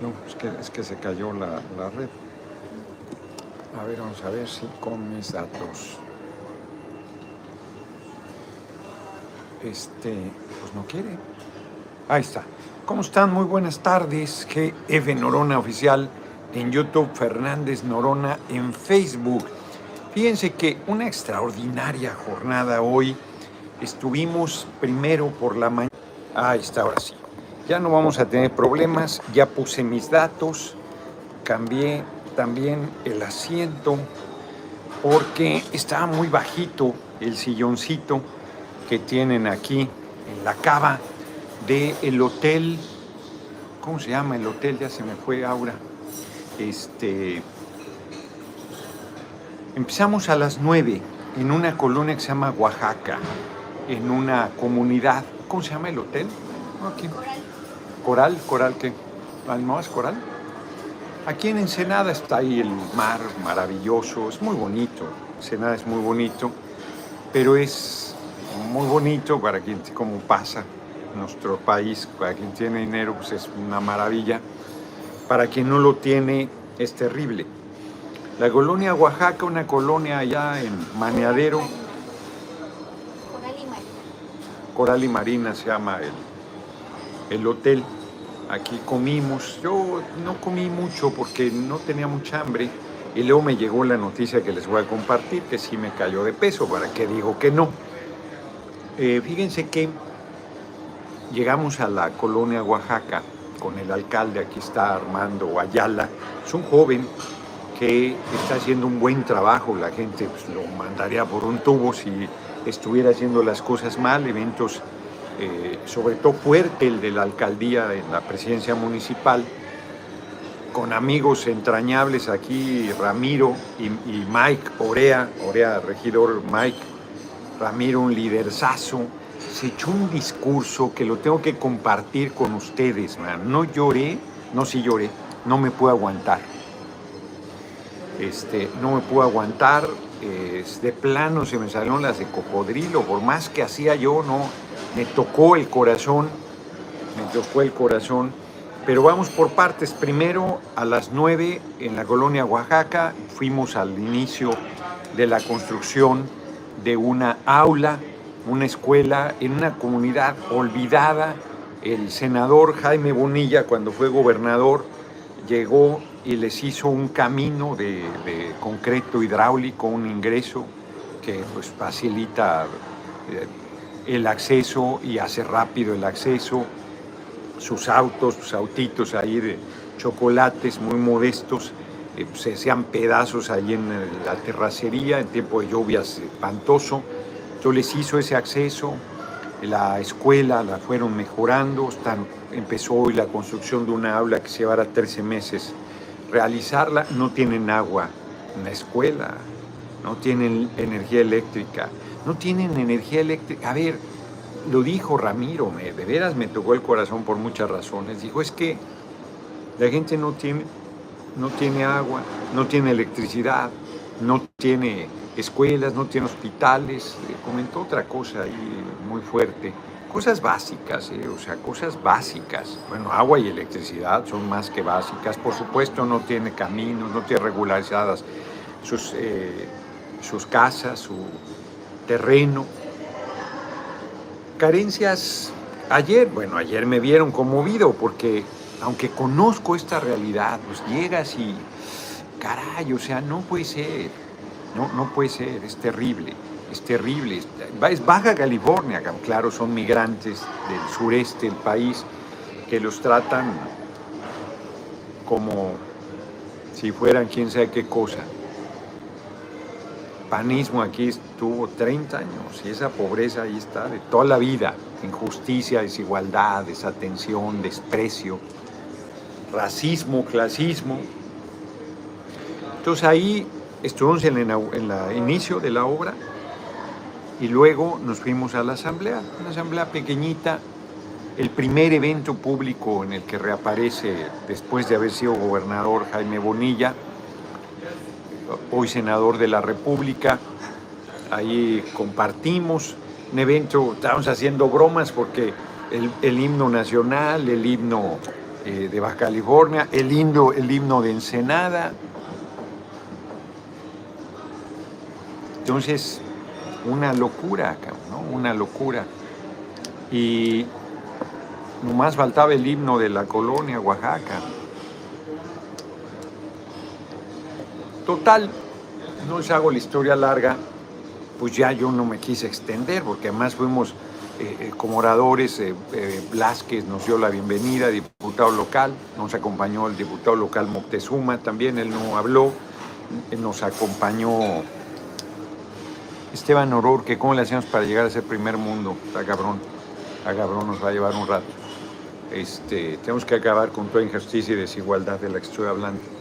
No, 0.00 0.12
es 0.26 0.34
que, 0.34 0.48
es 0.60 0.70
que 0.70 0.82
se 0.82 0.96
cayó 0.96 1.32
la, 1.32 1.60
la 1.76 1.90
red. 1.90 2.08
A 3.78 3.84
ver, 3.84 4.00
vamos 4.00 4.22
a 4.24 4.30
ver 4.30 4.48
si 4.48 4.66
con 4.80 5.14
mis 5.14 5.32
datos. 5.32 5.98
Este, 9.62 10.14
pues 10.60 10.74
no 10.74 10.84
quiere. 10.86 11.18
Ahí 12.08 12.22
está. 12.22 12.42
¿Cómo 12.86 13.02
están? 13.02 13.32
Muy 13.32 13.44
buenas 13.44 13.78
tardes. 13.80 14.46
GF 14.48 15.14
Norona 15.14 15.58
Oficial 15.58 16.08
en 16.54 16.72
YouTube, 16.72 17.08
Fernández 17.14 17.84
Norona 17.84 18.38
en 18.48 18.72
Facebook. 18.72 19.44
Fíjense 20.14 20.52
que 20.54 20.78
una 20.86 21.06
extraordinaria 21.06 22.14
jornada 22.14 22.82
hoy. 22.82 23.14
Estuvimos 23.80 24.66
primero 24.80 25.28
por 25.28 25.56
la 25.56 25.70
mañana. 25.70 25.94
Ahí 26.34 26.60
está, 26.60 26.82
ahora 26.82 27.00
sí. 27.00 27.14
Ya 27.68 27.78
no 27.78 27.90
vamos 27.90 28.18
a 28.18 28.26
tener 28.26 28.50
problemas. 28.50 29.22
Ya 29.32 29.46
puse 29.46 29.82
mis 29.82 30.10
datos. 30.10 30.74
Cambié 31.44 32.04
también 32.36 32.90
el 33.04 33.22
asiento 33.22 33.98
porque 35.02 35.62
estaba 35.72 36.06
muy 36.06 36.28
bajito 36.28 36.94
el 37.20 37.36
silloncito 37.36 38.20
que 38.88 38.98
tienen 38.98 39.46
aquí 39.46 39.80
en 39.80 40.44
la 40.44 40.54
cava 40.54 40.98
del 41.66 41.94
el 42.02 42.20
hotel. 42.20 42.78
¿Cómo 43.80 43.98
se 43.98 44.10
llama 44.10 44.36
el 44.36 44.46
hotel? 44.46 44.78
Ya 44.78 44.90
se 44.90 45.02
me 45.02 45.14
fue 45.14 45.44
Aura. 45.44 45.74
Este. 46.58 47.42
Empezamos 49.74 50.28
a 50.28 50.36
las 50.36 50.58
9 50.58 51.00
en 51.38 51.50
una 51.50 51.76
colonia 51.76 52.14
que 52.14 52.20
se 52.20 52.28
llama 52.28 52.50
Oaxaca, 52.50 53.18
en 53.88 54.10
una 54.10 54.50
comunidad. 54.58 55.24
¿Cómo 55.48 55.62
se 55.62 55.70
llama 55.70 55.88
el 55.88 55.98
hotel? 55.98 56.26
Aquí. 56.86 57.08
Coral. 58.04 58.38
Coral, 58.46 58.74
¿qué? 58.76 58.92
¿No 59.46 59.80
es 59.80 59.88
Coral? 59.88 60.14
Aquí 61.26 61.48
en 61.48 61.58
Ensenada 61.58 62.12
está 62.12 62.38
ahí 62.38 62.60
el 62.60 62.70
mar 62.94 63.20
maravilloso, 63.44 64.28
es 64.28 64.40
muy 64.40 64.56
bonito. 64.56 65.04
Ensenada 65.36 65.74
es 65.74 65.86
muy 65.86 66.00
bonito, 66.00 66.50
pero 67.32 67.56
es 67.56 68.14
muy 68.72 68.86
bonito 68.86 69.40
para 69.40 69.60
quien, 69.60 69.80
como 69.94 70.18
pasa 70.20 70.64
nuestro 71.14 71.58
país, 71.58 72.08
para 72.18 72.34
quien 72.34 72.52
tiene 72.52 72.80
dinero, 72.80 73.14
pues 73.14 73.32
es 73.32 73.48
una 73.56 73.80
maravilla. 73.80 74.40
Para 75.28 75.46
quien 75.46 75.68
no 75.68 75.78
lo 75.78 75.96
tiene, 75.96 76.48
es 76.78 76.94
terrible. 76.94 77.46
La 78.38 78.50
colonia 78.50 78.94
Oaxaca, 78.94 79.44
una 79.44 79.66
colonia 79.66 80.18
allá 80.18 80.62
en 80.62 80.72
Maneadero. 80.98 81.60
Coral 83.30 83.54
y 83.60 83.66
Marina. 83.66 83.90
Coral 84.74 85.04
y 85.04 85.08
Marina 85.08 85.54
se 85.54 85.66
llama 85.66 85.98
el, 86.00 87.36
el 87.38 87.46
hotel. 87.46 87.84
Aquí 88.50 88.80
comimos. 88.84 89.60
Yo 89.62 90.02
no 90.24 90.40
comí 90.40 90.68
mucho 90.68 91.12
porque 91.14 91.50
no 91.50 91.78
tenía 91.78 92.08
mucha 92.08 92.40
hambre. 92.40 92.68
Y 93.14 93.22
luego 93.22 93.42
me 93.42 93.56
llegó 93.56 93.84
la 93.84 93.96
noticia 93.96 94.42
que 94.42 94.52
les 94.52 94.66
voy 94.66 94.82
a 94.82 94.86
compartir, 94.86 95.42
que 95.44 95.56
sí 95.58 95.76
me 95.76 95.90
cayó 95.90 96.24
de 96.24 96.32
peso. 96.32 96.68
¿Para 96.68 96.92
qué 96.92 97.06
digo 97.06 97.38
que 97.38 97.50
no? 97.50 97.68
Eh, 98.98 99.20
fíjense 99.24 99.68
que 99.68 99.88
llegamos 101.32 101.80
a 101.80 101.88
la 101.88 102.10
colonia 102.10 102.62
Oaxaca 102.62 103.22
con 103.60 103.78
el 103.78 103.90
alcalde, 103.92 104.40
aquí 104.40 104.58
está 104.58 104.94
Armando 104.94 105.60
Ayala, 105.60 106.08
es 106.44 106.52
un 106.54 106.62
joven 106.64 107.06
que 107.78 108.16
está 108.42 108.56
haciendo 108.56 108.86
un 108.86 108.98
buen 108.98 109.24
trabajo, 109.24 109.76
la 109.76 109.90
gente 109.90 110.26
pues, 110.26 110.48
lo 110.54 110.66
mandaría 110.76 111.24
por 111.24 111.44
un 111.44 111.58
tubo 111.58 111.92
si 111.92 112.10
estuviera 112.66 113.10
haciendo 113.10 113.42
las 113.42 113.62
cosas 113.62 113.98
mal, 113.98 114.26
eventos 114.26 114.82
eh, 115.40 115.78
sobre 115.86 116.16
todo 116.16 116.34
fuerte 116.34 116.86
el 116.86 117.00
de 117.00 117.10
la 117.10 117.22
alcaldía 117.22 117.94
en 117.94 118.12
la 118.12 118.20
presidencia 118.20 118.74
municipal, 118.74 119.42
con 120.72 120.92
amigos 120.92 121.46
entrañables 121.46 122.28
aquí, 122.28 122.90
Ramiro 122.92 123.54
y, 123.78 123.88
Mike 123.88 124.70
Orea, 124.78 125.30
Orea, 125.48 125.80
regidor 125.80 126.42
Mike, 126.52 126.78
Ramiro, 127.58 128.00
un 128.00 128.14
liderzazo, 128.14 129.00
se 129.54 129.68
echó 129.68 129.90
un 129.90 130.10
discurso 130.10 130.92
que 130.94 131.04
lo 131.04 131.16
tengo 131.16 131.40
que 131.40 131.56
compartir 131.56 132.32
con 132.32 132.54
ustedes. 132.54 133.18
No 133.44 133.64
lloré, 133.64 134.18
no 134.52 134.66
sí 134.66 134.82
lloré, 134.82 135.08
no 135.46 135.56
me 135.56 135.70
puedo 135.70 135.92
aguantar. 135.92 136.40
Este, 138.20 138.68
no 138.82 138.96
me 138.96 139.00
puedo 139.00 139.22
aguantar, 139.22 139.88
es 140.20 140.82
de 140.82 140.92
plano 140.92 141.46
se 141.46 141.58
me 141.58 141.70
salieron 141.70 142.02
las 142.02 142.18
de 142.18 142.26
cocodrilo, 142.26 143.02
por 143.02 143.22
más 143.22 143.48
que 143.48 143.62
hacía 143.62 143.94
yo, 143.94 144.22
no, 144.22 144.46
me 144.96 145.04
tocó 145.04 145.56
el 145.56 145.68
corazón, 145.68 146.28
me 147.16 147.32
tocó 147.32 147.62
el 147.62 147.72
corazón. 147.72 148.32
Pero 148.86 149.02
vamos 149.02 149.28
por 149.28 149.50
partes. 149.50 149.92
Primero, 149.92 150.60
a 150.74 150.84
las 150.84 151.12
9 151.12 151.60
en 151.80 151.96
la 151.96 152.04
colonia 152.04 152.44
Oaxaca, 152.44 153.12
fuimos 153.28 153.76
al 153.76 153.98
inicio 153.98 154.50
de 155.16 155.26
la 155.26 155.40
construcción 155.40 156.24
de 156.82 156.96
una 156.96 157.38
aula, 157.44 157.98
una 158.48 158.64
escuela 158.64 159.34
en 159.40 159.52
una 159.52 159.76
comunidad 159.76 160.34
olvidada. 160.50 161.34
El 161.82 162.10
senador 162.10 162.74
Jaime 162.74 163.12
Bonilla, 163.12 163.64
cuando 163.64 163.92
fue 163.92 164.08
gobernador, 164.08 164.84
llegó 165.46 166.00
y 166.24 166.36
les 166.36 166.62
hizo 166.64 166.88
un 166.88 167.08
camino 167.08 167.76
de, 167.76 168.02
de 168.24 168.52
concreto 168.60 169.22
hidráulico, 169.22 169.86
un 169.86 170.06
ingreso 170.06 170.64
que 171.20 171.44
pues, 171.54 171.66
facilita 171.66 172.66
eh, 173.30 173.46
el 174.06 174.26
acceso 174.26 175.00
y 175.02 175.18
hace 175.18 175.44
rápido 175.44 175.94
el 175.94 176.04
acceso. 176.04 176.64
Sus 177.58 177.88
autos, 177.88 178.34
sus 178.34 178.54
autitos 178.54 179.14
ahí 179.14 179.40
de 179.40 179.58
chocolates 179.98 180.80
muy 180.80 180.96
modestos, 180.98 181.72
eh, 182.16 182.26
se 182.34 182.54
hacían 182.54 182.84
pedazos 182.84 183.50
ahí 183.50 183.74
en 183.74 183.88
la 184.24 184.34
terracería 184.36 185.20
en 185.20 185.26
tiempo 185.26 185.60
de 185.60 185.68
lluvias 185.68 186.18
espantoso. 186.18 187.02
Entonces 187.56 187.94
les 187.94 188.00
hizo 188.00 188.18
ese 188.18 188.36
acceso, 188.36 188.94
la 189.62 190.00
escuela 190.00 190.62
la 190.62 190.78
fueron 190.78 191.14
mejorando, 191.14 191.90
están, 191.90 192.26
empezó 192.52 192.94
hoy 192.94 193.12
la 193.12 193.26
construcción 193.26 193.84
de 193.84 193.92
una 193.92 194.16
aula 194.16 194.40
que 194.40 194.48
llevará 194.48 194.86
13 194.86 195.22
meses 195.22 195.74
realizarla, 196.30 197.06
no 197.10 197.30
tienen 197.30 197.68
agua 197.70 198.08
en 198.56 198.64
la 198.64 198.70
escuela, 198.70 199.34
no 200.02 200.16
tienen 200.16 200.70
energía 200.76 201.20
eléctrica, 201.20 201.88
no 202.26 202.34
tienen 202.36 202.78
energía 202.78 203.20
eléctrica. 203.20 203.70
A 203.70 203.74
ver, 203.74 203.98
lo 204.70 204.82
dijo 204.82 205.16
Ramiro, 205.16 205.70
me, 205.70 205.92
de 205.92 206.04
veras 206.04 206.36
me 206.36 206.46
tocó 206.48 206.74
el 206.74 206.82
corazón 206.82 207.24
por 207.24 207.36
muchas 207.36 207.70
razones. 207.70 208.22
Dijo, 208.22 208.40
es 208.40 208.50
que 208.50 208.76
la 209.78 209.88
gente 209.88 210.16
no 210.16 210.32
tiene, 210.32 210.64
no 211.36 211.48
tiene 211.48 211.84
agua, 211.84 212.22
no 212.54 212.66
tiene 212.66 212.90
electricidad, 212.90 213.70
no 214.20 214.42
tiene 214.56 215.06
escuelas, 215.36 215.94
no 215.94 216.06
tiene 216.06 216.26
hospitales. 216.26 217.16
Eh, 217.28 217.34
comentó 217.44 217.80
otra 217.80 218.04
cosa 218.04 218.42
ahí 218.42 218.84
muy 219.08 219.22
fuerte. 219.22 219.72
Cosas 220.12 220.42
básicas, 220.42 221.10
eh, 221.10 221.28
o 221.28 221.38
sea, 221.38 221.56
cosas 221.56 222.02
básicas. 222.02 222.78
Bueno, 222.88 223.12
agua 223.12 223.38
y 223.38 223.48
electricidad 223.48 224.26
son 224.26 224.48
más 224.48 224.68
que 224.68 224.82
básicas. 224.82 225.38
Por 225.38 225.54
supuesto, 225.54 226.04
no 226.04 226.20
tiene 226.20 226.52
caminos, 226.52 227.12
no 227.12 227.22
tiene 227.22 227.42
regularizadas 227.42 228.24
sus, 228.82 229.12
eh, 229.14 229.68
sus 230.20 230.46
casas, 230.46 230.98
su 230.98 231.14
terreno. 232.10 232.66
Carencias, 234.58 235.52
ayer, 235.90 236.26
bueno, 236.26 236.56
ayer 236.56 236.84
me 236.84 236.98
vieron 236.98 237.30
conmovido 237.30 237.92
porque 237.92 238.42
aunque 238.82 239.10
conozco 239.10 239.76
esta 239.76 240.00
realidad, 240.00 240.58
pues 240.66 240.82
llegas 240.88 241.36
y, 241.36 241.54
caray, 242.40 242.92
o 242.92 242.98
sea, 242.98 243.20
no 243.20 243.42
puede 243.42 243.64
ser, 243.64 244.10
no, 244.74 244.92
no 244.94 245.14
puede 245.14 245.28
ser, 245.28 245.62
es 245.64 245.76
terrible, 245.76 246.32
es 246.72 246.80
terrible. 246.80 247.42
Es 247.88 248.04
Baja 248.04 248.34
California, 248.34 249.00
claro, 249.24 249.52
son 249.52 249.72
migrantes 249.72 250.40
del 250.68 250.80
sureste 250.92 251.46
del 251.46 251.54
país 251.54 252.04
que 252.68 252.80
los 252.80 253.00
tratan 253.00 253.52
como 255.28 255.74
si 256.74 256.90
fueran 256.90 257.26
quién 257.26 257.52
sabe 257.52 257.70
qué 257.70 257.86
cosa 257.86 258.18
panismo 260.30 260.80
aquí 260.80 261.08
estuvo 261.08 261.66
30 261.68 262.18
años 262.18 262.62
y 262.64 262.68
esa 262.68 262.88
pobreza 262.88 263.42
ahí 263.42 263.58
está 263.58 263.88
de 263.88 263.98
toda 263.98 264.24
la 264.24 264.38
vida. 264.38 264.74
Injusticia, 265.02 265.82
desigualdad, 265.82 266.64
desatención, 266.64 267.60
desprecio, 267.60 268.38
racismo, 269.52 270.24
clasismo. 270.24 270.98
Entonces 272.78 273.04
ahí 273.04 273.46
estuvimos 273.82 274.24
en 274.24 274.50
el 274.50 275.16
inicio 275.16 275.58
de 275.58 275.70
la 275.70 275.84
obra 275.84 276.14
y 277.40 277.48
luego 277.48 278.00
nos 278.04 278.20
fuimos 278.20 278.54
a 278.54 278.62
la 278.62 278.74
asamblea, 278.74 279.20
una 279.40 279.50
asamblea 279.50 279.86
pequeñita, 279.86 280.60
el 281.36 281.50
primer 281.50 281.92
evento 281.92 282.34
público 282.34 283.02
en 283.02 283.14
el 283.14 283.22
que 283.22 283.38
reaparece 283.38 284.14
después 284.46 284.88
de 284.88 284.96
haber 284.96 285.10
sido 285.10 285.34
gobernador 285.34 286.06
Jaime 286.12 286.38
Bonilla 286.38 286.94
hoy 288.70 288.88
senador 288.88 289.38
de 289.38 289.48
la 289.48 289.60
República. 289.60 290.38
Ahí 291.30 291.84
compartimos 291.94 292.94
un 293.32 293.38
evento, 293.38 293.92
estábamos 293.94 294.26
haciendo 294.28 294.68
bromas 294.68 295.12
porque 295.12 295.52
el, 295.90 296.38
himno 296.38 296.68
nacional, 296.68 297.48
el 297.48 297.64
himno 297.64 298.18
eh, 298.64 298.88
de 298.90 299.00
Baja 299.00 299.16
California, 299.16 299.88
el, 299.92 300.10
himno, 300.12 300.52
el 300.52 300.70
himno 300.70 301.02
de 301.02 301.10
Ensenada. 301.10 301.92
Entonces, 305.58 306.20
una 306.86 307.12
locura, 307.12 307.76
¿no? 308.10 308.20
Una 308.34 308.54
locura. 308.54 309.04
Y 310.10 310.66
nomás 311.82 312.16
faltaba 312.16 312.52
el 312.54 312.66
himno 312.66 312.98
de 312.98 313.08
la 313.08 313.24
colonia 313.24 313.78
Oaxaca. 313.80 314.40
Total, 318.06 318.50
no 319.28 319.38
les 319.38 319.50
hago 319.50 319.70
la 319.70 319.78
historia 319.78 320.16
larga, 320.16 320.56
pues 321.38 321.56
ya 321.56 321.72
yo 321.72 321.90
no 321.92 322.04
me 322.04 322.18
quise 322.18 322.46
extender, 322.46 323.02
porque 323.02 323.28
además 323.28 323.54
fuimos 323.54 323.94
eh, 324.38 324.56
eh, 324.58 324.72
como 324.76 324.98
oradores, 324.98 325.60
eh, 325.60 325.74
Blasquez 326.30 326.84
nos 326.86 327.06
dio 327.06 327.18
la 327.18 327.28
bienvenida, 327.28 327.88
diputado 327.88 328.50
local, 328.50 328.92
nos 329.16 329.34
acompañó 329.34 329.86
el 329.86 329.96
diputado 329.96 330.36
local 330.36 330.66
Moctezuma, 330.66 331.38
también 331.38 331.78
él 331.78 331.90
no 331.90 332.16
habló, 332.16 332.52
nos 333.38 333.62
acompañó 333.62 334.30
Esteban 336.32 336.72
Oror, 336.72 337.04
que 337.04 337.18
cómo 337.18 337.34
le 337.34 337.42
hacíamos 337.42 337.66
para 337.66 337.84
llegar 337.84 338.06
a 338.06 338.08
ese 338.08 338.22
primer 338.22 338.56
mundo, 338.56 338.96
está 339.06 339.24
cabrón, 339.24 339.58
está 340.18 340.34
cabrón, 340.34 340.68
nos 340.68 340.82
va 340.82 340.88
a 340.88 340.92
llevar 340.92 341.14
un 341.14 341.26
rato. 341.26 341.46
Este, 342.32 342.96
tenemos 342.98 343.24
que 343.24 343.34
acabar 343.34 343.70
con 343.70 343.88
toda 343.88 344.04
injusticia 344.04 344.54
y 344.54 344.56
desigualdad 344.56 345.18
de 345.18 345.28
la 345.28 345.40
que 345.40 345.46
estoy 345.46 345.66
hablando 345.66 346.19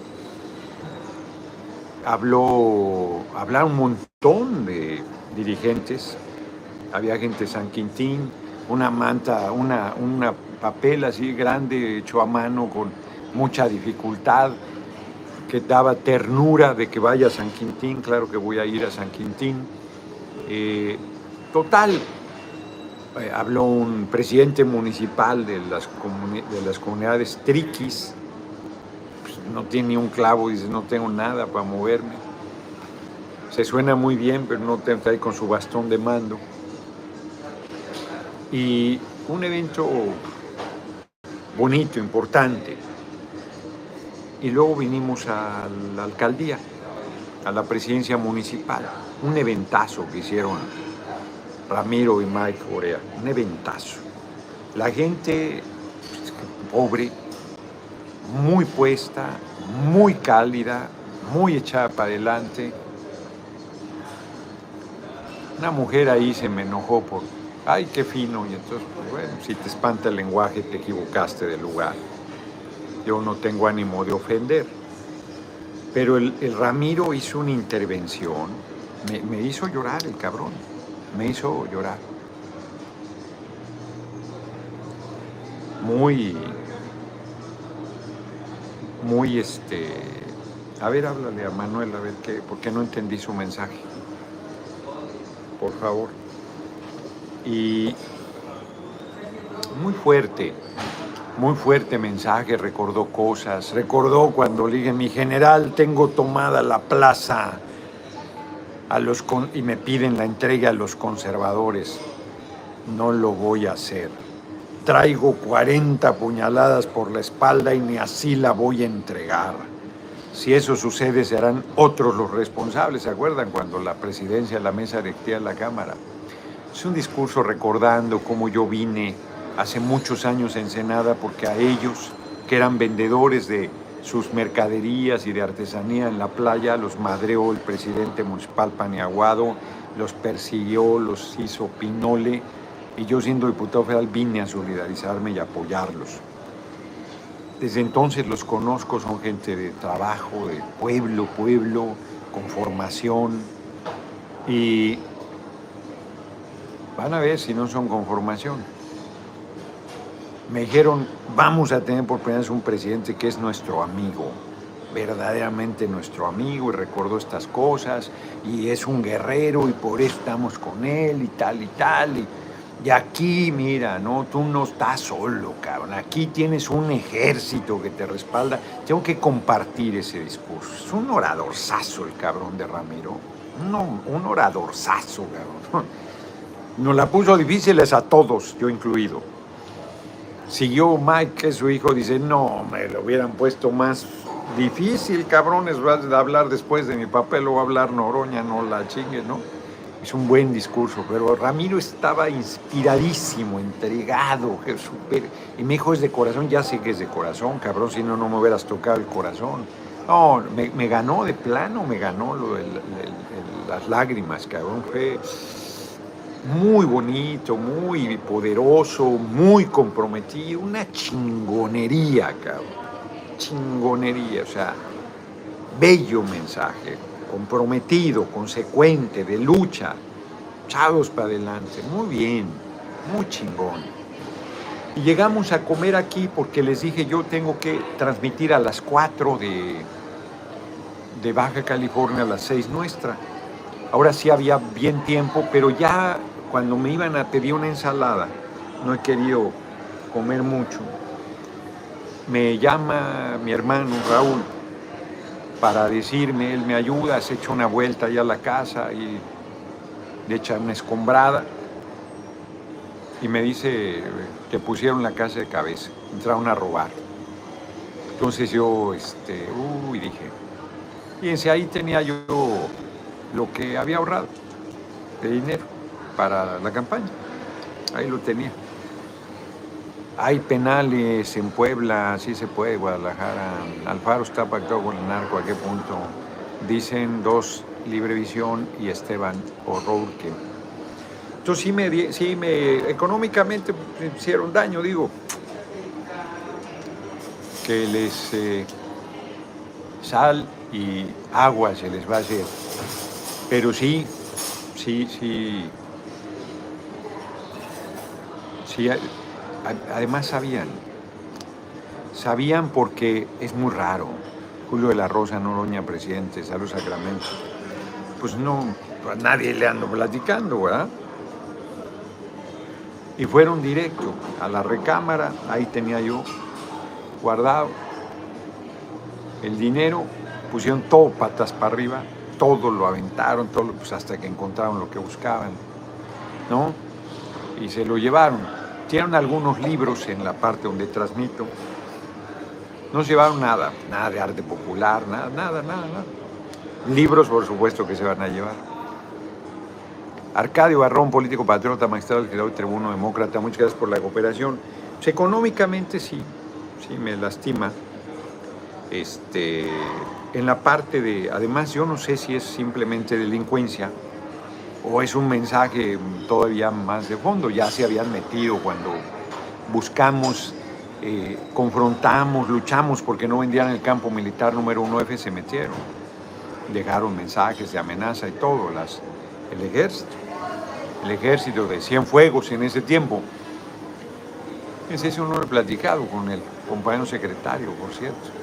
habló, 2.10 3.22
hablaron 3.36 3.74
un 3.74 3.78
montón 3.78 4.66
de 4.66 5.00
dirigentes, 5.36 6.18
había 6.92 7.20
gente 7.20 7.46
de 7.46 7.48
San 7.48 7.70
Quintín, 7.70 8.32
una 8.68 8.90
manta, 8.90 9.52
una, 9.52 9.94
una 9.94 10.34
papel 10.60 11.04
así 11.04 11.34
grande 11.34 12.00
hecho 12.00 12.20
a 12.20 12.26
mano 12.26 12.68
con 12.68 12.90
mucha 13.36 13.70
dificultad, 13.70 14.54
que 15.48 15.62
daba 15.62 15.94
ternura 15.94 16.74
de 16.74 16.88
que 16.88 17.00
vaya 17.00 17.28
a 17.28 17.30
San 17.30 17.52
Quintín, 17.52 18.02
claro 18.02 18.28
que 18.30 18.38
voy 18.38 18.58
a 18.58 18.66
ir 18.66 18.84
a 18.86 18.90
San 18.90 19.12
Quintín. 19.12 19.58
Eh, 20.48 20.98
total, 21.54 21.92
eh, 21.92 23.32
habló 23.32 23.66
un 23.66 24.08
presidente 24.10 24.64
municipal 24.64 25.46
de 25.46 25.60
las, 25.60 25.88
de 26.52 26.62
las 26.66 26.80
comunidades 26.80 27.40
triquis, 27.46 28.16
no 29.54 29.64
tiene 29.64 29.90
ni 29.90 29.98
un 29.98 30.10
clavo, 30.10 30.50
dice, 30.50 30.68
no 30.68 30.84
tengo 30.84 31.10
nada 31.10 31.48
para 31.48 31.66
moverme. 31.66 32.14
Se 33.52 33.64
suena 33.64 33.96
muy 33.96 34.16
bien, 34.16 34.46
pero 34.48 34.60
no 34.60 34.76
está 34.76 35.10
ahí 35.10 35.18
con 35.18 35.34
su 35.34 35.48
bastón 35.48 35.90
de 35.90 35.98
mando. 35.98 36.38
Y 38.52 39.00
un 39.28 39.44
evento 39.44 39.88
bonito, 41.58 42.00
importante. 42.00 42.78
Y 44.42 44.50
luego 44.52 44.78
vinimos 44.78 45.28
a 45.28 45.68
la 45.96 46.04
alcaldía, 46.04 46.58
a 47.44 47.52
la 47.52 47.64
presidencia 47.64 48.18
municipal. 48.18 48.88
Un 49.24 49.38
eventazo 49.38 50.06
que 50.12 50.20
hicieron 50.20 50.58
Ramiro 51.70 52.22
y 52.22 52.26
Mike 52.26 52.60
Corea. 52.72 53.00
Un 53.22 53.28
eventazo. 53.28 53.98
La 54.76 54.90
gente 54.92 55.62
pues, 56.10 56.34
pobre, 56.72 57.12
muy 58.34 58.66
puesta, 58.66 59.28
muy 59.92 60.16
cálida, 60.16 60.90
muy 61.34 61.56
echada 61.56 61.90
para 61.90 62.10
adelante. 62.10 62.72
Una 65.58 65.72
mujer 65.72 66.10
ahí 66.10 66.34
se 66.34 66.48
me 66.48 66.62
enojó 66.62 67.02
por, 67.02 67.22
ay, 67.66 67.88
qué 67.94 68.04
fino, 68.04 68.46
y 68.46 68.54
entonces, 68.54 68.88
pues, 68.96 69.12
bueno, 69.12 69.30
si 69.46 69.56
te 69.56 69.68
espanta 69.68 70.10
el 70.10 70.16
lenguaje, 70.16 70.62
te 70.62 70.78
equivocaste 70.78 71.46
de 71.46 71.58
lugar. 71.58 71.94
Yo 73.06 73.22
no 73.22 73.36
tengo 73.36 73.68
ánimo 73.68 74.06
de 74.06 74.14
ofender. 74.14 74.66
Pero 75.94 76.18
el, 76.18 76.56
Ramiro 76.58 77.14
hizo 77.14 77.40
una 77.40 77.50
intervención, 77.50 78.50
me, 79.12 79.22
me 79.22 79.42
hizo 79.42 79.68
llorar 79.68 80.06
el 80.06 80.16
cabrón, 80.18 80.52
me 81.18 81.26
hizo 81.28 81.66
llorar. 81.72 81.98
Muy, 85.82 86.38
muy 89.04 89.40
este. 89.40 89.90
A 90.82 90.90
ver, 90.90 91.06
háblale 91.06 91.46
a 91.46 91.50
Manuel, 91.50 91.94
a 91.96 92.00
ver 92.00 92.14
qué, 92.24 92.42
porque 92.48 92.72
no 92.72 92.82
entendí 92.82 93.18
su 93.18 93.34
mensaje. 93.34 93.78
Por 95.60 95.74
favor. 95.74 96.10
Y 97.46 97.94
muy 99.82 99.94
fuerte, 99.94 100.54
muy 101.38 101.56
fuerte 101.56 101.98
mensaje, 101.98 102.58
recordó 102.58 103.06
cosas, 103.08 103.72
recordó 103.74 104.32
cuando 104.32 104.68
le 104.68 104.78
dije, 104.78 104.94
mi 104.94 105.10
general, 105.10 105.74
tengo 105.76 106.10
tomada 106.10 106.62
la 106.62 106.80
plaza 106.80 107.60
a 108.90 109.00
los 109.00 109.24
y 109.54 109.62
me 109.62 109.78
piden 109.78 110.18
la 110.18 110.26
entrega 110.26 110.70
a 110.70 110.74
los 110.74 110.96
conservadores. 110.96 112.00
No 112.96 113.12
lo 113.12 113.32
voy 113.32 113.68
a 113.68 113.74
hacer 113.74 114.10
traigo 114.90 115.34
40 115.34 116.16
puñaladas 116.16 116.88
por 116.88 117.12
la 117.12 117.20
espalda 117.20 117.76
y 117.76 117.80
ni 117.80 117.98
así 118.00 118.36
la 118.36 118.54
voy 118.54 118.82
a 118.82 118.88
entregar. 118.88 119.54
Si 120.34 120.52
eso 120.52 120.76
sucede, 120.76 121.24
serán 121.26 121.64
otros 121.76 122.16
los 122.16 122.32
responsables. 122.32 123.04
¿Se 123.04 123.12
acuerdan 123.12 123.52
cuando 123.52 123.78
la 123.78 123.94
presidencia, 123.94 124.60
la 124.60 124.72
mesa 124.72 124.98
directiva 124.98 125.38
de 125.38 125.46
la 125.46 125.54
Cámara? 125.54 125.94
Es 126.74 126.84
un 126.86 126.96
discurso 126.96 127.44
recordando 127.44 128.18
cómo 128.18 128.50
yo 128.50 128.66
vine 128.66 129.14
hace 129.58 129.80
muchos 129.80 130.26
años 130.26 130.56
en 130.56 130.72
Senada 130.72 131.14
porque 131.14 131.46
a 131.46 131.56
ellos, 131.56 132.10
que 132.48 132.56
eran 132.56 132.80
vendedores 132.80 133.48
de 133.48 133.70
sus 134.02 134.34
mercaderías 134.34 135.28
y 135.28 135.34
de 135.34 135.44
artesanía 135.44 136.08
en 136.08 136.18
la 136.18 136.30
playa, 136.30 136.78
los 136.78 137.00
madreó 137.00 137.52
el 137.52 137.60
presidente 137.60 138.24
municipal 138.24 138.72
Paniaguado, 138.72 139.54
los 140.00 140.14
persiguió, 140.14 140.98
los 140.98 141.38
hizo 141.38 141.68
pinole 141.68 142.42
y 142.98 143.06
yo 143.06 143.22
siendo 143.22 143.48
diputado 143.48 143.84
federal 143.84 144.08
vine 144.08 144.42
a 144.42 144.48
solidarizarme 144.48 145.32
y 145.32 145.40
apoyarlos. 145.40 146.20
Desde 147.60 147.82
entonces 147.82 148.26
los 148.26 148.44
conozco, 148.44 149.00
son 149.00 149.20
gente 149.20 149.56
de 149.56 149.72
trabajo, 149.72 150.48
de 150.48 150.62
pueblo, 150.80 151.26
pueblo, 151.26 151.88
con 152.32 152.44
formación 152.44 153.40
y 154.48 154.98
van 156.98 157.14
a 157.14 157.20
ver 157.20 157.40
si 157.40 157.54
no 157.54 157.68
son 157.68 157.88
con 157.88 158.06
formación. 158.06 158.58
Me 160.52 160.62
dijeron, 160.62 161.08
vamos 161.36 161.72
a 161.72 161.82
tener 161.82 162.06
por 162.06 162.20
primera 162.20 162.40
vez 162.40 162.50
un 162.50 162.62
presidente 162.62 163.16
que 163.16 163.28
es 163.28 163.38
nuestro 163.38 163.84
amigo, 163.84 164.32
verdaderamente 164.94 165.88
nuestro 165.88 166.26
amigo 166.26 166.72
y 166.72 166.76
recordó 166.76 167.18
estas 167.18 167.46
cosas 167.46 168.10
y 168.46 168.70
es 168.70 168.88
un 168.88 169.04
guerrero 169.04 169.70
y 169.70 169.74
por 169.74 170.02
eso 170.02 170.16
estamos 170.18 170.58
con 170.58 170.84
él 170.86 171.22
y 171.24 171.28
tal 171.28 171.62
y 171.62 171.68
tal. 171.68 172.26
Y 172.84 172.90
aquí, 172.92 173.52
mira, 173.52 174.00
no, 174.00 174.26
tú 174.32 174.42
no 174.42 174.64
estás 174.64 175.02
solo, 175.02 175.56
cabrón. 175.60 175.94
Aquí 175.94 176.28
tienes 176.28 176.70
un 176.70 176.90
ejército 176.92 177.82
que 177.82 177.90
te 177.90 178.06
respalda. 178.06 178.58
Tengo 178.86 179.04
que 179.04 179.20
compartir 179.20 179.98
ese 179.98 180.22
discurso. 180.22 180.86
Es 180.86 180.94
un 180.94 181.10
oradorzazo 181.10 182.06
el 182.06 182.14
cabrón 182.14 182.58
de 182.58 182.66
Ramiro. 182.66 183.18
No, 183.70 184.02
un 184.06 184.26
oradorzazo, 184.26 185.26
cabrón. 185.26 185.86
Nos 186.78 186.96
la 186.96 187.08
puso 187.08 187.36
difíciles 187.36 187.92
a 187.92 188.02
todos, 188.02 188.58
yo 188.58 188.70
incluido. 188.70 189.22
Siguió 190.48 190.98
Mike, 190.98 191.34
que 191.34 191.52
su 191.52 191.70
hijo, 191.70 191.94
dice, 191.94 192.18
no, 192.18 192.66
me 192.72 192.88
lo 192.88 193.02
hubieran 193.02 193.34
puesto 193.34 193.72
más 193.72 194.06
difícil, 194.58 195.28
cabrones, 195.28 195.80
vas 195.80 196.06
a 196.06 196.20
hablar 196.20 196.48
después 196.48 196.88
de 196.88 196.96
mi 196.96 197.06
papel 197.06 197.48
o 197.50 197.60
a 197.60 197.62
hablar 197.62 197.92
Noroña, 197.92 198.42
no 198.42 198.64
la 198.64 198.88
chingue, 198.88 199.22
¿no? 199.22 199.59
Es 200.02 200.14
un 200.14 200.28
buen 200.28 200.54
discurso, 200.54 201.04
pero 201.10 201.36
Ramiro 201.36 201.78
estaba 201.78 202.30
inspiradísimo, 202.30 203.60
entregado, 203.60 204.60
super, 204.78 205.24
y 205.58 205.64
me 205.64 205.74
dijo 205.74 205.94
es 205.94 206.00
de 206.00 206.10
corazón, 206.10 206.48
ya 206.48 206.64
sé 206.64 206.80
que 206.80 206.92
es 206.92 207.00
de 207.00 207.08
corazón, 207.08 207.60
cabrón, 207.60 207.92
si 207.92 208.02
no, 208.02 208.16
no 208.16 208.30
me 208.30 208.38
hubieras 208.38 208.66
tocado 208.66 208.98
el 208.98 209.06
corazón. 209.06 209.66
No, 210.08 210.44
me, 210.56 210.88
ganó 210.88 211.24
de 211.24 211.36
plano, 211.36 211.84
me 211.84 212.00
ganó 212.00 212.36
las 213.68 213.88
lágrimas, 213.88 214.48
cabrón, 214.48 214.84
fue 214.90 215.20
muy 216.58 216.86
bonito, 216.86 217.56
muy 217.58 218.18
poderoso, 218.18 219.04
muy 219.04 219.66
comprometido, 219.66 220.62
una 220.62 220.90
chingonería, 220.92 222.34
cabrón, 222.44 222.66
chingonería, 223.38 224.44
o 224.44 224.48
sea, 224.48 224.74
bello 225.80 226.24
mensaje, 226.24 226.98
comprometido, 227.30 228.26
consecuente, 228.26 229.24
de 229.24 229.38
lucha, 229.38 229.96
chavos 230.68 231.10
para 231.10 231.28
adelante, 231.28 231.82
muy 231.92 232.08
bien, 232.08 232.46
muy 233.14 233.28
chingón. 233.30 233.82
Y 234.96 235.02
llegamos 235.02 235.52
a 235.52 235.64
comer 235.64 235.96
aquí 235.96 236.30
porque 236.34 236.62
les 236.64 236.82
dije 236.82 237.06
yo 237.06 237.24
tengo 237.24 237.60
que 237.60 237.80
transmitir 237.98 238.54
a 238.54 238.60
las 238.60 238.82
4 238.82 239.38
de, 239.38 239.76
de 241.22 241.34
Baja 241.34 241.64
California, 241.64 242.24
a 242.24 242.26
las 242.26 242.42
6 242.42 242.70
nuestra. 242.70 243.16
Ahora 243.92 244.14
sí 244.14 244.30
había 244.30 244.58
bien 244.58 245.04
tiempo, 245.06 245.48
pero 245.52 245.70
ya 245.70 246.18
cuando 246.52 246.78
me 246.78 246.92
iban 246.92 247.16
a 247.16 247.26
pedir 247.26 247.54
una 247.54 247.68
ensalada, 247.68 248.28
no 248.86 248.94
he 248.94 249.00
querido 249.00 249.52
comer 250.14 250.44
mucho. 250.44 250.80
me 252.28 252.58
llama 252.60 253.40
mi 253.44 253.52
hermano 253.52 253.96
Raúl 254.10 254.59
para 255.60 255.90
decirme, 255.90 256.54
él 256.54 256.66
me 256.66 256.76
ayuda, 256.76 257.20
se 257.22 257.34
echa 257.36 257.52
una 257.52 257.66
vuelta 257.66 258.06
allá 258.06 258.22
a 258.22 258.26
la 258.26 258.38
casa 258.38 258.92
y 258.94 259.20
le 260.28 260.36
echa 260.36 260.58
una 260.58 260.74
escombrada 260.74 261.44
y 263.22 263.28
me 263.28 263.42
dice 263.42 264.02
que 264.50 264.60
pusieron 264.60 265.04
la 265.04 265.12
casa 265.12 265.40
de 265.40 265.48
cabeza, 265.48 265.90
entraron 266.14 266.48
a 266.48 266.56
robar. 266.56 266.90
Entonces 268.14 268.52
yo, 268.52 268.94
este, 268.94 269.48
uy, 269.90 270.00
dije, 270.00 270.30
fíjense, 271.20 271.50
ahí 271.50 271.66
tenía 271.66 272.02
yo 272.02 272.16
lo 273.34 273.52
que 273.52 273.78
había 273.78 273.98
ahorrado 273.98 274.28
de 275.22 275.30
dinero 275.30 275.64
para 276.16 276.60
la 276.60 276.72
campaña, 276.72 277.10
ahí 277.96 278.08
lo 278.08 278.20
tenía. 278.20 278.52
Hay 280.22 280.40
penales 280.40 281.38
en 281.38 281.50
Puebla, 281.50 282.18
sí 282.20 282.36
se 282.36 282.46
puede, 282.46 282.76
Guadalajara. 282.76 283.54
Alfaro 283.86 284.24
está 284.24 284.44
pactado 284.44 284.84
con 284.84 284.98
el 284.98 285.08
narco, 285.08 285.38
¿a 285.38 285.46
qué 285.46 285.56
punto? 285.56 285.98
Dicen 286.68 287.24
dos, 287.24 287.64
Librevisión 287.90 288.68
y 288.82 288.90
Esteban 288.90 289.42
O'Rourke. 289.66 290.30
Entonces 291.38 291.64
sí 291.64 291.72
me, 291.72 292.12
sí 292.12 292.36
me, 292.36 292.90
económicamente 292.90 293.74
me 293.98 294.08
hicieron 294.08 294.52
daño, 294.52 294.82
digo, 294.82 295.10
que 297.66 297.88
les 297.88 298.34
eh, 298.34 298.66
sal 300.02 300.46
y 300.74 301.06
agua 301.34 301.74
se 301.76 301.90
les 301.90 302.10
va 302.12 302.18
a 302.18 302.20
hacer. 302.20 302.44
Pero 303.50 303.72
sí, 303.72 304.06
sí, 304.76 305.08
sí, 305.18 305.64
sí, 308.66 308.90
además 309.94 310.28
sabían, 310.28 310.68
sabían 312.14 312.70
porque 312.70 313.28
es 313.40 313.54
muy 313.54 313.72
raro. 313.72 314.08
Julio 314.70 314.90
de 314.90 314.96
la 314.96 315.08
Rosa 315.08 315.40
Noroña, 315.40 315.82
presidente, 315.82 316.44
Salud 316.44 316.68
Sacramento. 316.68 317.26
Pues 318.20 318.36
no, 318.36 318.66
a 319.12 319.16
nadie 319.16 319.54
le 319.54 319.68
ando 319.68 319.88
platicando, 319.88 320.62
¿verdad? 320.62 320.88
Y 323.18 323.26
fueron 323.26 323.62
directo 323.62 324.14
a 324.40 324.48
la 324.48 324.62
recámara, 324.64 325.32
ahí 325.50 325.66
tenía 325.66 326.00
yo 326.00 326.24
guardado 327.22 327.70
el 329.44 329.58
dinero, 329.58 330.04
pusieron 330.52 330.84
todo 330.84 331.10
patas 331.12 331.52
para 331.52 331.74
arriba, 331.74 332.04
todo 332.38 332.72
lo 332.72 332.86
aventaron, 332.88 333.48
todo, 333.48 333.72
pues 333.74 333.92
hasta 333.92 334.18
que 334.18 334.28
encontraron 334.28 334.80
lo 334.80 334.90
que 334.90 335.00
buscaban, 335.00 335.52
¿no? 336.50 336.74
Y 337.62 337.70
se 337.70 337.86
lo 337.86 337.98
llevaron. 337.98 338.59
Tienen 338.90 339.14
algunos 339.14 339.60
libros 339.60 340.10
en 340.10 340.24
la 340.24 340.34
parte 340.34 340.64
donde 340.64 340.88
transmito. 340.88 341.46
No 342.92 343.04
se 343.04 343.12
llevaron 343.12 343.40
nada, 343.40 343.72
nada 343.88 344.10
de 344.10 344.20
arte 344.20 344.42
popular, 344.42 345.08
nada, 345.08 345.30
nada, 345.30 345.62
nada, 345.62 345.86
nada. 345.86 346.06
Libros, 346.92 347.28
por 347.28 347.46
supuesto, 347.46 347.86
que 347.86 347.96
se 347.96 348.04
van 348.04 348.20
a 348.20 348.28
llevar. 348.28 348.56
Arcadio 350.34 350.80
Barrón, 350.80 351.12
político 351.12 351.46
patriota, 351.46 351.88
magistrado, 351.88 352.24
legislador 352.24 352.52
y 352.52 352.56
tribuno 352.56 352.90
demócrata, 352.90 353.40
muchas 353.40 353.60
gracias 353.60 353.80
por 353.80 353.90
la 353.90 354.00
cooperación. 354.00 354.60
Pues, 354.96 355.08
económicamente 355.08 356.00
sí, 356.00 356.20
sí 356.88 356.98
me 356.98 357.16
lastima. 357.16 357.72
Este, 358.90 359.70
en 360.34 360.46
la 360.48 360.62
parte 360.62 361.00
de, 361.00 361.30
además 361.32 361.74
yo 361.74 361.86
no 361.86 361.96
sé 361.98 362.18
si 362.18 362.36
es 362.36 362.44
simplemente 362.44 363.18
delincuencia 363.18 363.92
o 364.84 365.02
es 365.02 365.16
un 365.16 365.28
mensaje 365.28 365.98
todavía 366.28 366.72
más 366.72 367.10
de 367.10 367.18
fondo, 367.18 367.50
ya 367.50 367.70
se 367.70 367.84
habían 367.84 368.12
metido 368.12 368.58
cuando 368.60 368.94
buscamos, 369.72 370.54
eh, 371.02 371.38
confrontamos, 371.54 372.50
luchamos 372.50 373.02
porque 373.02 373.28
no 373.28 373.40
vendían 373.40 373.70
el 373.70 373.82
campo 373.82 374.10
militar 374.10 374.54
número 374.54 374.84
1F, 374.84 375.18
se 375.18 375.32
metieron, 375.32 375.76
dejaron 376.74 377.16
mensajes 377.16 377.72
de 377.72 377.80
amenaza 377.80 378.28
y 378.28 378.32
todo, 378.32 378.72
las, 378.72 379.02
el 379.52 379.62
ejército, 379.62 380.12
el 381.04 381.12
ejército 381.12 381.68
de 381.68 381.82
Cienfuegos 381.82 382.52
en 382.52 382.64
ese 382.64 382.82
tiempo. 382.82 383.22
Es 384.90 385.20
uno 385.20 385.40
he 385.40 385.46
platicado 385.46 386.08
con 386.08 386.32
el 386.32 386.42
compañero 386.68 387.06
secretario, 387.06 387.72
por 387.74 387.94
cierto. 387.94 388.40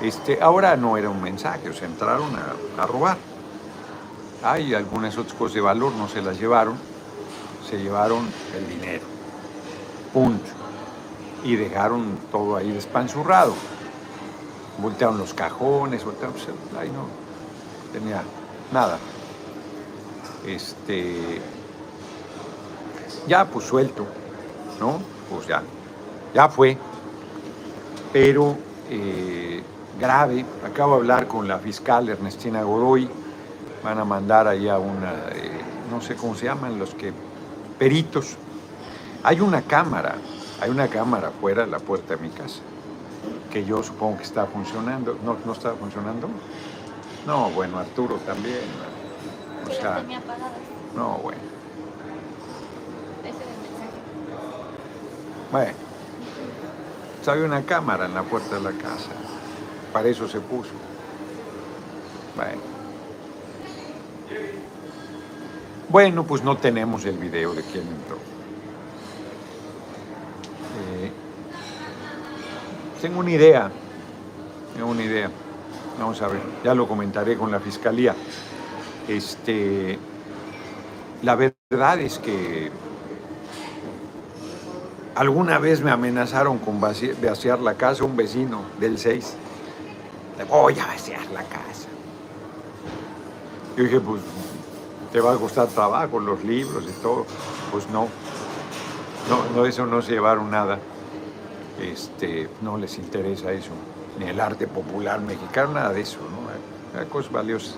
Este, 0.00 0.42
ahora 0.42 0.76
no 0.76 0.96
era 0.96 1.10
un 1.10 1.22
mensaje, 1.22 1.68
o 1.68 1.72
sea, 1.72 1.86
entraron 1.86 2.30
a, 2.76 2.86
robar. 2.86 3.16
Hay 4.42 4.74
algunas 4.74 5.16
otras 5.16 5.34
cosas 5.34 5.54
de 5.54 5.60
valor, 5.60 5.92
no 5.92 6.08
se 6.08 6.20
las 6.20 6.38
llevaron, 6.38 6.74
se 7.68 7.78
llevaron 7.78 8.26
el 8.56 8.68
dinero. 8.68 9.04
Punto. 10.12 10.50
Y 11.44 11.56
dejaron 11.56 12.18
todo 12.30 12.56
ahí 12.56 12.70
despanzurrado. 12.72 13.54
Voltearon 14.78 15.18
los 15.18 15.32
cajones, 15.34 16.04
voltearon, 16.04 16.34
pues, 16.34 16.48
ahí 16.78 16.90
no 16.90 17.06
tenía 17.92 18.22
nada. 18.72 18.98
Este, 20.46 21.40
ya 23.28 23.44
pues 23.44 23.66
suelto, 23.66 24.06
¿no? 24.80 25.00
Pues 25.30 25.46
ya, 25.46 25.62
ya 26.34 26.48
fue. 26.48 26.76
Pero 28.12 28.56
eh, 28.90 29.62
grave. 30.00 30.44
Acabo 30.66 30.94
de 30.94 31.00
hablar 31.00 31.28
con 31.28 31.46
la 31.46 31.58
fiscal 31.58 32.08
Ernestina 32.08 32.62
Godoy. 32.62 33.08
Van 33.82 33.98
a 33.98 34.04
mandar 34.04 34.46
allá 34.46 34.78
una, 34.78 35.12
eh, 35.32 35.60
no 35.90 36.00
sé 36.00 36.14
cómo 36.14 36.34
se 36.34 36.46
llaman, 36.46 36.78
los 36.78 36.94
que, 36.94 37.12
peritos. 37.78 38.36
Hay 39.24 39.40
una 39.40 39.62
cámara, 39.62 40.16
hay 40.60 40.70
una 40.70 40.88
cámara 40.88 41.30
fuera 41.40 41.64
de 41.64 41.70
la 41.70 41.78
puerta 41.78 42.16
de 42.16 42.22
mi 42.22 42.30
casa, 42.30 42.60
que 43.50 43.64
yo 43.64 43.82
supongo 43.82 44.18
que 44.18 44.22
está 44.22 44.46
funcionando. 44.46 45.18
¿No, 45.24 45.36
no 45.44 45.52
está 45.52 45.72
funcionando? 45.72 46.28
No, 47.26 47.50
bueno, 47.50 47.78
Arturo 47.78 48.16
también. 48.26 48.62
O 49.68 49.72
sea, 49.72 50.04
no, 50.96 51.18
bueno. 51.18 51.40
Bueno, 55.50 55.74
hay 57.26 57.40
una 57.40 57.62
cámara 57.62 58.06
en 58.06 58.14
la 58.14 58.22
puerta 58.22 58.56
de 58.56 58.62
la 58.62 58.72
casa. 58.72 59.10
Para 59.92 60.08
eso 60.08 60.26
se 60.26 60.40
puso. 60.40 60.70
Bueno. 62.34 62.71
Bueno, 65.88 66.24
pues 66.24 66.42
no 66.42 66.56
tenemos 66.56 67.04
el 67.04 67.18
video 67.18 67.54
de 67.54 67.62
quién 67.62 67.84
entró. 67.86 68.16
Eh, 70.78 71.10
tengo 73.00 73.20
una 73.20 73.30
idea. 73.30 73.70
Tengo 74.74 74.88
una 74.88 75.02
idea. 75.04 75.30
Vamos 75.98 76.20
a 76.22 76.28
ver. 76.28 76.40
Ya 76.64 76.74
lo 76.74 76.88
comentaré 76.88 77.36
con 77.36 77.50
la 77.50 77.60
fiscalía. 77.60 78.14
Este, 79.06 79.98
la 81.22 81.34
verdad 81.36 82.00
es 82.00 82.18
que 82.18 82.70
alguna 85.14 85.58
vez 85.58 85.82
me 85.82 85.90
amenazaron 85.90 86.58
con 86.58 86.80
vaciar 86.80 87.60
la 87.60 87.74
casa 87.74 88.04
un 88.04 88.16
vecino 88.16 88.62
del 88.78 88.98
6 88.98 89.36
voy 90.48 90.78
a 90.78 90.86
vaciar 90.86 91.24
la 91.32 91.42
casa. 91.44 91.88
Yo 93.76 93.84
dije, 93.84 94.00
pues 94.00 94.20
te 95.12 95.20
va 95.20 95.34
a 95.34 95.36
costar 95.36 95.68
trabajo, 95.68 96.20
los 96.20 96.42
libros 96.44 96.84
y 96.84 97.02
todo. 97.02 97.26
Pues 97.70 97.88
no, 97.90 98.08
no, 99.54 99.66
eso 99.66 99.86
no 99.86 100.02
se 100.02 100.12
llevaron 100.12 100.50
nada. 100.50 100.78
Este, 101.80 102.48
no 102.60 102.76
les 102.76 102.98
interesa 102.98 103.52
eso, 103.52 103.70
ni 104.18 104.26
el 104.26 104.40
arte 104.40 104.66
popular 104.66 105.20
mexicano, 105.20 105.72
nada 105.72 105.92
de 105.92 106.02
eso, 106.02 106.18
¿no? 106.18 106.98
Hay 107.00 107.06
cosas 107.06 107.32
valiosas. 107.32 107.76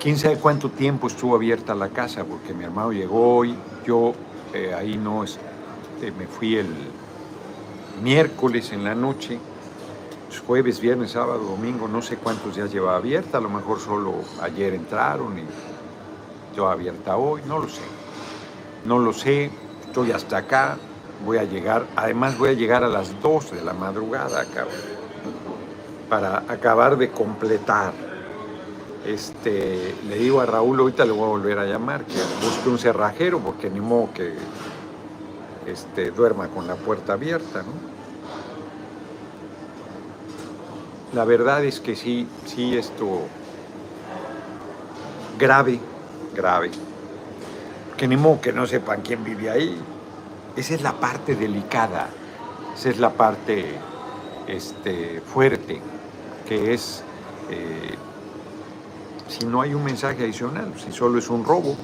¿Quién 0.00 0.18
sabe 0.18 0.36
cuánto 0.36 0.68
tiempo 0.70 1.06
estuvo 1.06 1.34
abierta 1.36 1.74
la 1.74 1.88
casa? 1.88 2.24
Porque 2.24 2.52
mi 2.52 2.64
hermano 2.64 2.92
llegó 2.92 3.38
hoy, 3.38 3.56
yo 3.86 4.14
eh, 4.52 4.74
ahí 4.74 4.96
no, 4.96 5.24
este, 5.24 6.12
me 6.18 6.26
fui 6.26 6.56
el 6.56 6.68
miércoles 8.02 8.72
en 8.72 8.84
la 8.84 8.94
noche, 8.94 9.38
jueves, 10.40 10.80
viernes, 10.80 11.12
sábado, 11.12 11.38
domingo, 11.40 11.88
no 11.88 12.02
sé 12.02 12.16
cuántos 12.16 12.56
días 12.56 12.72
lleva 12.72 12.96
abierta, 12.96 13.38
a 13.38 13.40
lo 13.40 13.48
mejor 13.48 13.80
solo 13.80 14.14
ayer 14.42 14.74
entraron 14.74 15.38
y 15.38 15.44
yo 16.56 16.68
abierta 16.68 17.16
hoy, 17.16 17.42
no 17.46 17.58
lo 17.58 17.68
sé. 17.68 17.82
No 18.84 18.98
lo 18.98 19.12
sé, 19.12 19.50
estoy 19.84 20.12
hasta 20.12 20.38
acá, 20.38 20.78
voy 21.24 21.38
a 21.38 21.44
llegar, 21.44 21.86
además 21.96 22.38
voy 22.38 22.50
a 22.50 22.52
llegar 22.52 22.84
a 22.84 22.88
las 22.88 23.20
2 23.20 23.52
de 23.52 23.62
la 23.62 23.72
madrugada 23.72 24.40
acá, 24.40 24.66
para 26.08 26.44
acabar 26.48 26.96
de 26.96 27.10
completar. 27.10 27.92
Este, 29.04 29.94
le 30.08 30.16
digo 30.16 30.40
a 30.40 30.46
Raúl, 30.46 30.80
ahorita 30.80 31.04
le 31.04 31.12
voy 31.12 31.24
a 31.24 31.28
volver 31.28 31.58
a 31.58 31.64
llamar, 31.64 32.04
que 32.04 32.18
busque 32.44 32.68
un 32.68 32.78
cerrajero, 32.78 33.38
porque 33.38 33.70
ni 33.70 33.80
modo 33.80 34.10
que 34.12 34.34
este, 35.66 36.10
duerma 36.10 36.48
con 36.48 36.66
la 36.66 36.74
puerta 36.74 37.12
abierta, 37.14 37.62
¿no? 37.62 37.95
La 41.12 41.24
verdad 41.24 41.64
es 41.64 41.80
que 41.80 41.96
sí, 41.96 42.26
sí, 42.46 42.76
esto 42.76 43.22
grave, 45.38 45.78
grave. 46.34 46.70
Que 47.96 48.08
ni 48.08 48.16
modo 48.16 48.40
que 48.40 48.52
no 48.52 48.66
sepan 48.66 49.02
quién 49.02 49.24
vive 49.24 49.50
ahí. 49.50 49.80
Esa 50.56 50.74
es 50.74 50.82
la 50.82 50.92
parte 50.92 51.34
delicada. 51.34 52.08
Esa 52.74 52.90
es 52.90 52.98
la 52.98 53.10
parte 53.10 53.78
este, 54.46 55.20
fuerte, 55.22 55.80
que 56.46 56.74
es 56.74 57.02
eh, 57.50 57.94
si 59.28 59.46
no 59.46 59.60
hay 59.60 59.74
un 59.74 59.84
mensaje 59.84 60.22
adicional, 60.24 60.74
si 60.78 60.92
solo 60.92 61.18
es 61.18 61.28
un 61.28 61.44
robo. 61.44 61.76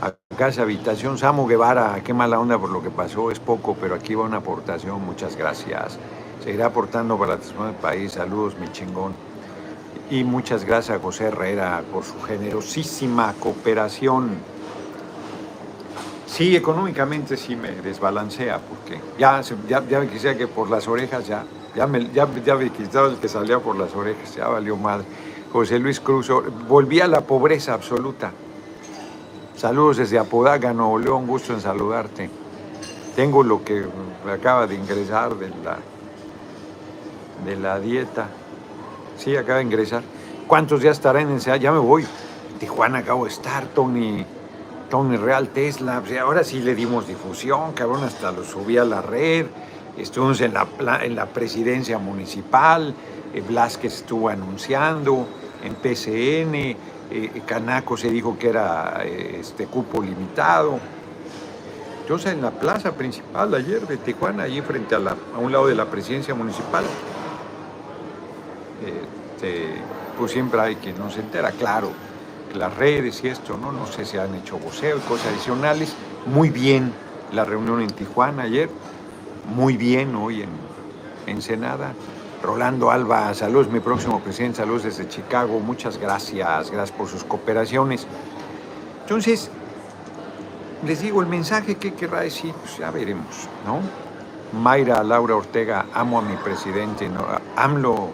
Acá 0.00 0.48
es 0.48 0.58
habitación, 0.58 1.16
Samo 1.16 1.46
Guevara, 1.46 2.02
qué 2.04 2.12
mala 2.12 2.38
onda 2.40 2.58
por 2.58 2.70
lo 2.70 2.82
que 2.82 2.90
pasó, 2.90 3.30
es 3.30 3.38
poco, 3.40 3.76
pero 3.80 3.94
aquí 3.94 4.14
va 4.14 4.24
una 4.24 4.38
aportación, 4.38 5.02
muchas 5.04 5.36
gracias. 5.36 5.98
Seguirá 6.44 6.66
aportando 6.66 7.16
para 7.16 7.34
el 7.34 7.74
país, 7.80 8.12
saludos 8.12 8.58
mi 8.58 8.70
chingón. 8.70 9.14
Y 10.10 10.24
muchas 10.24 10.66
gracias 10.66 10.98
a 10.98 11.00
José 11.00 11.24
Herrera 11.24 11.82
por 11.90 12.04
su 12.04 12.20
generosísima 12.20 13.32
cooperación. 13.40 14.32
Sí, 16.26 16.54
económicamente 16.54 17.38
sí 17.38 17.56
me 17.56 17.70
desbalancea, 17.70 18.58
porque 18.58 19.00
ya, 19.18 19.40
ya, 19.66 19.82
ya 19.88 20.00
me 20.00 20.08
quisiera 20.08 20.36
que 20.36 20.46
por 20.46 20.68
las 20.68 20.86
orejas 20.86 21.26
ya, 21.26 21.44
ya 21.74 21.86
me, 21.86 22.10
ya, 22.10 22.28
ya 22.44 22.56
me 22.56 22.68
quitaba 22.68 23.08
el 23.08 23.16
que 23.16 23.28
salía 23.28 23.58
por 23.58 23.76
las 23.76 23.94
orejas, 23.94 24.34
ya 24.34 24.46
valió 24.46 24.76
madre. 24.76 25.06
José 25.50 25.78
Luis 25.78 25.98
Cruz, 25.98 26.30
volví 26.68 27.00
a 27.00 27.08
la 27.08 27.22
pobreza 27.22 27.72
absoluta. 27.72 28.32
Saludos 29.56 29.96
desde 29.96 30.18
Apodaca, 30.18 30.74
Nuevo 30.74 30.98
León, 30.98 31.26
gusto 31.26 31.54
en 31.54 31.62
saludarte. 31.62 32.28
Tengo 33.16 33.42
lo 33.42 33.64
que 33.64 33.86
acaba 34.30 34.66
de 34.66 34.74
ingresar 34.74 35.36
de 35.36 35.48
la, 35.64 35.78
de 37.44 37.56
la 37.56 37.78
dieta. 37.80 38.28
Sí, 39.16 39.36
acaba 39.36 39.58
de 39.58 39.64
ingresar. 39.64 40.02
¿Cuántos 40.46 40.80
días 40.80 40.96
estará 40.96 41.20
en 41.20 41.30
enseñanza? 41.30 41.62
Ya 41.62 41.72
me 41.72 41.78
voy. 41.78 42.04
Tijuana 42.58 42.98
acabo 42.98 43.24
de 43.24 43.30
estar, 43.30 43.66
Tony, 43.68 44.24
Tony 44.90 45.16
Real 45.16 45.48
Tesla. 45.48 46.02
ahora 46.20 46.44
sí 46.44 46.60
le 46.60 46.74
dimos 46.74 47.06
difusión, 47.06 47.72
cabrón, 47.72 48.04
hasta 48.04 48.30
lo 48.32 48.44
subí 48.44 48.78
a 48.78 48.84
la 48.84 49.02
red. 49.02 49.46
Estuvimos 49.96 50.40
en 50.40 50.54
la, 50.54 50.66
en 51.02 51.16
la 51.16 51.26
presidencia 51.26 51.98
municipal. 51.98 52.94
Eh, 53.32 53.40
Blasquez 53.40 53.94
estuvo 53.94 54.28
anunciando 54.28 55.26
en 55.64 55.74
PCN, 55.74 56.76
eh, 57.10 57.42
Canaco 57.46 57.96
se 57.96 58.10
dijo 58.10 58.38
que 58.38 58.48
era 58.48 59.00
eh, 59.04 59.38
este 59.40 59.66
cupo 59.66 60.02
limitado. 60.02 60.78
Sé, 62.18 62.30
en 62.30 62.42
la 62.42 62.50
plaza 62.50 62.92
principal 62.92 63.52
ayer 63.54 63.86
de 63.86 63.96
Tijuana, 63.96 64.44
allí 64.44 64.60
frente 64.60 64.94
a, 64.94 64.98
la, 64.98 65.16
a 65.34 65.38
un 65.38 65.50
lado 65.50 65.66
de 65.66 65.74
la 65.74 65.86
presidencia 65.86 66.34
municipal, 66.34 66.84
este, 68.80 69.74
pues 70.18 70.32
siempre 70.32 70.60
hay 70.60 70.76
quien 70.76 70.98
no 70.98 71.10
se 71.10 71.20
entera, 71.20 71.50
claro, 71.52 71.90
las 72.54 72.74
redes 72.76 73.22
y 73.24 73.28
esto, 73.28 73.58
¿no? 73.58 73.72
No 73.72 73.86
sé 73.86 74.04
si 74.04 74.16
han 74.16 74.34
hecho 74.34 74.58
voceo 74.58 74.98
y 74.98 75.00
cosas 75.00 75.28
adicionales. 75.28 75.94
Muy 76.26 76.50
bien 76.50 76.92
la 77.32 77.44
reunión 77.44 77.80
en 77.82 77.90
Tijuana 77.90 78.44
ayer, 78.44 78.70
muy 79.54 79.76
bien 79.76 80.14
hoy 80.14 80.42
en 80.42 80.50
Ensenada. 81.26 81.92
Rolando 82.42 82.90
Alba, 82.90 83.32
saludos, 83.34 83.70
mi 83.70 83.80
próximo 83.80 84.20
presidente, 84.20 84.58
saludos 84.58 84.84
desde 84.84 85.08
Chicago, 85.08 85.60
muchas 85.60 85.98
gracias, 85.98 86.70
gracias 86.70 86.92
por 86.92 87.08
sus 87.08 87.24
cooperaciones. 87.24 88.06
Entonces, 89.02 89.50
les 90.86 91.00
digo, 91.00 91.22
el 91.22 91.26
mensaje 91.26 91.76
que 91.76 91.94
querrá 91.94 92.20
decir, 92.20 92.52
pues 92.54 92.76
ya 92.76 92.90
veremos, 92.90 93.48
¿no? 93.66 93.80
Mayra 94.60 95.02
Laura 95.02 95.36
Ortega, 95.36 95.86
amo 95.94 96.18
a 96.18 96.22
mi 96.22 96.36
presidente, 96.36 97.08
no, 97.08 97.24
AMLO, 97.56 98.10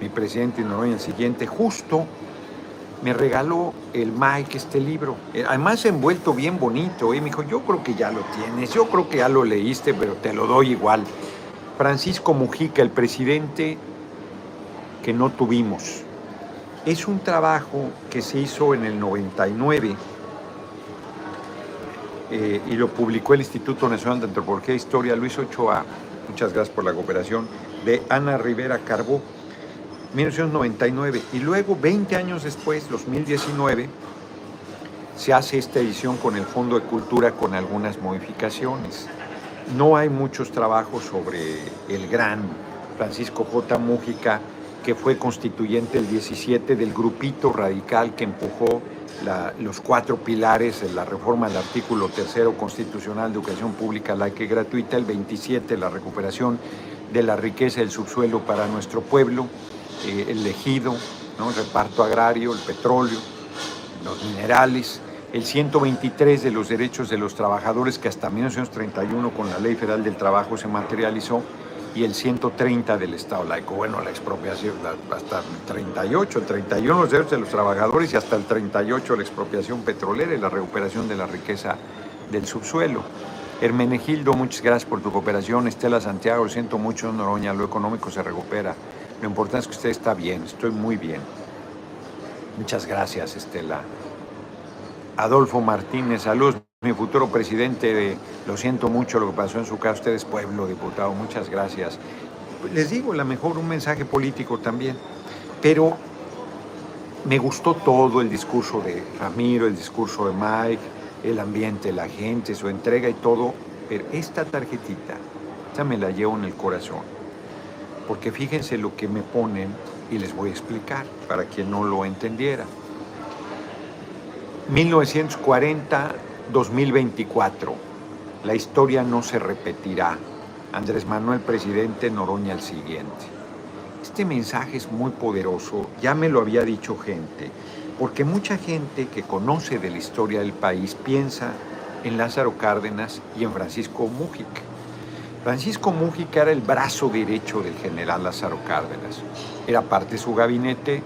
mi 0.00 0.08
presidente 0.08 0.62
Noroña, 0.62 0.94
el 0.94 1.00
siguiente, 1.00 1.46
justo 1.46 2.06
me 3.02 3.12
regaló 3.12 3.72
el 3.92 4.12
Mike 4.12 4.56
este 4.56 4.80
libro, 4.80 5.16
eh, 5.32 5.44
además 5.46 5.84
envuelto 5.84 6.34
bien 6.34 6.58
bonito, 6.58 7.14
y 7.14 7.20
me 7.20 7.26
dijo, 7.26 7.42
yo 7.44 7.60
creo 7.62 7.82
que 7.82 7.94
ya 7.94 8.10
lo 8.10 8.20
tienes, 8.36 8.72
yo 8.74 8.88
creo 8.88 9.08
que 9.08 9.18
ya 9.18 9.28
lo 9.28 9.44
leíste, 9.44 9.94
pero 9.94 10.14
te 10.14 10.32
lo 10.32 10.46
doy 10.46 10.70
igual. 10.70 11.04
Francisco 11.76 12.34
Mujica, 12.34 12.82
el 12.82 12.90
presidente 12.90 13.78
que 15.02 15.12
no 15.12 15.30
tuvimos. 15.30 16.02
Es 16.84 17.06
un 17.06 17.20
trabajo 17.20 17.90
que 18.10 18.20
se 18.20 18.40
hizo 18.40 18.74
en 18.74 18.84
el 18.84 18.98
99 18.98 19.94
eh, 22.30 22.60
y 22.68 22.72
lo 22.72 22.88
publicó 22.88 23.34
el 23.34 23.40
Instituto 23.40 23.88
Nacional 23.88 24.20
de 24.20 24.26
Antropología 24.26 24.74
e 24.74 24.76
Historia, 24.76 25.14
Luis 25.14 25.38
Ochoa, 25.38 25.84
muchas 26.28 26.52
gracias 26.52 26.74
por 26.74 26.84
la 26.84 26.92
cooperación, 26.92 27.46
de 27.84 28.02
Ana 28.08 28.38
Rivera 28.38 28.78
Carbó, 28.80 29.20
1999. 30.14 31.22
Y 31.32 31.38
luego, 31.40 31.76
20 31.80 32.16
años 32.16 32.44
después, 32.44 32.88
2019, 32.88 33.88
se 35.16 35.32
hace 35.32 35.58
esta 35.58 35.80
edición 35.80 36.16
con 36.16 36.36
el 36.36 36.44
Fondo 36.44 36.78
de 36.78 36.86
Cultura 36.86 37.32
con 37.32 37.54
algunas 37.54 38.00
modificaciones. 38.00 39.06
No 39.76 39.96
hay 39.96 40.08
muchos 40.08 40.52
trabajos 40.52 41.04
sobre 41.04 41.58
el 41.88 42.08
gran 42.08 42.42
Francisco 42.96 43.44
J. 43.44 43.78
Mújica, 43.78 44.40
que 44.84 44.94
fue 44.94 45.18
constituyente 45.18 45.98
el 45.98 46.08
17 46.08 46.76
del 46.76 46.92
grupito 46.94 47.52
radical 47.52 48.14
que 48.14 48.24
empujó 48.24 48.80
los 49.60 49.80
cuatro 49.80 50.16
pilares 50.16 50.80
de 50.82 50.92
la 50.92 51.04
reforma 51.04 51.48
del 51.48 51.58
artículo 51.58 52.08
tercero 52.08 52.56
constitucional 52.56 53.32
de 53.32 53.38
educación 53.38 53.72
pública 53.72 54.14
laica 54.14 54.44
y 54.44 54.46
gratuita, 54.46 54.96
el 54.96 55.04
27 55.04 55.76
la 55.76 55.90
recuperación 55.90 56.58
de 57.12 57.22
la 57.22 57.36
riqueza 57.36 57.80
del 57.80 57.90
subsuelo 57.90 58.40
para 58.40 58.66
nuestro 58.66 59.00
pueblo, 59.00 59.46
eh, 60.06 60.26
el 60.28 60.46
ejido, 60.46 60.94
el 60.94 61.54
reparto 61.54 62.02
agrario, 62.02 62.52
el 62.52 62.58
petróleo, 62.58 63.18
los 64.04 64.22
minerales, 64.24 65.00
el 65.32 65.44
123 65.44 66.42
de 66.42 66.50
los 66.50 66.68
derechos 66.68 67.08
de 67.10 67.18
los 67.18 67.34
trabajadores 67.34 67.98
que 67.98 68.08
hasta 68.08 68.30
1931 68.30 69.30
con 69.30 69.50
la 69.50 69.58
Ley 69.58 69.74
Federal 69.74 70.02
del 70.02 70.16
Trabajo 70.16 70.56
se 70.56 70.68
materializó 70.68 71.42
y 71.94 72.04
el 72.04 72.14
130 72.14 72.96
del 72.96 73.14
Estado 73.14 73.44
laico. 73.44 73.74
Bueno, 73.74 74.00
la 74.00 74.10
expropiación 74.10 74.74
hasta 75.10 75.40
el 75.40 75.44
38, 75.66 76.38
el 76.38 76.46
31 76.46 77.00
los 77.00 77.10
derechos 77.10 77.32
de 77.32 77.38
los 77.38 77.48
trabajadores 77.48 78.12
y 78.12 78.16
hasta 78.16 78.36
el 78.36 78.44
38 78.44 79.16
la 79.16 79.22
expropiación 79.22 79.82
petrolera 79.82 80.34
y 80.34 80.38
la 80.38 80.48
recuperación 80.48 81.08
de 81.08 81.16
la 81.16 81.26
riqueza 81.26 81.76
del 82.30 82.46
subsuelo. 82.46 83.02
Hermenegildo, 83.60 84.34
muchas 84.34 84.62
gracias 84.62 84.88
por 84.88 85.00
tu 85.00 85.10
cooperación. 85.10 85.66
Estela 85.66 86.00
Santiago, 86.00 86.44
lo 86.44 86.50
siento 86.50 86.78
mucho, 86.78 87.12
Noroña, 87.12 87.52
lo 87.52 87.64
económico 87.64 88.10
se 88.10 88.22
recupera. 88.22 88.74
Lo 89.20 89.28
importante 89.28 89.58
es 89.58 89.66
que 89.66 89.76
usted 89.76 89.90
está 89.90 90.14
bien, 90.14 90.44
estoy 90.44 90.70
muy 90.70 90.96
bien. 90.96 91.20
Muchas 92.56 92.86
gracias, 92.86 93.36
Estela. 93.36 93.82
Adolfo 95.16 95.60
Martínez, 95.60 96.22
saludos, 96.22 96.56
mi 96.80 96.92
futuro 96.92 97.26
presidente. 97.28 97.92
De, 97.92 98.16
lo 98.46 98.56
siento 98.56 98.88
mucho 98.88 99.18
lo 99.18 99.30
que 99.30 99.36
pasó 99.36 99.58
en 99.58 99.66
su 99.66 99.78
casa. 99.78 99.94
Usted 99.94 100.12
es 100.12 100.24
pueblo, 100.24 100.68
diputado, 100.68 101.12
muchas 101.12 101.50
gracias. 101.50 101.98
Les 102.72 102.90
digo, 102.90 103.12
la 103.12 103.24
mejor 103.24 103.58
un 103.58 103.66
mensaje 103.66 104.04
político 104.04 104.58
también. 104.58 104.96
Pero 105.60 105.96
me 107.24 107.38
gustó 107.38 107.74
todo 107.74 108.20
el 108.20 108.30
discurso 108.30 108.80
de 108.80 109.02
Ramiro, 109.18 109.66
el 109.66 109.74
discurso 109.74 110.28
de 110.28 110.34
Mike, 110.34 110.82
el 111.24 111.40
ambiente, 111.40 111.92
la 111.92 112.08
gente, 112.08 112.54
su 112.54 112.68
entrega 112.68 113.08
y 113.08 113.14
todo. 113.14 113.54
Pero 113.88 114.04
esta 114.12 114.44
tarjetita, 114.44 115.16
esta 115.72 115.82
me 115.82 115.98
la 115.98 116.12
llevo 116.12 116.36
en 116.36 116.44
el 116.44 116.54
corazón. 116.54 117.17
Porque 118.08 118.32
fíjense 118.32 118.78
lo 118.78 118.96
que 118.96 119.06
me 119.06 119.22
ponen 119.22 119.68
y 120.10 120.18
les 120.18 120.34
voy 120.34 120.48
a 120.48 120.52
explicar 120.52 121.06
para 121.28 121.44
quien 121.44 121.70
no 121.70 121.84
lo 121.84 122.04
entendiera. 122.04 122.64
1940-2024. 124.72 127.72
La 128.44 128.54
historia 128.54 129.02
no 129.02 129.22
se 129.22 129.38
repetirá. 129.38 130.18
Andrés 130.72 131.06
Manuel 131.06 131.40
presidente, 131.40 132.10
Noroña 132.10 132.54
el 132.54 132.60
siguiente. 132.60 133.26
Este 134.02 134.24
mensaje 134.24 134.76
es 134.76 134.92
muy 134.92 135.10
poderoso, 135.10 135.88
ya 136.00 136.14
me 136.14 136.28
lo 136.28 136.40
había 136.40 136.62
dicho 136.62 136.96
gente, 136.96 137.50
porque 137.98 138.24
mucha 138.24 138.56
gente 138.56 139.08
que 139.08 139.22
conoce 139.22 139.78
de 139.78 139.90
la 139.90 139.98
historia 139.98 140.40
del 140.40 140.52
país 140.52 140.94
piensa 140.94 141.52
en 142.04 142.16
Lázaro 142.16 142.56
Cárdenas 142.56 143.20
y 143.38 143.44
en 143.44 143.52
Francisco 143.52 144.06
Mújica. 144.06 144.67
Francisco 145.44 145.92
Mújica 145.92 146.42
era 146.42 146.50
el 146.50 146.60
brazo 146.60 147.08
derecho 147.08 147.60
del 147.60 147.74
general 147.76 148.24
Lázaro 148.24 148.58
Cárdenas. 148.66 149.22
Era 149.66 149.82
parte 149.82 150.12
de 150.12 150.18
su 150.18 150.34
gabinete, 150.34 151.02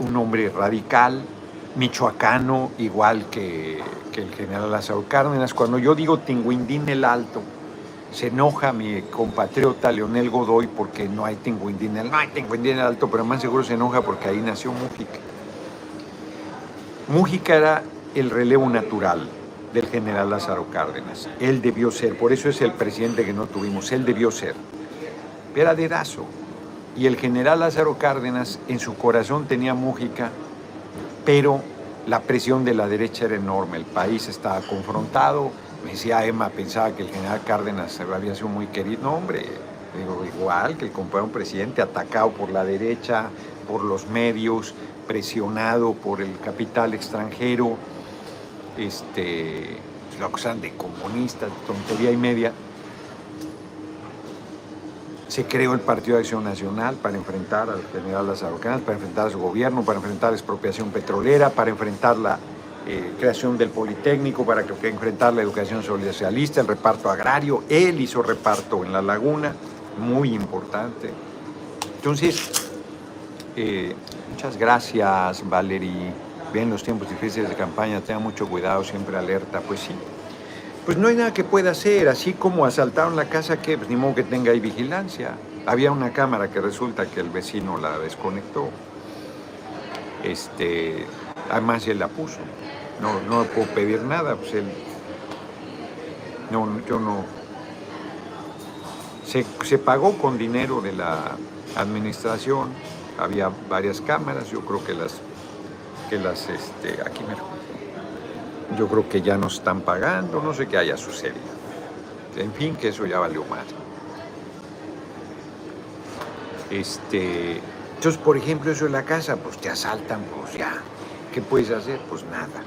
un 0.00 0.14
hombre 0.16 0.50
radical, 0.50 1.22
michoacano, 1.76 2.72
igual 2.78 3.26
que, 3.30 3.80
el 4.14 4.34
general 4.34 4.70
Lázaro 4.70 5.06
Cárdenas. 5.08 5.54
Cuando 5.54 5.78
yo 5.78 5.94
digo 5.94 6.18
Tinguindín 6.18 6.88
el 6.90 7.04
Alto, 7.04 7.42
se 8.12 8.26
enoja 8.26 8.74
mi 8.74 9.00
compatriota 9.02 9.90
Leonel 9.90 10.28
Godoy 10.28 10.66
porque 10.66 11.08
no 11.08 11.24
hay 11.24 11.36
Tinguindín 11.36 11.96
el, 11.96 12.10
no 12.10 12.18
hay 12.18 12.28
Tinguindín 12.28 12.72
el 12.72 12.80
Alto, 12.80 13.10
pero 13.10 13.24
más 13.24 13.40
seguro 13.40 13.64
se 13.64 13.74
enoja 13.74 14.02
porque 14.02 14.28
ahí 14.28 14.38
nació 14.38 14.72
Mújica. 14.72 15.18
Mújica 17.08 17.56
era 17.56 17.82
el 18.14 18.28
relevo 18.28 18.68
natural 18.68 19.26
del 19.72 19.86
general 19.86 20.30
Lázaro 20.30 20.66
Cárdenas. 20.70 21.28
Él 21.40 21.62
debió 21.62 21.90
ser, 21.90 22.16
por 22.18 22.32
eso 22.32 22.48
es 22.48 22.60
el 22.60 22.72
presidente 22.72 23.24
que 23.24 23.32
no 23.32 23.46
tuvimos, 23.46 23.92
él 23.92 24.04
debió 24.04 24.30
ser. 24.30 24.54
Era 25.54 25.74
dedazo. 25.74 26.26
Y 26.96 27.06
el 27.06 27.16
general 27.16 27.60
Lázaro 27.60 27.96
Cárdenas 27.96 28.58
en 28.68 28.78
su 28.78 28.94
corazón 28.94 29.46
tenía 29.46 29.72
Mújica 29.72 30.30
pero 31.24 31.60
la 32.06 32.20
presión 32.20 32.64
de 32.64 32.74
la 32.74 32.88
derecha 32.88 33.26
era 33.26 33.36
enorme, 33.36 33.76
el 33.76 33.84
país 33.84 34.28
estaba 34.28 34.60
confrontado, 34.60 35.50
Me 35.84 35.92
decía 35.92 36.24
Emma, 36.24 36.48
pensaba 36.48 36.92
que 36.92 37.02
el 37.02 37.08
general 37.08 37.40
Cárdenas 37.44 38.00
había 38.00 38.36
sido 38.36 38.48
muy 38.48 38.68
querido. 38.68 39.02
No, 39.02 39.14
hombre, 39.14 39.44
digo, 39.96 40.24
igual 40.24 40.76
que 40.76 40.84
el 40.84 40.92
compañero 40.92 41.32
presidente, 41.32 41.82
atacado 41.82 42.30
por 42.30 42.50
la 42.50 42.64
derecha, 42.64 43.30
por 43.66 43.82
los 43.82 44.06
medios, 44.06 44.74
presionado 45.08 45.92
por 45.94 46.22
el 46.22 46.38
capital 46.38 46.94
extranjero, 46.94 47.76
este, 48.78 49.76
lo 50.18 50.26
acusan 50.26 50.60
de 50.60 50.72
comunista, 50.76 51.46
tontería 51.66 52.10
y 52.10 52.16
media. 52.16 52.52
Se 55.28 55.46
creó 55.46 55.72
el 55.72 55.80
Partido 55.80 56.16
de 56.16 56.22
Acción 56.22 56.44
Nacional 56.44 56.96
para 56.96 57.16
enfrentar 57.16 57.70
al 57.70 57.82
general 57.92 58.26
Lázaro 58.26 58.56
Cárdenas, 58.56 58.82
para 58.82 58.98
enfrentar 58.98 59.26
a 59.28 59.30
su 59.30 59.38
gobierno, 59.38 59.82
para 59.82 59.98
enfrentar 59.98 60.30
la 60.30 60.36
expropiación 60.36 60.90
petrolera, 60.90 61.50
para 61.50 61.70
enfrentar 61.70 62.18
la 62.18 62.38
eh, 62.86 63.12
creación 63.18 63.56
del 63.56 63.70
Politécnico, 63.70 64.44
para 64.44 64.64
que, 64.64 64.88
enfrentar 64.88 65.32
la 65.32 65.42
educación 65.42 65.82
socialista, 65.82 66.60
el 66.60 66.66
reparto 66.66 67.10
agrario. 67.10 67.64
Él 67.68 68.00
hizo 68.00 68.22
reparto 68.22 68.84
en 68.84 68.92
la 68.92 69.00
laguna, 69.00 69.54
muy 69.98 70.34
importante. 70.34 71.10
Entonces, 71.96 72.50
eh, 73.56 73.94
muchas 74.32 74.56
gracias, 74.56 75.48
Valerie. 75.48 76.31
Ven 76.52 76.70
los 76.70 76.82
tiempos 76.82 77.08
difíciles 77.08 77.48
de 77.48 77.54
campaña, 77.54 78.00
tenga 78.00 78.20
mucho 78.20 78.46
cuidado, 78.46 78.84
siempre 78.84 79.16
alerta. 79.16 79.60
Pues 79.60 79.80
sí, 79.80 79.94
pues 80.84 80.98
no 80.98 81.08
hay 81.08 81.16
nada 81.16 81.32
que 81.32 81.44
pueda 81.44 81.70
hacer, 81.70 82.08
así 82.08 82.32
como 82.32 82.66
asaltaron 82.66 83.16
la 83.16 83.26
casa, 83.26 83.62
que 83.62 83.78
pues 83.78 83.88
ni 83.88 83.96
modo 83.96 84.16
que 84.16 84.22
tenga 84.22 84.52
ahí 84.52 84.60
vigilancia. 84.60 85.36
Había 85.64 85.92
una 85.92 86.12
cámara 86.12 86.50
que 86.50 86.60
resulta 86.60 87.06
que 87.06 87.20
el 87.20 87.30
vecino 87.30 87.78
la 87.78 87.98
desconectó. 87.98 88.68
Este, 90.24 91.06
además 91.50 91.86
él 91.86 92.00
la 92.00 92.08
puso. 92.08 92.38
No, 93.00 93.20
no 93.22 93.44
puedo 93.44 93.68
pedir 93.68 94.02
nada, 94.02 94.34
pues 94.36 94.54
él. 94.54 94.64
No, 96.50 96.80
yo 96.86 96.98
no. 96.98 97.24
Se, 99.24 99.46
se 99.64 99.78
pagó 99.78 100.18
con 100.18 100.36
dinero 100.36 100.80
de 100.80 100.92
la 100.92 101.36
administración. 101.76 102.70
Había 103.18 103.50
varias 103.70 104.00
cámaras, 104.00 104.50
yo 104.50 104.62
creo 104.62 104.84
que 104.84 104.94
las, 104.94 105.20
este, 106.12 107.00
aquí 107.04 107.24
me 107.24 107.34
yo 108.76 108.86
creo 108.86 109.08
que 109.08 109.22
ya 109.22 109.36
nos 109.36 109.54
están 109.54 109.80
pagando, 109.80 110.42
no 110.42 110.52
sé 110.52 110.66
qué 110.66 110.76
haya 110.78 110.96
sucedido. 110.96 111.52
En 112.36 112.52
fin, 112.52 112.76
que 112.76 112.88
eso 112.88 113.06
ya 113.06 113.18
valió 113.18 113.44
mal. 113.44 113.64
Este, 116.70 117.60
entonces, 117.96 118.20
por 118.20 118.36
ejemplo, 118.36 118.70
eso 118.70 118.86
en 118.86 118.92
la 118.92 119.04
casa, 119.04 119.36
pues 119.36 119.58
te 119.58 119.68
asaltan, 119.68 120.22
pues 120.34 120.54
ya. 120.54 120.74
¿Qué 121.32 121.42
puedes 121.42 121.70
hacer? 121.70 121.98
Pues 122.08 122.24
nada. 122.24 122.62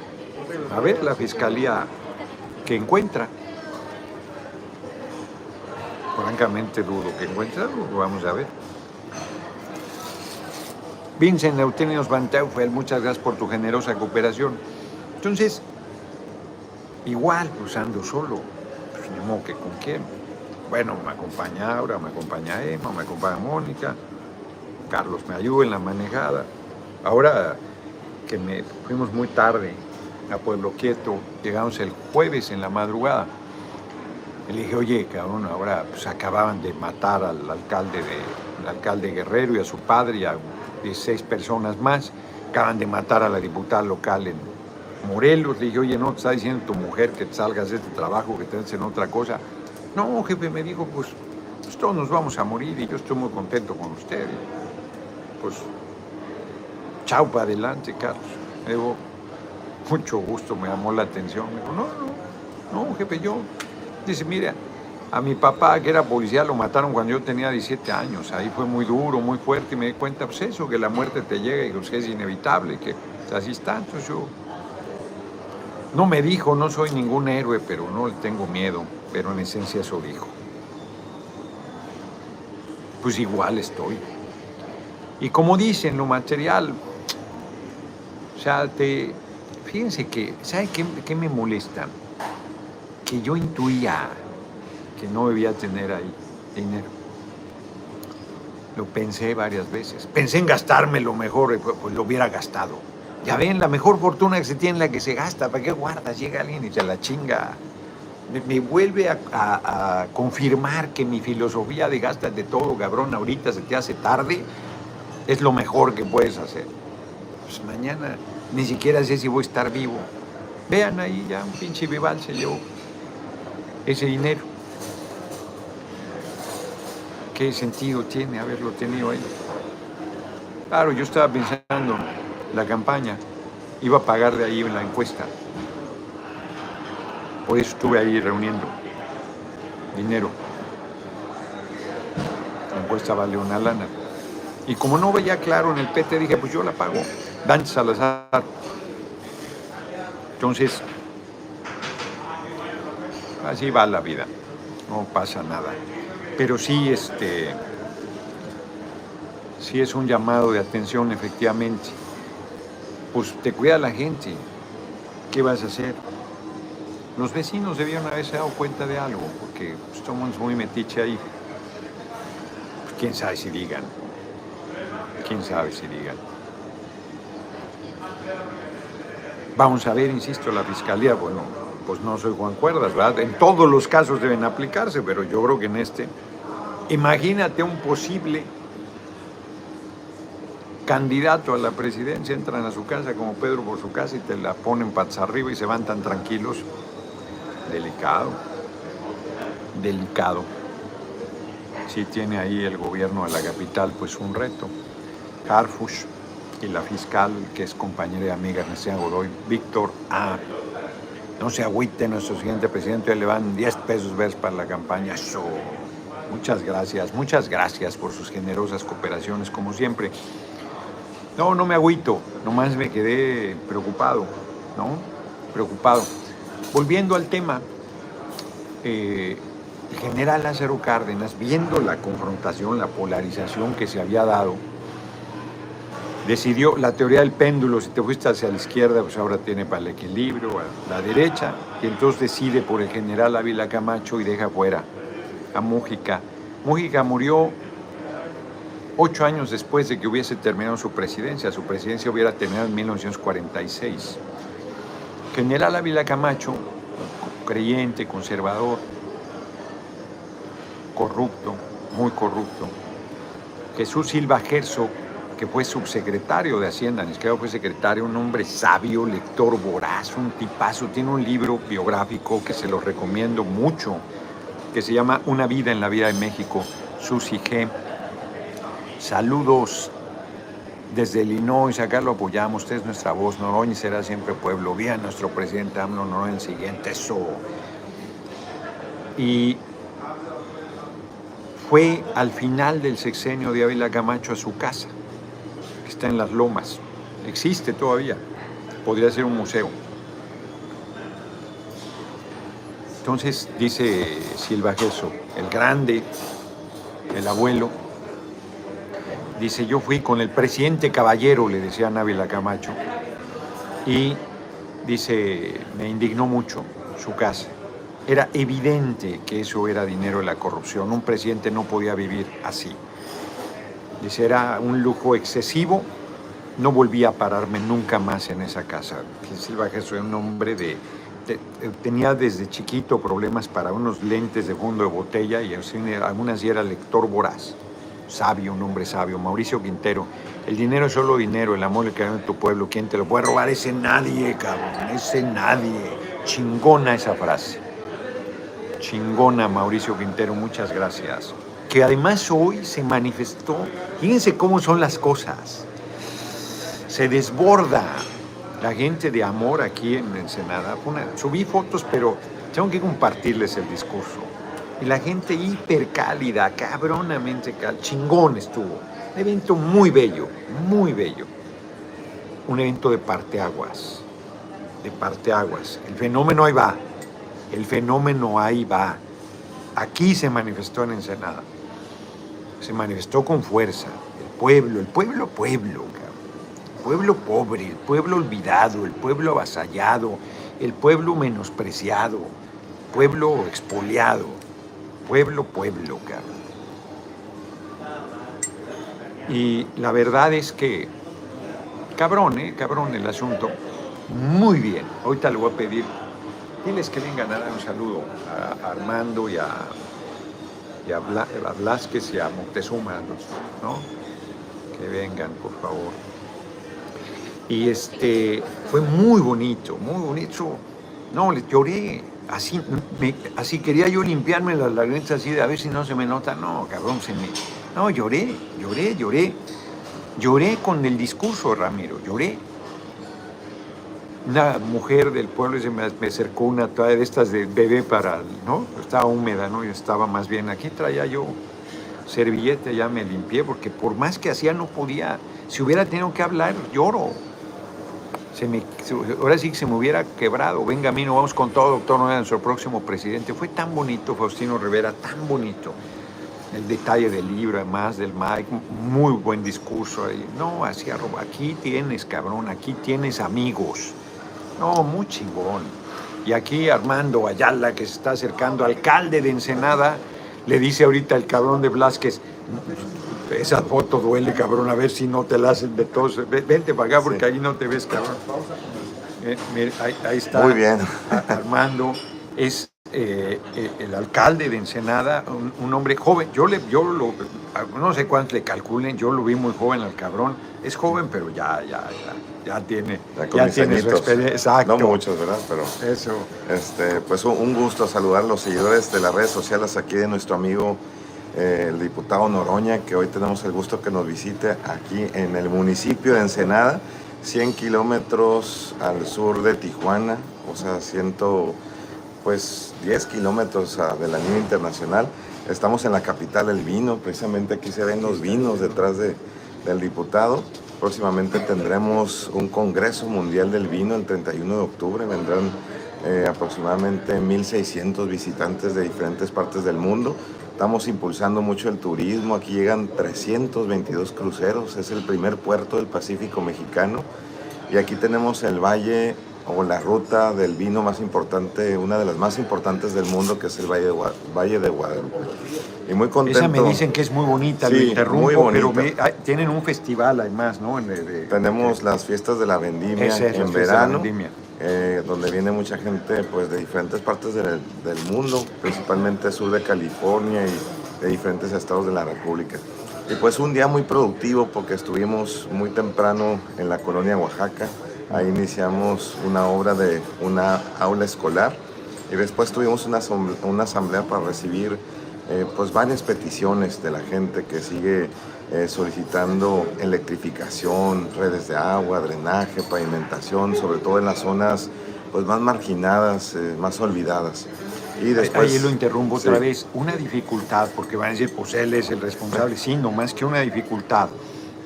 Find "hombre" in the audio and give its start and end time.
268.15-268.45, 330.13-330.55, 338.61-338.85, 485.73-485.95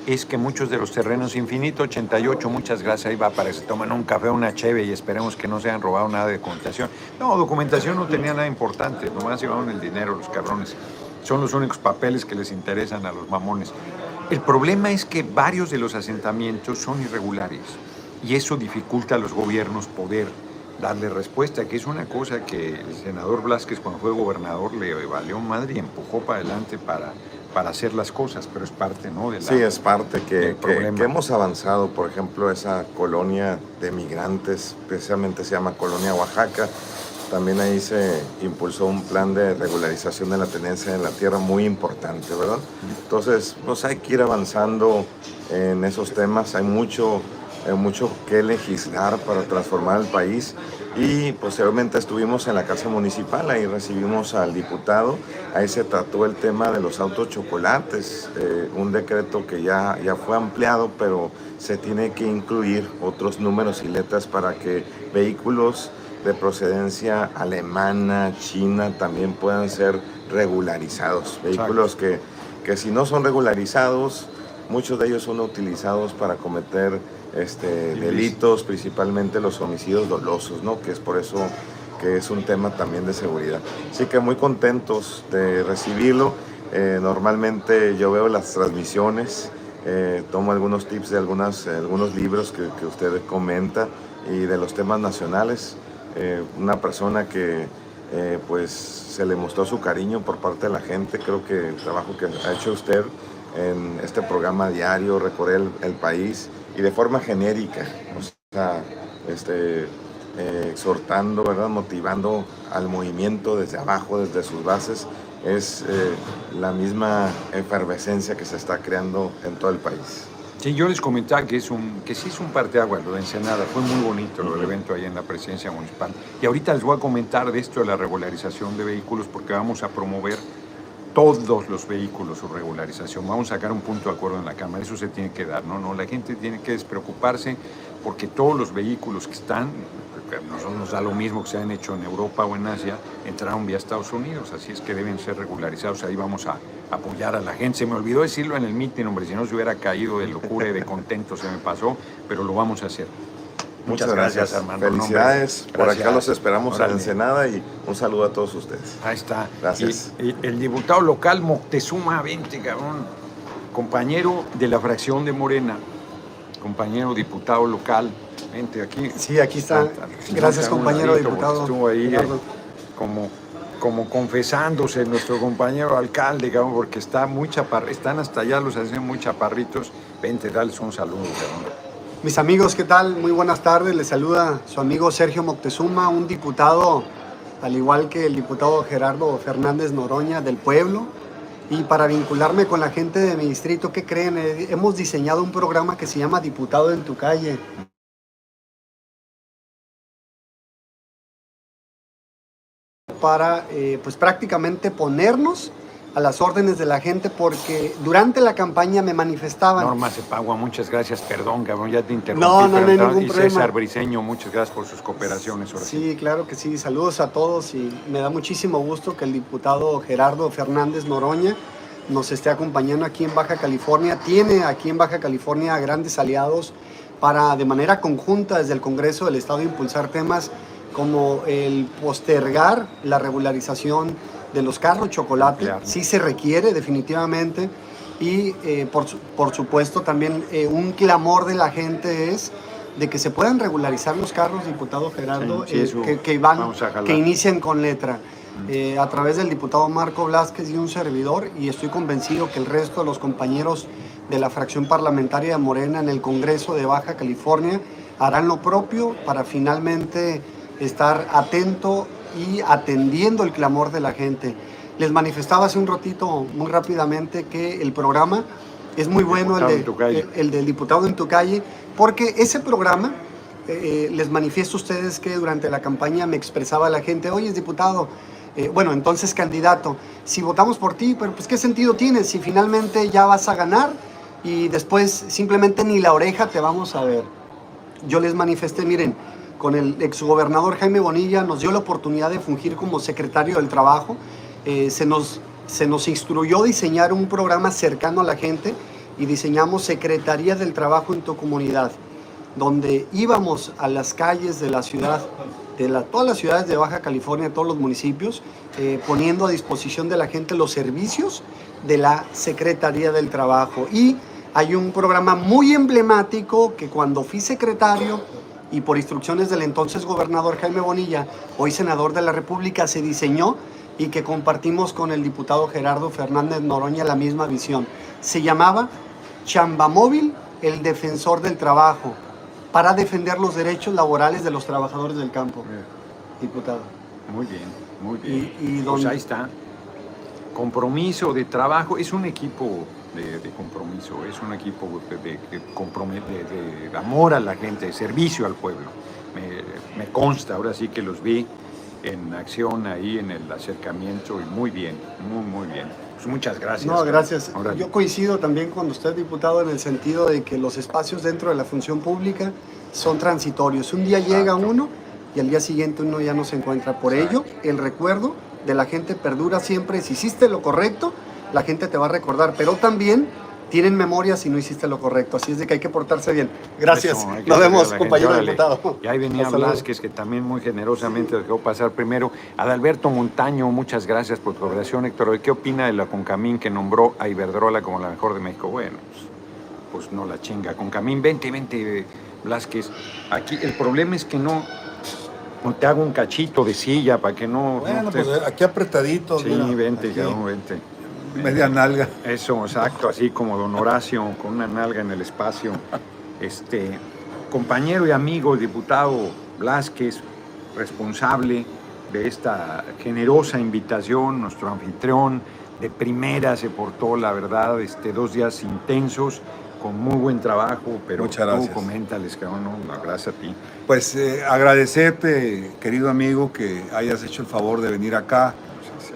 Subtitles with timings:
[0.06, 3.62] es que muchos de los terrenos Infinito 88, muchas gracias, ahí va para que se
[3.62, 6.88] tomen un café, una cheve y esperemos que no se hayan robado nada de documentación.
[7.18, 10.74] No, documentación no tenía nada importante, nomás llevaron el dinero los cabrones.
[11.22, 13.72] Son los únicos papeles que les interesan a los mamones.
[14.30, 17.60] El problema es que varios de los asentamientos son irregulares
[18.24, 20.28] y eso dificulta a los gobiernos poder
[20.80, 25.38] darle respuesta, que es una cosa que el senador Blasquez cuando fue gobernador le valió
[25.40, 27.12] madre y empujó para adelante para,
[27.54, 29.30] para hacer las cosas, pero es parte, ¿no?
[29.30, 34.76] De sí, es parte que, que, que, hemos avanzado, por ejemplo, esa colonia de migrantes,
[34.88, 36.68] precisamente se llama Colonia Oaxaca,
[37.30, 41.64] también ahí se impulsó un plan de regularización de la tenencia en la tierra muy
[41.64, 42.58] importante, ¿verdad?
[43.04, 45.04] Entonces, pues hay que ir avanzando
[45.50, 47.22] en esos temas, hay mucho,
[47.66, 50.56] hay mucho que legislar para transformar el país
[50.96, 55.18] y posteriormente estuvimos en la Casa Municipal, ahí recibimos al diputado,
[55.54, 60.16] ahí se trató el tema de los autos chocolates, eh, un decreto que ya, ya
[60.16, 65.90] fue ampliado, pero se tiene que incluir otros números y letras para que vehículos
[66.24, 70.00] de procedencia alemana, china, también puedan ser
[70.30, 71.40] regularizados.
[71.42, 72.18] Vehículos que,
[72.64, 74.26] que si no son regularizados,
[74.68, 77.00] muchos de ellos son utilizados para cometer
[77.34, 80.80] este, delitos, principalmente los homicidios dolosos, ¿no?
[80.80, 81.46] que es por eso
[82.00, 83.60] que es un tema también de seguridad.
[83.90, 86.32] Así que muy contentos de recibirlo.
[86.72, 89.50] Eh, normalmente yo veo las transmisiones,
[89.84, 93.88] eh, tomo algunos tips de algunas, algunos libros que, que usted comenta
[94.30, 95.76] y de los temas nacionales.
[96.16, 97.66] Eh, una persona que
[98.12, 101.18] eh, pues se le mostró su cariño por parte de la gente.
[101.18, 103.04] Creo que el trabajo que ha hecho usted
[103.56, 107.86] en este programa diario, recorrer el, país y de forma genérica,
[108.18, 108.82] o sea,
[109.28, 109.82] este,
[110.38, 111.68] eh, exhortando, ¿verdad?
[111.68, 115.06] motivando al movimiento desde abajo, desde sus bases,
[115.44, 115.84] es
[116.58, 120.26] la misma efervescencia que se está creando en todo el país.
[120.60, 123.64] Sí, yo les comentaba que, es un, que sí es un parteaguas lo de Ensenada,
[123.64, 126.10] fue muy bonito el evento ahí en la presidencia municipal.
[126.42, 129.82] Y ahorita les voy a comentar de esto de la regularización de vehículos porque vamos
[129.82, 130.36] a promover
[131.14, 133.26] todos los vehículos su regularización.
[133.26, 135.64] Vamos a sacar un punto de acuerdo en la Cámara, eso se tiene que dar,
[135.64, 135.78] ¿no?
[135.78, 137.56] no La gente tiene que despreocuparse
[138.04, 139.70] porque todos los vehículos que están,
[140.48, 142.96] nosotros nos da lo mismo que se han hecho en Europa o en Asia,
[143.26, 146.02] entraron vía Estados Unidos, así es que deben ser regularizados.
[146.04, 146.56] Ahí vamos a
[146.90, 147.78] apoyar a la gente.
[147.78, 150.68] Se me olvidó decirlo en el mitin, hombre, si no se hubiera caído de locura
[150.68, 151.96] y de contento se me pasó,
[152.28, 153.06] pero lo vamos a hacer.
[153.86, 154.86] Muchas, gracias, Armando.
[154.86, 155.66] Felicidades.
[155.72, 158.96] Por acá los esperamos en Ensenada y un saludo a todos ustedes.
[159.04, 159.48] Ahí está.
[159.60, 160.12] Gracias.
[160.18, 163.06] Y, el diputado local Moctezuma 20, cabrón,
[163.72, 165.76] compañero de la fracción de Morena,
[166.62, 168.10] compañero diputado local.
[168.52, 169.10] Vente aquí.
[169.16, 169.88] Sí, aquí está.
[170.30, 171.62] Gracias, compañero diputado.
[171.62, 172.18] Estuvo ahí eh,
[172.96, 173.28] como,
[173.78, 179.06] como confesándose nuestro compañero alcalde, digamos, porque está muy chapar, están hasta allá, los hacen
[179.06, 179.92] muy chaparritos.
[180.20, 181.24] Vente, dales un saludo,
[182.22, 183.16] Mis amigos, ¿qué tal?
[183.16, 183.94] Muy buenas tardes.
[183.94, 187.02] Les saluda su amigo Sergio Moctezuma, un diputado,
[187.62, 191.06] al igual que el diputado Gerardo Fernández Noroña del pueblo
[191.70, 194.36] y para vincularme con la gente de mi distrito, ¿qué creen?
[194.36, 197.58] Eh, hemos diseñado un programa que se llama Diputado en tu calle.
[203.18, 205.72] Para, eh, pues prácticamente ponernos
[206.14, 209.84] a las órdenes de la gente porque durante la campaña me manifestaban.
[209.84, 212.46] Norma Cepagua, muchas gracias, perdón, cabrón, ya te interrumpí.
[212.46, 213.50] No, no, no hay ningún y problema.
[213.50, 215.72] César Briseño, muchas gracias por sus cooperaciones.
[215.72, 216.78] ahora Sí, claro que sí.
[216.78, 221.56] Saludos a todos y me da muchísimo gusto que el diputado Gerardo Fernández Noroña
[222.08, 224.18] nos esté acompañando aquí en Baja California.
[224.24, 226.72] Tiene aquí en Baja California grandes aliados
[227.20, 230.50] para de manera conjunta desde el Congreso del Estado impulsar temas
[230.92, 234.16] como el postergar la regularización
[234.52, 235.64] de los carros chocolate.
[235.64, 235.80] Claro.
[235.84, 237.68] Sí se requiere definitivamente.
[238.20, 242.52] Y eh, por, por supuesto también eh, un clamor de la gente es
[242.98, 246.72] de que se puedan regularizar los carros, diputado Gerardo, Sí, sí, eh, que, que van,
[247.06, 248.18] que inician con letra.
[248.68, 252.66] eh, a través del diputado Marco Blasquez y un servidor, y estoy convencido que el
[252.66, 253.86] resto de los compañeros
[254.28, 257.80] de la fracción parlamentaria de Morena en el Congreso de Baja California
[258.18, 260.42] harán lo propio para finalmente
[260.78, 262.06] estar atento
[262.38, 264.54] y atendiendo el clamor de la gente.
[264.98, 268.44] Les manifestaba hace un ratito, muy rápidamente, que el programa
[268.96, 269.84] es muy bueno, el, de-
[270.20, 271.62] el- el del diputado en tu calle,
[271.96, 273.12] porque ese programa,
[273.68, 278.08] eh, les manifiesto a ustedes que durante la campaña me expresaba la gente, oye, diputado,
[278.56, 283.08] eh, bueno, entonces candidato, si votamos por ti, pero pues qué sentido tiene si finalmente
[283.10, 283.92] ya vas a ganar
[284.42, 287.22] y después simplemente ni la oreja te vamos a ver.
[288.08, 289.14] Yo les manifesté, miren,
[289.60, 294.16] con el exgobernador Jaime Bonilla nos dio la oportunidad de fungir como secretario del trabajo,
[294.64, 298.72] eh, se, nos, se nos instruyó diseñar un programa cercano a la gente
[299.18, 301.92] y diseñamos Secretaría del Trabajo en tu comunidad,
[302.56, 305.20] donde íbamos a las calles de la ciudad,
[305.76, 308.42] de la, todas las ciudades de Baja California, todos los municipios,
[308.78, 311.42] eh, poniendo a disposición de la gente los servicios
[311.86, 313.86] de la Secretaría del Trabajo.
[313.92, 314.16] Y
[314.54, 318.20] hay un programa muy emblemático que cuando fui secretario
[318.72, 321.26] y por instrucciones del entonces gobernador Jaime Bonilla,
[321.58, 323.56] hoy senador de la República, se diseñó
[323.98, 327.86] y que compartimos con el diputado Gerardo Fernández Noroña la misma visión.
[328.20, 328.88] Se llamaba
[329.44, 332.14] Chamba Móvil, el defensor del trabajo,
[332.72, 335.64] para defender los derechos laborales de los trabajadores del campo,
[336.40, 336.80] diputado.
[337.32, 337.62] Muy bien,
[338.02, 338.52] muy bien.
[338.60, 339.48] Y- y pues ahí está.
[340.54, 342.84] Compromiso de trabajo, es un equipo
[343.14, 348.46] de, de compromiso, es un equipo de, de- de amor a la gente, de servicio
[348.46, 348.86] al pueblo.
[349.34, 351.46] Me, me consta, ahora sí que los vi
[352.02, 354.96] en acción ahí en el acercamiento y muy bien,
[355.30, 355.88] muy, muy bien.
[356.14, 356.86] Pues muchas gracias.
[356.86, 357.50] No, gracias.
[357.54, 361.50] Ahora- Yo coincido también con usted, diputado, en el sentido de que los espacios dentro
[361.50, 362.52] de la función pública
[362.92, 363.92] son transitorios.
[363.92, 364.68] Un día llega Exacto.
[364.68, 364.88] uno
[365.34, 366.98] y al día siguiente uno ya no se encuentra.
[367.00, 368.34] Por ello, el recuerdo
[368.66, 370.00] de la gente perdura siempre.
[370.02, 371.12] Si hiciste lo correcto,
[371.52, 373.28] la gente te va a recordar, pero también
[373.70, 375.36] tienen memoria si no hiciste lo correcto.
[375.36, 376.50] Así es de que hay que portarse bien.
[376.80, 377.18] Gracias.
[377.18, 378.98] Eso, Nos vemos, compañero gente, diputado.
[379.00, 379.48] Y ahí venía.
[379.48, 382.32] Blasquez, que también muy generosamente dejó pasar primero.
[382.56, 385.38] Adalberto Montaño, muchas gracias por tu oración, Héctor.
[385.40, 388.68] ¿Qué opina de la Concamín que nombró a Iberdrola como la mejor de México?
[388.68, 389.24] Bueno, pues,
[390.06, 390.74] pues no la chinga.
[390.74, 392.04] Concamín, vente, vente,
[392.42, 392.90] Blasquez.
[393.30, 394.64] Aquí el problema es que no,
[395.64, 397.78] no te hago un cachito de silla para que no...
[397.82, 399.38] Bueno, no te- pues aquí apretadito.
[399.38, 400.74] Sí, mira, vente, aquí, cabrón, vente.
[401.42, 402.08] Media nalga.
[402.24, 405.72] Eso, exacto, así como don Horacio, con una nalga en el espacio.
[406.40, 406.98] Este,
[407.50, 410.20] compañero y amigo, diputado Blasquez,
[410.76, 411.66] responsable
[412.12, 415.42] de esta generosa invitación, nuestro anfitrión,
[415.80, 419.40] de primera se portó, la verdad, este, dos días intensos,
[419.80, 421.68] con muy buen trabajo, pero Muchas gracias.
[421.68, 423.54] tú coméntales, cabrón, no, gracias a ti.
[423.86, 428.54] Pues eh, agradecerte, querido amigo, que hayas hecho el favor de venir acá,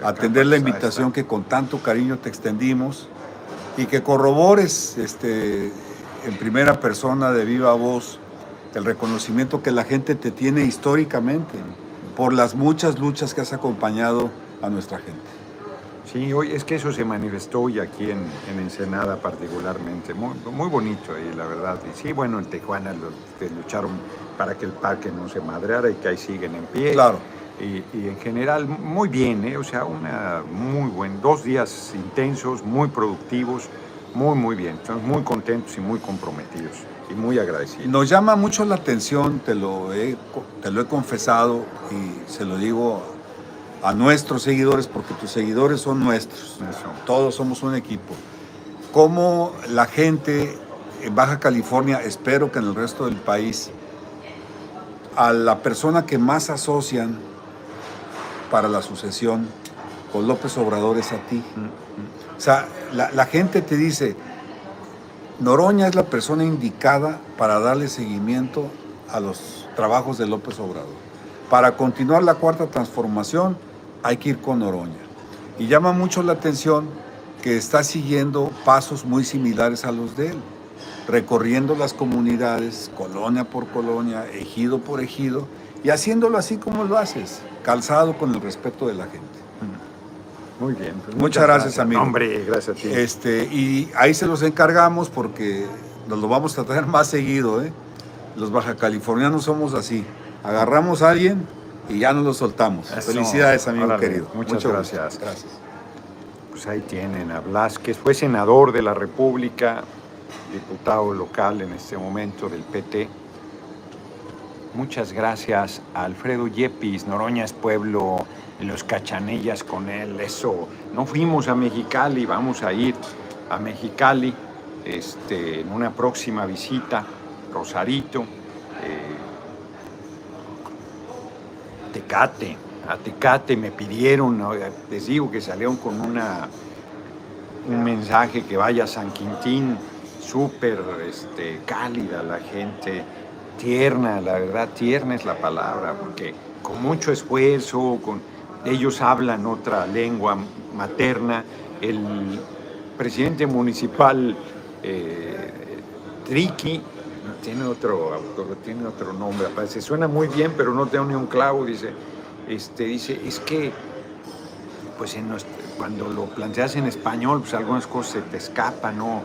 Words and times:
atender 0.03 0.45
la 0.45 0.57
invitación 0.57 1.11
que 1.11 1.25
con 1.25 1.43
tanto 1.43 1.79
cariño 1.79 2.17
te 2.17 2.29
extendimos 2.29 3.07
y 3.77 3.85
que 3.85 4.01
corrobores 4.03 4.97
este, 4.97 5.71
en 6.25 6.37
primera 6.39 6.79
persona 6.79 7.31
de 7.31 7.45
viva 7.45 7.73
voz 7.73 8.19
el 8.73 8.85
reconocimiento 8.85 9.61
que 9.63 9.71
la 9.71 9.83
gente 9.83 10.15
te 10.15 10.31
tiene 10.31 10.63
históricamente 10.65 11.57
por 12.15 12.33
las 12.33 12.55
muchas 12.55 12.99
luchas 12.99 13.33
que 13.33 13.41
has 13.41 13.53
acompañado 13.53 14.29
a 14.61 14.69
nuestra 14.69 14.97
gente. 14.97 15.19
Sí, 16.11 16.31
hoy 16.31 16.51
es 16.51 16.63
que 16.63 16.75
eso 16.75 16.91
se 16.93 17.03
manifestó 17.03 17.61
hoy 17.61 17.79
aquí 17.79 18.11
en, 18.11 18.19
en 18.51 18.59
Ensenada 18.59 19.17
particularmente. 19.17 20.13
Muy, 20.13 20.35
muy 20.51 20.69
bonito 20.69 21.13
ahí, 21.15 21.33
la 21.35 21.45
verdad. 21.45 21.79
Y 21.93 21.97
sí, 21.99 22.13
bueno, 22.13 22.37
en 22.39 22.45
Tijuana 22.45 22.93
lo- 22.93 23.09
que 23.39 23.49
lucharon 23.53 23.91
para 24.37 24.55
que 24.55 24.65
el 24.65 24.71
parque 24.71 25.11
no 25.11 25.27
se 25.27 25.41
madreara 25.41 25.89
y 25.89 25.95
que 25.95 26.07
ahí 26.09 26.17
siguen 26.17 26.55
en 26.55 26.65
pie. 26.65 26.93
Claro. 26.93 27.17
Y, 27.59 27.97
y 27.97 28.09
en 28.09 28.17
general, 28.19 28.67
muy 28.67 29.07
bien, 29.07 29.45
¿eh? 29.45 29.57
O 29.57 29.63
sea, 29.63 29.85
una 29.85 30.43
muy 30.51 30.89
buen, 30.89 31.21
dos 31.21 31.43
días 31.43 31.93
intensos, 31.95 32.63
muy 32.63 32.89
productivos, 32.89 33.69
muy, 34.13 34.35
muy 34.35 34.55
bien. 34.55 34.75
Estamos 34.75 35.03
muy 35.03 35.23
contentos 35.23 35.77
y 35.77 35.81
muy 35.81 35.99
comprometidos 35.99 36.79
y 37.09 37.13
muy 37.13 37.39
agradecidos. 37.39 37.87
Nos 37.87 38.09
llama 38.09 38.35
mucho 38.35 38.65
la 38.65 38.75
atención, 38.75 39.39
te 39.39 39.55
lo 39.55 39.93
he, 39.93 40.17
te 40.61 40.71
lo 40.71 40.81
he 40.81 40.85
confesado 40.85 41.63
y 41.91 42.29
se 42.31 42.45
lo 42.45 42.57
digo 42.57 43.01
a 43.83 43.93
nuestros 43.93 44.41
seguidores, 44.41 44.87
porque 44.87 45.13
tus 45.13 45.29
seguidores 45.29 45.81
son 45.81 46.03
nuestros. 46.03 46.55
Eso. 46.55 46.87
Todos 47.05 47.35
somos 47.35 47.61
un 47.63 47.75
equipo. 47.75 48.15
Cómo 48.91 49.51
la 49.69 49.85
gente 49.85 50.57
en 51.01 51.13
Baja 51.13 51.39
California, 51.39 52.01
espero 52.01 52.51
que 52.51 52.59
en 52.59 52.65
el 52.65 52.75
resto 52.75 53.05
del 53.05 53.17
país, 53.17 53.69
a 55.15 55.33
la 55.33 55.59
persona 55.59 56.05
que 56.05 56.17
más 56.17 56.49
asocian 56.49 57.19
para 58.55 58.69
la 58.69 58.81
sucesión 58.81 59.49
con 60.13 60.29
López 60.29 60.57
Obrador 60.57 60.97
es 60.97 61.11
a 61.11 61.17
ti. 61.27 61.43
O 62.37 62.39
sea, 62.39 62.69
la, 62.93 63.25
gente 63.25 63.61
te 63.61 63.75
dice, 63.75 64.15
Noroña 65.41 65.89
es 65.89 65.95
la 65.95 66.05
persona 66.05 66.45
indicada 66.45 67.19
para 67.37 67.59
darle 67.59 67.89
seguimiento 67.89 68.67
a 69.11 69.19
los 69.19 69.67
trabajos 69.75 70.17
de 70.17 70.25
López 70.27 70.57
Obrador. 70.61 70.95
Para 71.49 71.75
continuar 71.75 72.23
la 72.23 72.35
cuarta 72.35 72.67
transformación 72.67 73.57
hay 74.03 74.15
que 74.15 74.29
ir 74.29 74.39
con 74.39 74.59
Noroña. 74.59 75.03
Y 75.59 75.67
llama 75.67 75.91
mucho 75.91 76.23
la 76.23 76.31
atención 76.31 76.87
que 77.43 77.57
está 77.57 77.83
siguiendo 77.83 78.51
pasos 78.63 79.03
muy 79.03 79.25
similares 79.25 79.83
a 79.83 79.91
los 79.91 80.15
de 80.15 80.29
él, 80.29 80.37
recorriendo 81.09 81.75
las 81.75 81.93
comunidades, 81.93 82.89
colonia 82.95 83.43
por 83.43 83.67
colonia, 83.67 84.25
ejido 84.31 84.79
por 84.79 85.01
ejido, 85.01 85.45
y 85.83 85.89
haciéndolo 85.89 86.37
así 86.37 86.55
como 86.55 86.85
lo 86.85 86.97
haces, 86.97 87.41
calzado 87.65 88.15
con 88.17 88.33
el 88.33 88.39
respeto 88.41 88.87
de 88.87 88.93
la 88.93 89.05
gente. 89.05 89.39
Muy 90.59 90.73
bien. 90.73 90.93
pues 91.03 91.17
Muchas 91.17 91.43
gracias, 91.43 91.79
amigo. 91.79 92.01
Hombre, 92.01 92.45
gracias 92.45 92.77
a 92.77 92.79
ti. 92.79 92.87
Este, 92.89 93.43
y 93.45 93.91
ahí 93.97 94.13
se 94.13 94.25
los 94.27 94.41
encargamos 94.43 95.09
porque 95.09 95.65
nos 96.07 96.19
lo 96.19 96.29
vamos 96.29 96.57
a 96.59 96.63
traer 96.63 96.85
más 96.95 97.07
seguido. 97.07 97.61
¿eh? 97.63 97.73
Los 98.37 98.51
baja 98.51 98.75
californianos 98.75 99.43
somos 99.43 99.73
así. 99.73 100.05
Agarramos 100.43 101.01
a 101.01 101.09
alguien 101.09 101.45
y 101.89 101.99
ya 101.99 102.13
nos 102.13 102.23
lo 102.23 102.33
soltamos. 102.33 102.91
Eso. 102.91 103.11
Felicidades, 103.11 103.67
amigo 103.67 103.97
querido. 103.97 104.27
muchas 104.35 104.53
Mucho 104.53 104.69
gusto. 104.69 104.69
gracias. 104.69 105.19
Gracias. 105.19 105.51
Pues 106.51 106.67
ahí 106.67 106.79
tienen 106.81 107.31
a 107.31 107.41
Blasquez, 107.41 107.97
fue 107.97 108.13
senador 108.13 108.71
de 108.71 108.81
la 108.81 108.93
República, 108.93 109.83
diputado 110.53 111.13
local 111.13 111.61
en 111.61 111.73
este 111.73 111.97
momento 111.97 112.47
del 112.47 112.61
PT. 112.61 113.09
Muchas 114.75 115.13
gracias 115.13 115.81
a 115.93 116.03
Alfredo 116.03 116.47
Yepis, 116.47 117.07
Noroña 117.07 117.45
es 117.45 117.53
pueblo, 117.53 118.17
los 118.59 118.83
cachanillas 118.83 119.63
con 119.63 119.87
él, 119.87 120.19
eso. 120.19 120.67
No 120.93 121.05
fuimos 121.05 121.47
a 121.47 121.55
Mexicali, 121.55 122.25
vamos 122.25 122.61
a 122.61 122.73
ir 122.73 122.93
a 123.49 123.57
Mexicali 123.57 124.33
este, 124.83 125.61
en 125.61 125.71
una 125.71 125.91
próxima 125.91 126.45
visita, 126.45 127.05
Rosarito, 127.53 128.23
eh, 128.23 129.15
Tecate, 131.93 132.57
a 132.89 132.97
Tecate 132.97 133.55
me 133.55 133.71
pidieron, 133.71 134.43
les 134.91 135.07
digo 135.07 135.31
que 135.31 135.39
salieron 135.39 135.77
con 135.77 136.01
una, 136.01 136.49
un 137.69 137.81
mensaje 137.81 138.43
que 138.43 138.57
vaya 138.57 138.83
a 138.83 138.87
San 138.87 139.11
Quintín, 139.11 139.77
súper 140.21 140.83
este, 141.07 141.61
cálida 141.65 142.21
la 142.23 142.39
gente, 142.39 143.05
tierna, 143.57 144.21
la 144.21 144.33
verdad, 144.33 144.69
tierna 144.69 145.15
es 145.15 145.25
la 145.25 145.35
palabra, 145.37 145.93
porque 145.99 146.33
con 146.61 146.81
mucho 146.81 147.11
esfuerzo, 147.11 147.99
con, 148.03 148.21
ellos 148.65 149.01
hablan 149.01 149.45
otra 149.45 149.85
lengua 149.85 150.37
materna, 150.75 151.43
el 151.81 152.39
presidente 152.97 153.45
municipal 153.45 154.35
eh, 154.83 155.79
Triqui 156.25 156.81
tiene 157.43 157.63
otro, 157.65 158.13
autor- 158.13 158.57
tiene 158.63 158.87
otro 158.87 159.13
nombre, 159.13 159.47
parece, 159.55 159.81
suena 159.81 160.07
muy 160.07 160.27
bien, 160.27 160.53
pero 160.57 160.73
no 160.73 160.87
tengo 160.87 161.05
ni 161.05 161.15
un 161.15 161.27
clavo, 161.27 161.65
dice, 161.65 161.91
este, 162.47 162.85
dice, 162.85 163.19
es 163.25 163.39
que 163.39 163.71
pues 164.97 165.17
cuando 165.77 166.07
lo 166.07 166.25
planteas 166.25 166.75
en 166.75 166.85
español, 166.85 167.41
pues 167.41 167.53
algunas 167.53 167.85
cosas 167.85 168.13
se 168.13 168.21
te 168.21 168.37
escapan, 168.37 168.97
no, 168.97 169.21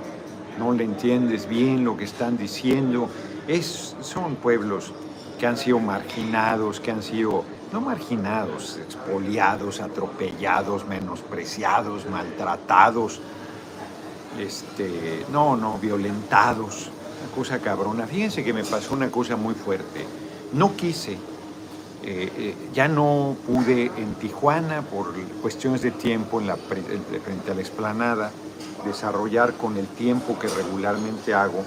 no 0.58 0.72
le 0.72 0.84
entiendes 0.84 1.48
bien 1.48 1.84
lo 1.84 1.96
que 1.96 2.04
están 2.04 2.36
diciendo. 2.36 3.08
Es, 3.50 3.96
son 4.00 4.36
pueblos 4.36 4.92
que 5.40 5.44
han 5.44 5.56
sido 5.56 5.80
marginados, 5.80 6.78
que 6.78 6.92
han 6.92 7.02
sido, 7.02 7.42
no 7.72 7.80
marginados, 7.80 8.78
expoliados, 8.78 9.80
atropellados, 9.80 10.86
menospreciados, 10.86 12.08
maltratados, 12.08 13.20
este, 14.38 15.26
no, 15.32 15.56
no, 15.56 15.78
violentados, 15.78 16.92
una 17.24 17.34
cosa 17.34 17.58
cabrona. 17.58 18.06
Fíjense 18.06 18.44
que 18.44 18.52
me 18.52 18.62
pasó 18.62 18.94
una 18.94 19.10
cosa 19.10 19.34
muy 19.34 19.54
fuerte. 19.54 20.06
No 20.52 20.76
quise 20.76 21.14
eh, 22.04 22.32
eh, 22.38 22.54
ya 22.72 22.86
no 22.86 23.36
pude 23.48 23.86
en 23.96 24.14
Tijuana 24.14 24.82
por 24.82 25.12
cuestiones 25.42 25.82
de 25.82 25.90
tiempo 25.90 26.40
en 26.40 26.46
la, 26.46 26.56
frente 26.56 27.50
a 27.50 27.54
la 27.54 27.60
explanada 27.60 28.30
desarrollar 28.86 29.54
con 29.54 29.76
el 29.76 29.88
tiempo 29.88 30.38
que 30.38 30.46
regularmente 30.46 31.34
hago 31.34 31.64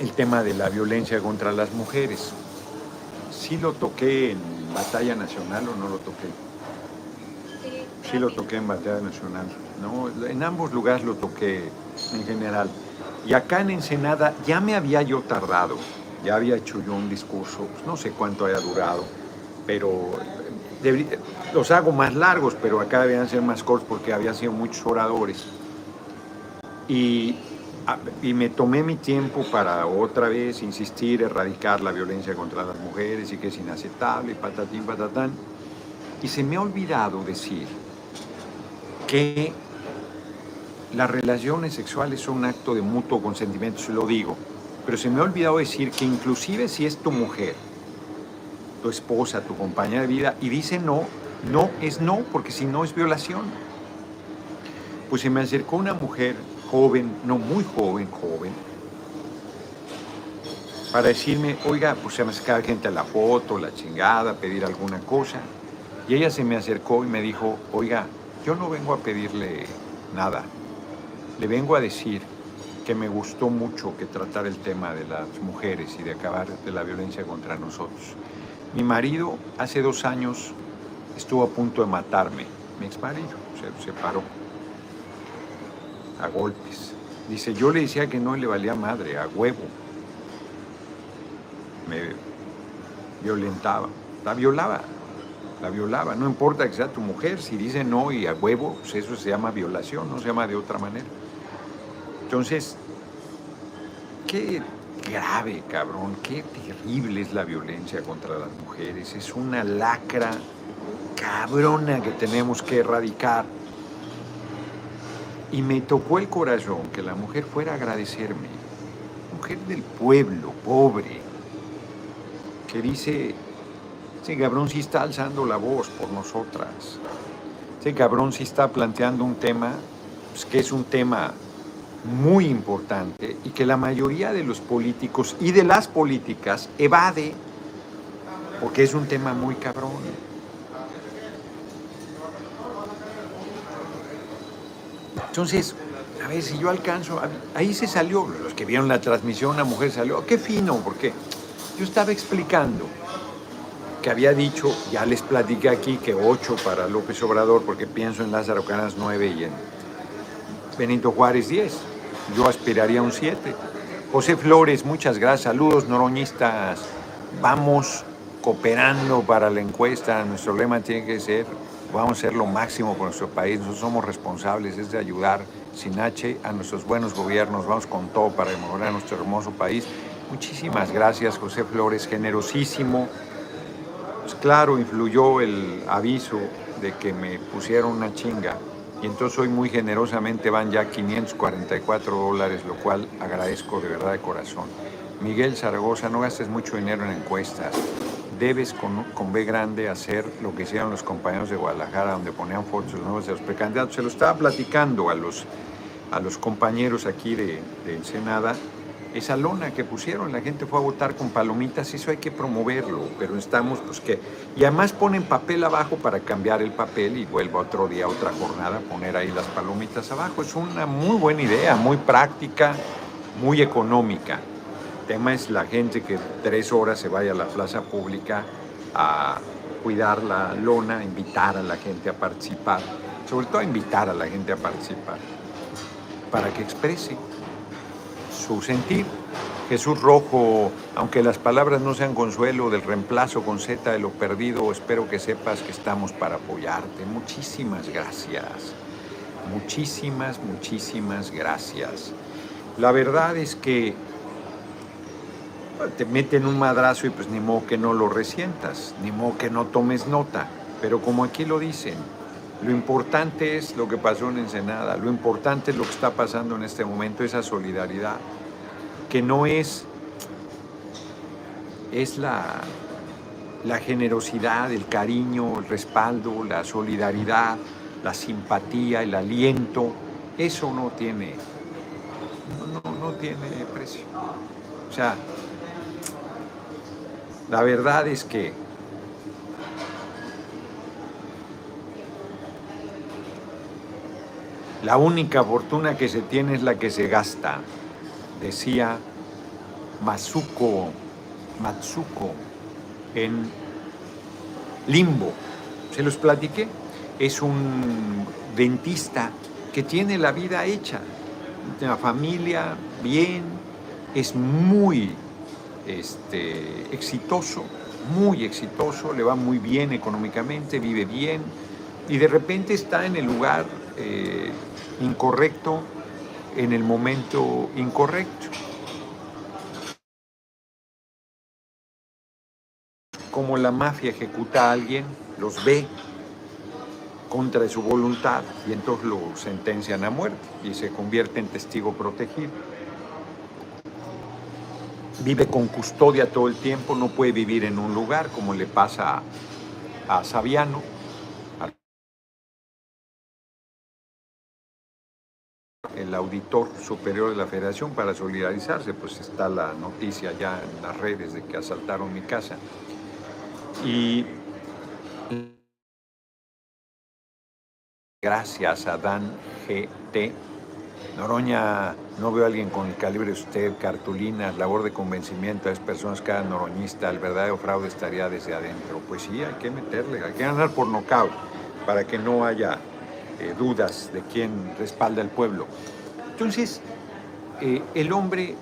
el 0.00 0.12
tema 0.12 0.42
de 0.42 0.54
la 0.54 0.68
violencia 0.68 1.20
contra 1.20 1.52
las 1.52 1.72
mujeres. 1.72 2.32
Sí 3.30 3.56
lo 3.56 3.72
toqué 3.72 4.32
en 4.32 4.38
Batalla 4.74 5.14
Nacional 5.14 5.68
o 5.68 5.76
no 5.76 5.88
lo 5.88 5.96
toqué. 5.98 6.28
Sí 8.10 8.18
lo 8.18 8.30
toqué 8.30 8.56
en 8.56 8.68
Batalla 8.68 9.00
Nacional. 9.00 9.46
¿no? 9.82 10.26
En 10.26 10.42
ambos 10.42 10.72
lugares 10.72 11.04
lo 11.04 11.14
toqué 11.14 11.68
en 12.14 12.24
general. 12.24 12.68
Y 13.26 13.34
acá 13.34 13.60
en 13.60 13.70
Ensenada 13.70 14.34
ya 14.46 14.60
me 14.60 14.74
había 14.74 15.02
yo 15.02 15.20
tardado, 15.22 15.76
ya 16.24 16.36
había 16.36 16.56
hecho 16.56 16.82
yo 16.84 16.94
un 16.94 17.08
discurso, 17.10 17.58
pues, 17.72 17.86
no 17.86 17.96
sé 17.96 18.10
cuánto 18.12 18.46
haya 18.46 18.60
durado, 18.60 19.04
pero 19.66 20.12
debería- 20.82 21.18
los 21.52 21.70
hago 21.70 21.92
más 21.92 22.14
largos, 22.14 22.54
pero 22.60 22.80
acá 22.80 23.02
debían 23.02 23.28
ser 23.28 23.42
más 23.42 23.62
cortos 23.62 23.86
porque 23.88 24.12
había 24.14 24.32
sido 24.32 24.52
muchos 24.52 24.86
oradores. 24.86 25.44
Y, 26.88 27.36
y 28.22 28.34
me 28.34 28.50
tomé 28.50 28.82
mi 28.82 28.96
tiempo 28.96 29.44
para 29.50 29.86
otra 29.86 30.28
vez 30.28 30.62
insistir, 30.62 31.22
erradicar 31.22 31.80
la 31.80 31.92
violencia 31.92 32.34
contra 32.34 32.62
las 32.64 32.78
mujeres 32.78 33.32
y 33.32 33.38
que 33.38 33.48
es 33.48 33.56
inaceptable, 33.56 34.32
y 34.32 34.34
patatín, 34.34 34.84
patatán. 34.84 35.32
Y 36.22 36.28
se 36.28 36.42
me 36.42 36.56
ha 36.56 36.60
olvidado 36.60 37.22
decir 37.22 37.66
que 39.06 39.52
las 40.94 41.10
relaciones 41.10 41.74
sexuales 41.74 42.20
son 42.20 42.38
un 42.38 42.44
acto 42.46 42.74
de 42.74 42.82
mutuo 42.82 43.22
consentimiento, 43.22 43.80
se 43.80 43.92
lo 43.92 44.06
digo, 44.06 44.36
pero 44.84 44.98
se 44.98 45.10
me 45.10 45.20
ha 45.20 45.24
olvidado 45.24 45.58
decir 45.58 45.90
que 45.90 46.04
inclusive 46.04 46.68
si 46.68 46.86
es 46.86 46.96
tu 46.98 47.10
mujer, 47.10 47.54
tu 48.82 48.90
esposa, 48.90 49.42
tu 49.42 49.56
compañera 49.56 50.02
de 50.02 50.08
vida, 50.08 50.36
y 50.40 50.48
dice 50.48 50.78
no, 50.78 51.04
no 51.50 51.70
es 51.80 52.00
no, 52.00 52.18
porque 52.32 52.52
si 52.52 52.64
no 52.64 52.84
es 52.84 52.94
violación. 52.94 53.42
Pues 55.08 55.22
se 55.22 55.30
me 55.30 55.40
acercó 55.40 55.76
una 55.76 55.94
mujer 55.94 56.36
joven, 56.70 57.10
no 57.24 57.38
muy 57.38 57.64
joven, 57.64 58.08
joven, 58.10 58.52
para 60.92 61.08
decirme, 61.08 61.56
oiga, 61.66 61.94
pues 62.02 62.14
se 62.14 62.24
me 62.24 62.30
acercaba 62.30 62.62
gente 62.62 62.88
a 62.88 62.90
la 62.90 63.04
foto, 63.04 63.58
la 63.58 63.74
chingada, 63.74 64.34
pedir 64.34 64.64
alguna 64.64 65.00
cosa. 65.00 65.38
Y 66.08 66.14
ella 66.14 66.30
se 66.30 66.44
me 66.44 66.56
acercó 66.56 67.04
y 67.04 67.06
me 67.06 67.20
dijo, 67.20 67.58
oiga, 67.72 68.06
yo 68.46 68.56
no 68.56 68.70
vengo 68.70 68.94
a 68.94 68.98
pedirle 68.98 69.66
nada. 70.14 70.44
Le 71.38 71.46
vengo 71.46 71.76
a 71.76 71.80
decir 71.80 72.22
que 72.86 72.94
me 72.94 73.08
gustó 73.08 73.50
mucho 73.50 73.94
que 73.98 74.06
tratar 74.06 74.46
el 74.46 74.56
tema 74.56 74.94
de 74.94 75.06
las 75.06 75.28
mujeres 75.42 75.94
y 76.00 76.02
de 76.02 76.12
acabar 76.12 76.48
de 76.48 76.72
la 76.72 76.82
violencia 76.84 77.22
contra 77.24 77.56
nosotros. 77.56 78.14
Mi 78.74 78.82
marido 78.82 79.36
hace 79.58 79.82
dos 79.82 80.06
años 80.06 80.52
estuvo 81.16 81.42
a 81.44 81.48
punto 81.48 81.82
de 81.82 81.88
matarme. 81.88 82.46
Mi 82.80 82.86
ex 82.86 82.98
marido 82.98 83.28
se 83.60 83.84
separó 83.84 84.22
a 86.20 86.28
golpes. 86.28 86.92
Dice, 87.28 87.54
yo 87.54 87.70
le 87.70 87.82
decía 87.82 88.08
que 88.08 88.18
no 88.18 88.36
le 88.36 88.46
valía 88.46 88.74
madre, 88.74 89.18
a 89.18 89.26
huevo. 89.28 89.58
Me 91.88 92.00
violentaba, 93.22 93.88
la 94.24 94.34
violaba, 94.34 94.80
la 95.60 95.70
violaba. 95.70 96.14
No 96.14 96.26
importa 96.26 96.68
que 96.68 96.74
sea 96.74 96.88
tu 96.88 97.00
mujer, 97.00 97.40
si 97.40 97.56
dice 97.56 97.84
no 97.84 98.12
y 98.12 98.26
a 98.26 98.34
huevo, 98.34 98.76
pues 98.80 98.94
eso 98.94 99.16
se 99.16 99.30
llama 99.30 99.50
violación, 99.50 100.10
no 100.10 100.18
se 100.18 100.26
llama 100.26 100.46
de 100.46 100.56
otra 100.56 100.78
manera. 100.78 101.06
Entonces, 102.22 102.76
qué 104.26 104.62
grave, 105.10 105.62
cabrón, 105.68 106.16
qué 106.22 106.42
terrible 106.42 107.22
es 107.22 107.32
la 107.32 107.44
violencia 107.44 108.02
contra 108.02 108.38
las 108.38 108.50
mujeres. 108.64 109.14
Es 109.14 109.34
una 109.34 109.64
lacra 109.64 110.30
cabrona 111.16 112.02
que 112.02 112.10
tenemos 112.12 112.62
que 112.62 112.78
erradicar. 112.78 113.44
Y 115.50 115.62
me 115.62 115.80
tocó 115.80 116.18
el 116.18 116.28
corazón 116.28 116.88
que 116.92 117.02
la 117.02 117.14
mujer 117.14 117.44
fuera 117.44 117.72
a 117.72 117.74
agradecerme. 117.76 118.48
Mujer 119.36 119.58
del 119.60 119.82
pueblo, 119.82 120.52
pobre, 120.64 121.20
que 122.70 122.82
dice, 122.82 123.34
ese 124.22 124.36
cabrón 124.36 124.68
sí 124.68 124.80
está 124.80 125.02
alzando 125.02 125.46
la 125.46 125.56
voz 125.56 125.88
por 125.88 126.10
nosotras. 126.10 126.98
Ese 127.80 127.94
cabrón 127.94 128.32
sí 128.32 128.42
está 128.42 128.68
planteando 128.68 129.24
un 129.24 129.36
tema, 129.36 129.72
pues, 130.32 130.44
que 130.44 130.58
es 130.58 130.70
un 130.70 130.84
tema 130.84 131.32
muy 132.04 132.46
importante 132.46 133.36
y 133.44 133.50
que 133.50 133.66
la 133.66 133.76
mayoría 133.76 134.32
de 134.32 134.44
los 134.44 134.60
políticos 134.60 135.36
y 135.40 135.52
de 135.52 135.64
las 135.64 135.88
políticas 135.88 136.68
evade, 136.78 137.32
porque 138.60 138.82
es 138.82 138.94
un 138.94 139.06
tema 139.06 139.32
muy 139.32 139.54
cabrón. 139.54 140.27
Entonces, 145.38 145.76
a 146.24 146.26
ver 146.26 146.42
si 146.42 146.58
yo 146.58 146.68
alcanzo, 146.68 147.20
ahí 147.54 147.72
se 147.72 147.86
salió, 147.86 148.26
los 148.26 148.54
que 148.54 148.64
vieron 148.64 148.88
la 148.88 149.00
transmisión, 149.00 149.52
una 149.52 149.62
mujer 149.62 149.92
salió, 149.92 150.26
qué 150.26 150.36
fino, 150.36 150.78
porque 150.78 151.12
yo 151.78 151.84
estaba 151.84 152.10
explicando 152.10 152.84
que 154.02 154.10
había 154.10 154.32
dicho, 154.32 154.76
ya 154.90 155.06
les 155.06 155.22
platiqué 155.22 155.68
aquí, 155.68 155.98
que 155.98 156.12
ocho 156.12 156.56
para 156.64 156.88
López 156.88 157.22
Obrador, 157.22 157.62
porque 157.62 157.86
pienso 157.86 158.24
en 158.24 158.32
Lázaro 158.32 158.64
Canas 158.64 158.94
nueve 158.98 159.28
y 159.28 159.44
en 159.44 159.52
Benito 160.76 161.12
Juárez 161.12 161.46
10. 161.50 161.72
Yo 162.36 162.48
aspiraría 162.48 162.98
a 162.98 163.04
un 163.04 163.12
7. 163.12 163.54
José 164.10 164.36
Flores, 164.36 164.84
muchas 164.84 165.18
gracias. 165.18 165.42
Saludos, 165.42 165.86
noroñistas. 165.88 166.80
Vamos 167.40 168.02
cooperando 168.42 169.22
para 169.22 169.50
la 169.50 169.60
encuesta. 169.60 170.24
Nuestro 170.24 170.56
lema 170.56 170.80
tiene 170.80 171.06
que 171.06 171.20
ser 171.20 171.46
vamos 171.92 172.10
a 172.10 172.12
hacer 172.12 172.34
lo 172.34 172.46
máximo 172.46 172.94
por 172.94 173.06
nuestro 173.06 173.28
país. 173.28 173.58
Nosotros 173.58 173.80
somos 173.80 174.04
responsables, 174.04 174.78
es 174.78 174.90
de 174.90 174.98
ayudar 174.98 175.40
sin 175.74 175.98
H 175.98 176.38
a 176.42 176.52
nuestros 176.52 176.84
buenos 176.84 177.14
gobiernos. 177.14 177.66
Vamos 177.66 177.86
con 177.86 178.08
todo 178.08 178.30
para 178.30 178.50
mejorar 178.50 178.92
nuestro 178.92 179.16
hermoso 179.16 179.50
país. 179.52 179.86
Muchísimas 180.30 180.92
gracias, 180.92 181.38
José 181.38 181.64
Flores, 181.64 182.06
generosísimo. 182.06 183.08
Pues 184.22 184.34
claro, 184.34 184.78
influyó 184.78 185.40
el 185.40 185.82
aviso 185.88 186.38
de 186.80 186.94
que 186.94 187.12
me 187.12 187.38
pusieron 187.38 187.92
una 187.92 188.12
chinga. 188.14 188.56
Y 189.02 189.06
entonces 189.06 189.38
hoy 189.38 189.48
muy 189.48 189.70
generosamente 189.70 190.50
van 190.50 190.70
ya 190.70 190.90
544 190.90 192.16
dólares, 192.16 192.64
lo 192.66 192.74
cual 192.74 193.08
agradezco 193.20 193.80
de 193.80 193.88
verdad 193.88 194.12
de 194.12 194.18
corazón. 194.18 194.64
Miguel 195.20 195.56
Zaragoza, 195.56 196.08
no 196.08 196.20
gastes 196.20 196.48
mucho 196.48 196.76
dinero 196.76 197.04
en 197.04 197.12
encuestas. 197.12 197.74
Debes 198.38 198.72
con, 198.72 199.04
con 199.14 199.32
B 199.32 199.44
grande 199.44 199.88
hacer 199.88 200.24
lo 200.42 200.54
que 200.54 200.62
hicieron 200.62 200.90
los 200.90 201.02
compañeros 201.02 201.50
de 201.50 201.56
Guadalajara, 201.56 202.12
donde 202.12 202.32
ponían 202.32 202.64
fotos 202.64 202.94
los 202.94 203.02
nuevos 203.02 203.26
de 203.26 203.32
los 203.32 203.40
precandidatos. 203.40 203.94
Se 203.94 204.02
lo 204.02 204.08
estaba 204.08 204.38
platicando 204.38 205.10
a 205.10 205.14
los, 205.14 205.44
a 206.10 206.20
los 206.20 206.38
compañeros 206.38 207.06
aquí 207.06 207.34
de, 207.34 207.60
de 207.84 207.96
Ensenada 207.96 208.54
esa 209.14 209.36
lona 209.36 209.72
que 209.72 209.84
pusieron, 209.84 210.32
la 210.32 210.40
gente 210.40 210.66
fue 210.66 210.78
a 210.78 210.82
votar 210.82 211.16
con 211.16 211.30
palomitas, 211.30 211.92
eso 211.94 212.10
hay 212.10 212.18
que 212.18 212.30
promoverlo, 212.30 213.08
pero 213.18 213.36
estamos, 213.36 213.78
pues 213.80 214.00
que, 214.00 214.20
y 214.56 214.64
además 214.64 214.92
ponen 214.92 215.22
papel 215.22 215.64
abajo 215.64 215.96
para 215.96 216.20
cambiar 216.20 216.62
el 216.62 216.72
papel 216.72 217.16
y 217.16 217.24
vuelva 217.24 217.60
otro 217.60 217.88
día, 217.88 218.06
otra 218.06 218.32
jornada, 218.32 218.80
poner 218.80 219.16
ahí 219.16 219.28
las 219.28 219.46
palomitas 219.46 220.10
abajo. 220.12 220.42
Es 220.42 220.54
una 220.54 220.86
muy 220.86 221.16
buena 221.16 221.42
idea, 221.42 221.76
muy 221.76 221.96
práctica, 221.96 222.74
muy 223.42 223.62
económica. 223.62 224.40
Tema 225.08 225.32
es 225.32 225.48
la 225.48 225.64
gente 225.64 226.02
que 226.02 226.18
tres 226.42 226.70
horas 226.70 227.00
se 227.00 227.08
vaya 227.08 227.32
a 227.32 227.34
la 227.34 227.46
plaza 227.46 227.80
pública 227.80 228.44
a 228.94 229.38
cuidar 229.82 230.22
la 230.22 230.52
lona, 230.52 231.02
invitar 231.02 231.56
a 231.56 231.62
la 231.62 231.78
gente 231.78 232.10
a 232.10 232.12
participar, 232.12 232.82
sobre 233.26 233.46
todo 233.46 233.62
invitar 233.62 234.10
a 234.10 234.12
la 234.12 234.26
gente 234.26 234.52
a 234.52 234.56
participar, 234.56 235.16
para 236.30 236.52
que 236.52 236.62
exprese 236.62 237.16
su 238.30 238.60
sentir. 238.60 239.06
Jesús 239.70 239.98
Rojo, 239.98 240.70
aunque 240.94 241.22
las 241.22 241.38
palabras 241.38 241.80
no 241.80 241.94
sean 241.94 242.14
consuelo 242.14 242.68
del 242.68 242.82
reemplazo 242.82 243.42
con 243.42 243.60
Z 243.60 243.90
de 243.90 243.98
lo 243.98 244.10
perdido, 244.10 244.70
espero 244.70 245.08
que 245.08 245.18
sepas 245.18 245.60
que 245.60 245.70
estamos 245.70 246.12
para 246.12 246.34
apoyarte. 246.34 247.06
Muchísimas 247.06 247.88
gracias. 247.88 248.74
Muchísimas, 249.50 250.38
muchísimas 250.38 251.30
gracias. 251.30 252.12
La 252.76 252.92
verdad 252.92 253.36
es 253.38 253.56
que 253.56 253.94
te 255.96 256.04
meten 256.04 256.46
un 256.46 256.58
madrazo 256.58 257.06
y 257.06 257.10
pues 257.10 257.28
ni 257.28 257.40
modo 257.40 257.66
que 257.66 257.78
no 257.78 257.92
lo 257.92 258.08
resientas, 258.08 258.94
ni 259.02 259.12
modo 259.12 259.38
que 259.38 259.50
no 259.50 259.66
tomes 259.66 260.06
nota. 260.06 260.48
Pero 260.80 261.00
como 261.00 261.24
aquí 261.24 261.44
lo 261.44 261.58
dicen, 261.58 261.94
lo 262.62 262.70
importante 262.70 263.56
es 263.56 263.76
lo 263.76 263.88
que 263.88 263.96
pasó 263.96 264.30
en 264.30 264.38
Ensenada, 264.38 264.96
lo 264.96 265.08
importante 265.08 265.70
es 265.70 265.76
lo 265.76 265.84
que 265.84 265.90
está 265.90 266.10
pasando 266.10 266.56
en 266.56 266.64
este 266.64 266.84
momento, 266.84 267.22
esa 267.22 267.42
solidaridad, 267.42 268.16
que 269.08 269.22
no 269.22 269.46
es, 269.46 269.84
es 271.92 272.18
la, 272.18 272.60
la 273.64 273.78
generosidad, 273.78 274.72
el 274.72 274.86
cariño, 274.86 275.60
el 275.60 275.68
respaldo, 275.68 276.44
la 276.44 276.64
solidaridad, 276.64 277.56
la 278.02 278.14
simpatía, 278.14 279.02
el 279.02 279.14
aliento, 279.14 279.92
eso 280.36 280.72
no 280.72 280.90
tiene, 280.90 281.34
no, 282.84 282.92
no 282.92 283.12
tiene 283.14 283.36
precio. 283.72 284.02
O 284.88 284.92
sea, 284.92 285.14
la 287.50 287.62
verdad 287.62 288.06
es 288.08 288.24
que 288.24 288.52
La 294.84 294.96
única 294.96 295.42
fortuna 295.42 295.96
que 295.96 296.08
se 296.08 296.20
tiene 296.20 296.54
es 296.54 296.62
la 296.62 296.78
que 296.78 296.90
se 296.90 297.08
gasta, 297.08 297.58
decía 298.40 298.96
Matsuko, 300.04 300.90
Matsuko 301.60 302.32
en 303.14 303.50
Limbo. 304.86 305.32
Se 305.94 306.02
los 306.02 306.16
platiqué. 306.16 306.68
Es 307.18 307.42
un 307.42 308.24
dentista 308.56 309.32
que 309.72 309.82
tiene 309.82 310.16
la 310.16 310.30
vida 310.30 310.64
hecha, 310.64 311.00
una 311.82 311.96
familia 311.96 312.76
bien, 313.02 313.42
es 314.14 314.36
muy 314.36 315.10
este, 315.88 316.94
exitoso, 316.94 317.64
muy 318.14 318.44
exitoso, 318.44 319.12
le 319.12 319.22
va 319.22 319.34
muy 319.34 319.58
bien 319.58 319.92
económicamente, 319.92 320.78
vive 320.78 321.04
bien 321.04 321.42
y 322.08 322.18
de 322.18 322.28
repente 322.28 322.74
está 322.74 323.06
en 323.06 323.16
el 323.16 323.24
lugar 323.26 323.66
eh, 323.96 324.50
incorrecto 325.00 325.82
en 326.56 326.72
el 326.72 326.82
momento 326.82 327.70
incorrecto. 327.76 328.48
Como 333.30 333.56
la 333.56 333.70
mafia 333.70 334.10
ejecuta 334.10 334.68
a 334.68 334.72
alguien, 334.72 335.04
los 335.38 335.64
ve 335.64 335.86
contra 337.28 337.68
su 337.68 337.82
voluntad 337.82 338.42
y 338.66 338.72
entonces 338.72 339.06
lo 339.06 339.20
sentencian 339.36 340.02
a 340.02 340.10
muerte 340.10 340.48
y 340.64 340.74
se 340.74 340.90
convierte 340.90 341.38
en 341.38 341.46
testigo 341.46 341.92
protegido. 341.92 342.50
Vive 345.24 345.46
con 345.48 345.68
custodia 345.68 346.30
todo 346.30 346.48
el 346.48 346.56
tiempo, 346.56 346.94
no 346.94 347.08
puede 347.08 347.32
vivir 347.32 347.64
en 347.64 347.78
un 347.78 347.94
lugar 347.94 348.28
como 348.30 348.54
le 348.54 348.66
pasa 348.66 349.18
a, 350.08 350.18
a 350.18 350.24
Saviano, 350.24 350.82
el 355.96 356.14
auditor 356.14 356.70
superior 356.80 357.30
de 357.30 357.36
la 357.36 357.46
federación 357.46 357.94
para 357.94 358.14
solidarizarse, 358.14 358.94
pues 358.94 359.20
está 359.20 359.48
la 359.48 359.72
noticia 359.74 360.32
ya 360.32 360.62
en 360.62 360.82
las 360.82 360.96
redes 360.96 361.32
de 361.32 361.44
que 361.44 361.56
asaltaron 361.56 362.12
mi 362.12 362.20
casa. 362.22 362.56
Y 363.84 364.24
gracias 368.22 368.86
a 368.86 368.96
Dan 368.96 369.36
GT, 369.66 370.32
Noroña, 371.16 371.94
no 372.20 372.32
veo 372.32 372.44
a 372.44 372.46
alguien 372.46 372.70
con 372.70 372.86
el 372.86 372.96
calibre 372.96 373.26
de 373.26 373.32
usted, 373.32 373.72
cartulinas, 373.80 374.56
labor 374.56 374.82
de 374.84 374.92
convencimiento 374.92 375.68
a 375.68 375.72
las 375.72 375.80
personas 375.80 376.20
hagan 376.20 376.50
noroñista, 376.50 377.10
el 377.10 377.18
verdadero 377.18 377.56
fraude 377.56 377.88
estaría 377.88 378.28
desde 378.28 378.54
adentro. 378.54 379.00
Pues 379.08 379.22
sí, 379.22 379.42
hay 379.42 379.54
que 379.54 379.70
meterle, 379.70 380.22
hay 380.24 380.32
que 380.32 380.44
ganar 380.44 380.70
por 380.70 380.86
nocaut 380.86 381.32
para 381.86 382.04
que 382.04 382.18
no 382.18 382.44
haya 382.44 382.78
eh, 383.40 383.54
dudas 383.58 384.10
de 384.12 384.22
quién 384.22 384.74
respalda 384.78 385.22
al 385.22 385.28
pueblo. 385.28 385.66
Entonces, 386.30 386.80
eh, 387.60 387.82
el 387.94 388.12
hombre 388.12 388.54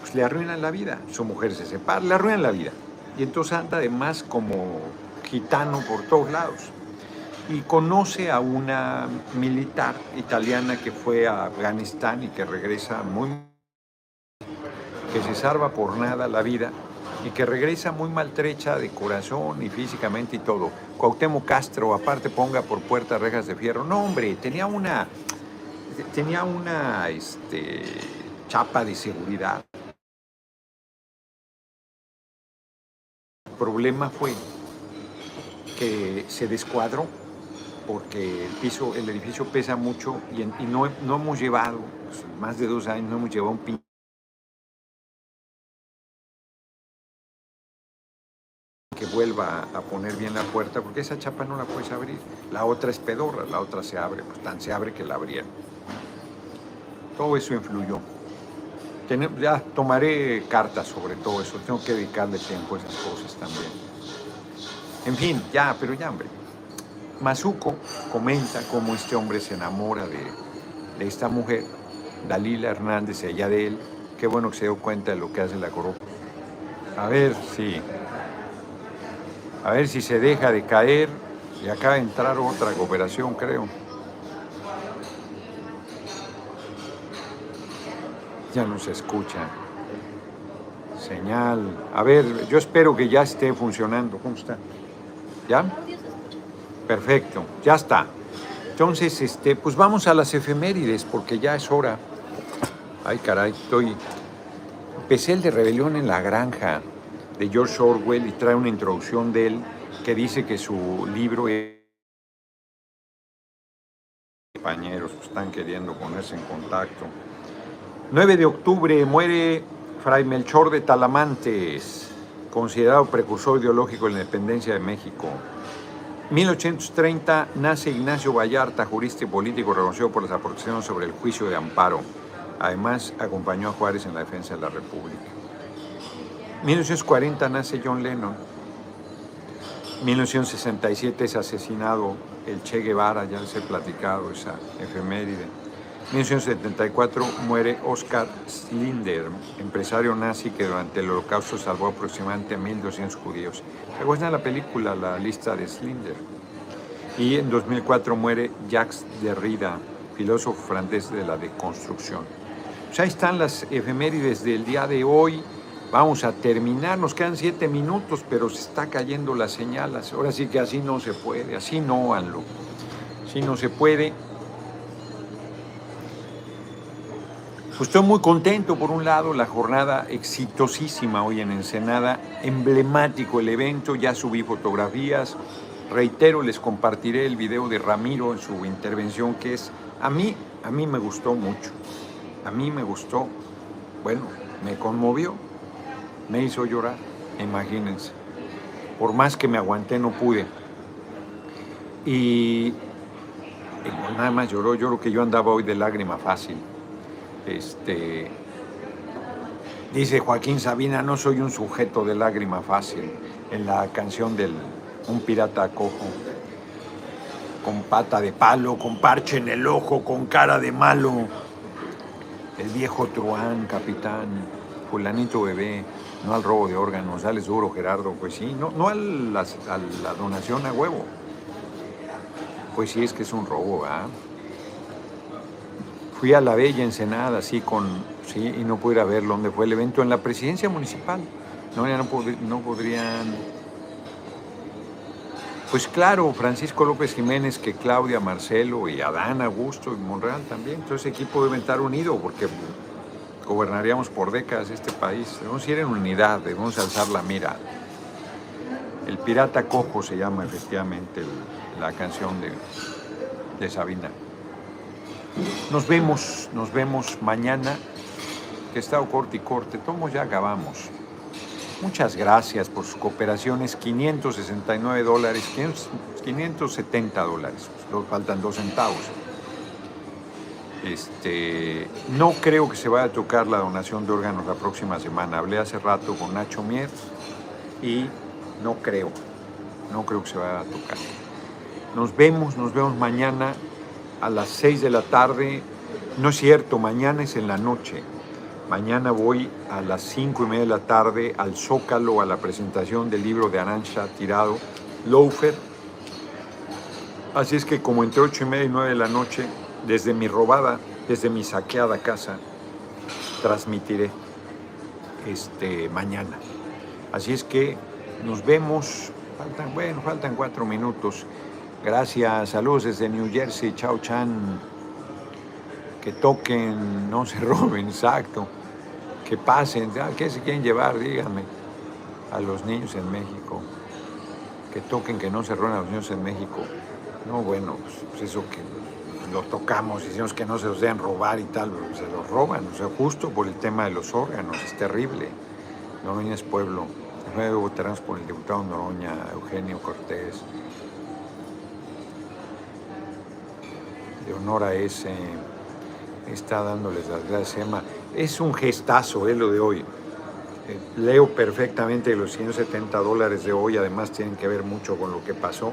pues, 0.00 0.14
le 0.14 0.24
arruina 0.24 0.56
la 0.56 0.70
vida, 0.70 0.98
su 1.12 1.24
mujer 1.24 1.54
se 1.54 1.64
separa, 1.64 2.00
le 2.00 2.14
arruinan 2.14 2.42
la 2.42 2.50
vida. 2.50 2.72
Y 3.16 3.22
entonces 3.22 3.52
anda 3.52 3.78
además 3.78 4.24
como 4.26 4.80
gitano 5.24 5.80
por 5.88 6.02
todos 6.02 6.30
lados. 6.30 6.70
Y 7.48 7.60
conoce 7.60 8.30
a 8.30 8.40
una 8.40 9.06
militar 9.34 9.94
italiana 10.16 10.78
que 10.78 10.90
fue 10.90 11.28
a 11.28 11.44
Afganistán 11.46 12.22
y 12.22 12.28
que 12.28 12.44
regresa 12.44 13.02
muy... 13.02 13.28
que 15.12 15.22
se 15.22 15.34
salva 15.34 15.72
por 15.72 15.96
nada 15.98 16.26
la 16.26 16.42
vida 16.42 16.72
y 17.24 17.30
que 17.30 17.46
regresa 17.46 17.92
muy 17.92 18.10
maltrecha 18.10 18.76
de 18.76 18.90
corazón 18.90 19.62
y 19.62 19.70
físicamente 19.70 20.36
y 20.36 20.38
todo. 20.40 20.70
Cuauhtémoc 20.98 21.44
Castro, 21.44 21.94
aparte 21.94 22.28
ponga 22.30 22.62
por 22.62 22.80
puertas 22.82 23.20
rejas 23.20 23.46
de 23.46 23.56
fierro. 23.56 23.84
No, 23.84 24.04
hombre, 24.04 24.34
tenía 24.36 24.66
una, 24.66 25.08
tenía 26.14 26.44
una 26.44 27.08
este, 27.08 27.82
chapa 28.48 28.84
de 28.84 28.94
seguridad. 28.94 29.64
El 33.46 33.52
problema 33.58 34.10
fue 34.10 34.34
que 35.78 36.26
se 36.28 36.46
descuadró 36.46 37.06
porque 37.86 38.46
el 38.46 38.52
piso, 38.52 38.94
el 38.94 39.08
edificio 39.08 39.44
pesa 39.46 39.76
mucho 39.76 40.20
y, 40.32 40.44
no, 40.64 40.88
no, 41.04 41.16
hemos 41.16 41.40
llevado, 41.40 41.78
pues, 42.06 42.24
más 42.40 42.58
de 42.58 42.66
dos 42.66 42.86
años 42.86 43.10
no 43.10 43.16
hemos 43.16 43.30
llevado 43.30 43.52
un 43.52 43.58
pinche 43.58 43.84
que 48.96 49.06
vuelva 49.06 49.66
a 49.74 49.80
poner 49.80 50.14
bien 50.16 50.34
la 50.34 50.42
puerta, 50.42 50.80
porque 50.80 51.00
esa 51.00 51.18
chapa 51.18 51.44
no 51.44 51.56
la 51.56 51.64
puedes 51.64 51.90
abrir. 51.90 52.18
La 52.52 52.64
otra 52.64 52.90
es 52.90 52.98
pedorra, 52.98 53.44
la 53.44 53.60
otra 53.60 53.82
se 53.82 53.98
abre, 53.98 54.22
pues 54.22 54.40
tan 54.42 54.60
se 54.60 54.72
abre 54.72 54.92
que 54.92 55.04
la 55.04 55.16
abrieron. 55.16 55.50
Todo 57.16 57.36
eso 57.36 57.54
influyó. 57.54 57.98
Ya 59.40 59.60
tomaré 59.60 60.44
cartas 60.48 60.86
sobre 60.86 61.16
todo 61.16 61.42
eso, 61.42 61.58
tengo 61.66 61.82
que 61.84 61.92
dedicarle 61.92 62.38
tiempo 62.38 62.76
a 62.76 62.78
esas 62.78 62.94
cosas 62.96 63.34
también. 63.34 63.70
En 65.06 65.16
fin, 65.16 65.42
ya, 65.52 65.76
pero 65.78 65.92
ya, 65.94 66.08
hombre. 66.08 66.43
Mazuco 67.24 67.74
comenta 68.12 68.60
cómo 68.70 68.94
este 68.94 69.16
hombre 69.16 69.40
se 69.40 69.54
enamora 69.54 70.06
de, 70.06 70.18
de 70.98 71.06
esta 71.06 71.28
mujer, 71.28 71.64
Dalila 72.28 72.70
Hernández, 72.70 73.24
ella 73.24 73.48
de 73.48 73.68
él. 73.68 73.78
Qué 74.20 74.26
bueno 74.26 74.50
que 74.50 74.58
se 74.58 74.66
dio 74.66 74.76
cuenta 74.76 75.12
de 75.12 75.16
lo 75.16 75.32
que 75.32 75.40
hace 75.40 75.56
la 75.56 75.70
corrupción. 75.70 76.06
A 76.98 77.08
ver 77.08 77.34
si 77.56 77.80
a 79.64 79.72
ver 79.72 79.88
si 79.88 80.02
se 80.02 80.20
deja 80.20 80.52
de 80.52 80.64
caer 80.66 81.08
Y 81.64 81.68
acaba 81.70 81.94
de 81.94 82.00
entrar 82.00 82.38
otra 82.38 82.72
cooperación, 82.72 83.32
creo. 83.34 83.66
Ya 88.54 88.64
no 88.64 88.78
se 88.78 88.90
escucha. 88.90 89.48
Señal. 91.00 91.74
A 91.94 92.02
ver, 92.02 92.46
yo 92.48 92.58
espero 92.58 92.94
que 92.94 93.08
ya 93.08 93.22
esté 93.22 93.54
funcionando. 93.54 94.18
¿Cómo 94.18 94.36
está? 94.36 94.58
¿Ya? 95.48 95.64
Perfecto, 96.86 97.44
ya 97.64 97.74
está. 97.74 98.06
Entonces, 98.70 99.20
este, 99.22 99.56
pues 99.56 99.76
vamos 99.76 100.06
a 100.06 100.14
las 100.14 100.34
efemérides 100.34 101.04
porque 101.04 101.38
ya 101.38 101.54
es 101.54 101.70
hora. 101.70 101.98
Ay, 103.04 103.18
caray, 103.18 103.52
estoy. 103.52 103.94
Empecé 105.00 105.32
el 105.32 105.42
de 105.42 105.50
Rebelión 105.50 105.96
en 105.96 106.06
la 106.06 106.20
Granja 106.20 106.82
de 107.38 107.48
George 107.48 107.82
Orwell 107.82 108.26
y 108.26 108.32
trae 108.32 108.54
una 108.54 108.68
introducción 108.68 109.32
de 109.32 109.46
él 109.46 109.60
que 110.04 110.14
dice 110.14 110.44
que 110.44 110.58
su 110.58 111.06
libro 111.14 111.48
es. 111.48 111.74
Compañeros 114.54 115.12
están 115.22 115.52
queriendo 115.52 115.94
ponerse 115.94 116.34
en 116.34 116.42
contacto. 116.42 117.06
9 118.10 118.36
de 118.36 118.46
octubre 118.46 119.04
muere 119.04 119.62
Fray 120.02 120.24
Melchor 120.24 120.70
de 120.70 120.80
Talamantes, 120.80 122.10
considerado 122.50 123.06
precursor 123.06 123.60
ideológico 123.60 124.06
de 124.06 124.12
la 124.12 124.20
independencia 124.20 124.74
de 124.74 124.80
México. 124.80 125.28
1830 126.30 127.48
nace 127.56 127.90
Ignacio 127.90 128.32
Vallarta, 128.32 128.86
jurista 128.86 129.24
y 129.24 129.26
político 129.26 129.74
reconocido 129.74 130.10
por 130.10 130.22
las 130.22 130.32
aportaciones 130.32 130.84
sobre 130.84 131.06
el 131.06 131.12
juicio 131.12 131.48
de 131.48 131.56
amparo. 131.56 132.00
Además, 132.58 133.12
acompañó 133.18 133.68
a 133.68 133.72
Juárez 133.72 134.06
en 134.06 134.14
la 134.14 134.20
defensa 134.20 134.54
de 134.54 134.60
la 134.62 134.70
República. 134.70 135.20
1940 136.64 137.48
nace 137.50 137.82
John 137.84 138.02
Lennon. 138.02 138.34
1967 140.02 141.24
es 141.24 141.36
asesinado 141.36 142.16
el 142.46 142.62
Che 142.62 142.80
Guevara, 142.80 143.24
ya 143.26 143.40
les 143.40 143.54
he 143.54 143.60
platicado 143.60 144.30
esa 144.30 144.54
efeméride. 144.80 145.63
1974 146.12 147.26
muere 147.48 147.78
Oscar 147.84 148.28
Slinder, 148.46 149.26
empresario 149.58 150.14
nazi 150.14 150.50
que 150.50 150.66
durante 150.66 151.00
el 151.00 151.10
holocausto 151.10 151.58
salvó 151.58 151.88
aproximadamente 151.88 152.54
a 152.54 152.58
1.200 152.58 153.14
judíos. 153.14 153.62
¿Se 153.98 154.24
de 154.24 154.30
la 154.30 154.38
película 154.38 154.94
La 154.94 155.18
lista 155.18 155.56
de 155.56 155.66
Slinder? 155.66 156.14
Y 157.18 157.36
en 157.36 157.50
2004 157.50 158.16
muere 158.16 158.50
Jacques 158.68 159.04
Derrida, 159.22 159.78
filósofo 160.16 160.60
francés 160.60 161.10
de 161.10 161.24
la 161.24 161.36
deconstrucción. 161.36 162.24
Pues 162.88 163.00
ahí 163.00 163.08
están 163.08 163.38
las 163.38 163.66
efemérides 163.70 164.44
del 164.44 164.64
día 164.64 164.86
de 164.86 165.02
hoy. 165.02 165.42
Vamos 165.90 166.22
a 166.22 166.32
terminar, 166.32 166.98
nos 166.98 167.14
quedan 167.14 167.36
siete 167.36 167.66
minutos, 167.66 168.24
pero 168.28 168.48
se 168.50 168.60
está 168.60 168.88
cayendo 168.88 169.34
las 169.34 169.52
señales. 169.52 170.12
Ahora 170.12 170.32
sí 170.32 170.46
que 170.46 170.60
así 170.60 170.78
no 170.78 171.00
se 171.00 171.12
puede, 171.12 171.56
así 171.56 171.80
no, 171.80 172.14
Anlo. 172.14 172.42
Así 173.26 173.40
no 173.40 173.56
se 173.56 173.68
puede. 173.68 174.12
Pues 177.76 177.88
estoy 177.88 178.04
muy 178.04 178.20
contento, 178.20 178.76
por 178.76 178.92
un 178.92 179.04
lado, 179.04 179.34
la 179.34 179.46
jornada 179.46 180.06
exitosísima 180.08 181.24
hoy 181.24 181.40
en 181.40 181.50
Ensenada, 181.50 182.20
emblemático 182.44 183.40
el 183.40 183.48
evento, 183.48 183.96
ya 183.96 184.14
subí 184.14 184.44
fotografías, 184.44 185.36
reitero, 185.90 186.42
les 186.42 186.60
compartiré 186.60 187.26
el 187.26 187.34
video 187.34 187.68
de 187.68 187.80
Ramiro 187.80 188.32
en 188.32 188.38
su 188.38 188.64
intervención, 188.64 189.34
que 189.34 189.54
es, 189.54 189.72
a 190.00 190.08
mí, 190.08 190.36
a 190.62 190.70
mí 190.70 190.86
me 190.86 191.00
gustó 191.00 191.34
mucho, 191.34 191.72
a 192.44 192.52
mí 192.52 192.70
me 192.70 192.84
gustó, 192.84 193.26
bueno, 194.04 194.22
me 194.64 194.78
conmovió, 194.78 195.34
me 196.28 196.44
hizo 196.44 196.66
llorar, 196.66 196.94
imagínense, 197.40 198.12
por 199.00 199.12
más 199.14 199.36
que 199.36 199.48
me 199.48 199.58
aguanté 199.58 199.98
no 199.98 200.12
pude. 200.12 200.46
Y, 202.06 202.72
nada 204.16 204.30
más 204.30 204.48
lloró, 204.48 204.76
yo 204.76 204.86
creo 204.86 205.00
que 205.00 205.10
yo 205.10 205.22
andaba 205.22 205.52
hoy 205.52 205.64
de 205.64 205.74
lágrima 205.74 206.18
fácil 206.18 206.56
este, 207.46 208.30
dice 209.92 210.20
Joaquín 210.20 210.60
Sabina, 210.60 211.02
no 211.02 211.16
soy 211.16 211.40
un 211.40 211.50
sujeto 211.50 212.04
de 212.04 212.14
lágrima 212.14 212.62
fácil, 212.62 213.10
en 213.50 213.66
la 213.66 213.86
canción 213.88 214.36
del 214.36 214.52
Un 215.06 215.20
pirata 215.20 215.68
cojo, 215.68 216.06
con 217.64 217.82
pata 217.82 218.20
de 218.20 218.32
palo, 218.32 218.78
con 218.78 219.00
parche 219.00 219.36
en 219.36 219.48
el 219.48 219.66
ojo, 219.66 220.02
con 220.02 220.26
cara 220.26 220.58
de 220.58 220.72
malo. 220.72 221.28
El 222.58 222.68
viejo 222.68 223.06
truán, 223.08 223.66
capitán, 223.66 224.28
fulanito 224.90 225.42
bebé, 225.42 225.84
no 226.24 226.34
al 226.34 226.42
robo 226.42 226.68
de 226.68 226.76
órganos, 226.76 227.22
dale 227.22 227.40
duro 227.40 227.70
Gerardo, 227.70 228.12
pues 228.12 228.34
sí, 228.34 228.56
no, 228.58 228.70
no 228.70 228.88
a 228.88 228.94
la, 228.94 229.44
donación 230.18 230.64
a 230.64 230.72
huevo. 230.72 231.04
Pues 232.74 232.90
sí, 232.92 233.04
es 233.04 233.12
que 233.12 233.24
es 233.24 233.32
un 233.32 233.44
robo, 233.46 233.82
¿verdad? 233.82 234.06
Fui 236.18 236.32
a 236.32 236.40
la 236.40 236.54
Bella 236.54 236.84
Ensenada, 236.84 237.38
así 237.38 237.60
con, 237.60 237.86
sí, 238.26 238.54
y 238.58 238.64
no 238.64 238.76
pude 238.76 238.94
ir 238.94 239.00
a 239.00 239.04
ver 239.04 239.26
dónde 239.26 239.50
fue 239.50 239.66
el 239.66 239.72
evento, 239.72 240.02
en 240.02 240.08
la 240.08 240.18
presidencia 240.18 240.68
municipal. 240.68 241.20
No, 241.76 241.88
ya 241.88 241.98
no, 241.98 242.60
podrían... 242.60 243.34
Pues 245.70 245.88
claro, 245.88 246.32
Francisco 246.32 246.84
López 246.84 247.14
Jiménez, 247.14 247.58
que 247.58 247.72
Claudia, 247.72 248.20
Marcelo 248.20 248.88
y 248.88 249.00
Adán 249.00 249.42
Augusto 249.42 249.92
y 249.92 249.96
Monreal 249.96 250.42
también. 250.42 250.76
Entonces, 250.82 251.06
equipo 251.06 251.44
debe 251.44 251.58
estar 251.58 251.80
unido 251.80 252.16
porque 252.18 252.46
gobernaríamos 253.44 254.08
por 254.08 254.30
décadas 254.30 254.70
este 254.70 254.92
país. 254.92 255.36
Debemos 255.40 255.66
ir 255.66 255.80
en 255.80 255.86
unidad, 255.86 256.38
debemos 256.38 256.78
alzar 256.78 257.08
la 257.08 257.22
mira. 257.22 257.56
El 259.08 259.18
pirata 259.18 259.64
cojo 259.64 260.00
se 260.00 260.16
llama 260.16 260.44
efectivamente 260.44 261.22
la 261.80 261.92
canción 261.92 262.34
de 263.58 263.68
Sabina. 263.68 264.10
Nos 265.70 265.88
vemos, 265.88 266.48
nos 266.52 266.72
vemos 266.72 267.18
mañana, 267.20 267.76
que 268.72 268.78
está 268.78 268.98
corte 269.00 269.36
y 269.38 269.40
corte. 269.40 269.78
Tomo 269.78 270.08
ya 270.08 270.22
acabamos. 270.22 270.90
Muchas 271.82 272.16
gracias 272.16 272.68
por 272.68 272.84
sus 272.84 272.96
cooperaciones. 272.96 273.76
569 273.76 275.02
dólares, 275.02 275.44
570 276.24 277.22
dólares. 277.22 277.68
faltan 278.08 278.40
dos 278.40 278.56
centavos. 278.56 279.02
Este, 280.84 281.88
no 282.16 282.32
creo 282.32 282.68
que 282.68 282.76
se 282.76 282.88
vaya 282.88 283.06
a 283.06 283.12
tocar 283.12 283.46
la 283.46 283.58
donación 283.58 284.06
de 284.06 284.12
órganos 284.12 284.46
la 284.46 284.54
próxima 284.54 285.00
semana. 285.00 285.38
Hablé 285.38 285.58
hace 285.58 285.78
rato 285.78 286.14
con 286.14 286.34
Nacho 286.34 286.62
Mier 286.62 286.90
y 287.82 288.06
no 288.62 288.74
creo, 288.74 289.10
no 289.92 290.04
creo 290.04 290.22
que 290.22 290.30
se 290.30 290.38
vaya 290.38 290.60
a 290.60 290.64
tocar. 290.64 290.98
Nos 291.96 292.14
vemos, 292.14 292.56
nos 292.56 292.74
vemos 292.74 292.94
mañana 292.96 293.54
a 294.24 294.30
las 294.30 294.48
6 294.48 294.80
de 294.80 294.88
la 294.88 295.02
tarde. 295.02 295.62
No 296.16 296.30
es 296.30 296.36
cierto, 296.38 296.78
mañana 296.78 297.24
es 297.24 297.36
en 297.36 297.46
la 297.46 297.58
noche. 297.58 298.02
Mañana 298.70 299.10
voy 299.10 299.50
a 299.70 299.82
las 299.82 300.00
5 300.00 300.44
y 300.44 300.46
media 300.46 300.60
de 300.60 300.66
la 300.66 300.78
tarde 300.78 301.34
al 301.36 301.54
Zócalo 301.54 302.22
a 302.22 302.24
la 302.24 302.38
presentación 302.38 303.10
del 303.10 303.22
libro 303.22 303.50
de 303.50 303.58
Arancha 303.58 304.06
Tirado, 304.16 304.56
Loafer. 305.06 305.54
Así 307.34 307.56
es 307.56 307.66
que 307.66 307.82
como 307.82 308.02
entre 308.02 308.22
8 308.22 308.44
y 308.44 308.46
media 308.46 308.64
y 308.64 308.68
9 308.70 308.88
de 308.88 308.94
la 308.94 309.08
noche, 309.08 309.44
desde 309.86 310.14
mi 310.14 310.26
robada, 310.26 310.80
desde 311.06 311.28
mi 311.28 311.44
saqueada 311.44 311.98
casa, 311.98 312.38
transmitiré 313.42 314.10
este, 315.26 315.90
mañana. 315.90 316.38
Así 317.12 317.34
es 317.34 317.44
que 317.44 317.76
nos 318.24 318.42
vemos, 318.42 319.10
faltan, 319.36 319.74
bueno, 319.74 320.00
faltan 320.00 320.34
cuatro 320.34 320.64
minutos. 320.64 321.26
Gracias, 321.84 322.48
saludos 322.48 322.84
desde 322.84 323.10
New 323.10 323.30
Jersey, 323.30 323.74
chao 323.74 323.98
Chan. 323.98 324.58
Que 326.00 326.12
toquen, 326.12 327.10
no 327.10 327.26
se 327.26 327.38
roben, 327.40 327.88
exacto. 327.88 328.46
Que 329.28 329.36
pasen, 329.36 329.90
ah, 330.00 330.08
¿qué 330.16 330.30
se 330.30 330.40
quieren 330.40 330.62
llevar? 330.62 330.98
Díganme. 330.98 331.42
A 332.32 332.40
los 332.40 332.64
niños 332.64 332.94
en 332.94 333.12
México. 333.12 333.60
Que 334.72 334.80
toquen, 334.80 335.18
que 335.18 335.30
no 335.30 335.44
se 335.44 335.54
roben 335.54 335.74
a 335.74 335.80
los 335.80 335.88
niños 335.88 336.10
en 336.10 336.22
México. 336.22 336.60
No, 337.26 337.42
bueno, 337.42 337.76
pues, 337.82 337.96
pues 338.12 338.22
eso 338.30 338.44
que 338.48 338.60
lo 339.30 339.42
tocamos, 339.42 340.04
decimos 340.04 340.32
que 340.32 340.46
no 340.46 340.58
se 340.58 340.68
los 340.68 340.80
deben 340.80 340.96
robar 340.98 341.38
y 341.38 341.44
tal, 341.44 341.70
pero 341.70 341.94
se 341.94 342.10
los 342.10 342.26
roban, 342.30 342.66
o 342.72 342.76
sea, 342.76 342.88
justo 342.96 343.28
por 343.28 343.46
el 343.46 343.54
tema 343.56 343.84
de 343.84 343.90
los 343.90 344.14
órganos, 344.14 344.56
es 344.64 344.74
terrible. 344.78 345.28
Noroña 346.02 346.32
es 346.32 346.42
pueblo. 346.42 346.86
Nueve 347.36 347.56
votaremos 347.56 348.00
por 348.00 348.18
el 348.18 348.26
diputado 348.26 348.64
Noroña, 348.64 349.12
Eugenio 349.34 349.82
Cortés. 349.82 350.40
De 354.26 354.34
honor 354.34 354.64
a 354.64 354.74
ese, 354.74 355.12
está 356.30 356.62
dándoles 356.62 357.08
las 357.08 357.28
gracias, 357.28 357.66
Emma. 357.66 357.82
Es 358.14 358.40
un 358.40 358.54
gestazo 358.54 359.28
eh, 359.28 359.34
lo 359.34 359.50
de 359.50 359.60
hoy. 359.60 359.78
Eh, 359.80 360.78
leo 360.96 361.28
perfectamente 361.28 362.16
los 362.16 362.32
170 362.32 362.98
dólares 362.98 363.44
de 363.44 363.52
hoy, 363.52 363.76
además 363.76 364.10
tienen 364.10 364.36
que 364.36 364.48
ver 364.48 364.62
mucho 364.62 364.96
con 364.96 365.10
lo 365.10 365.22
que 365.24 365.34
pasó. 365.34 365.72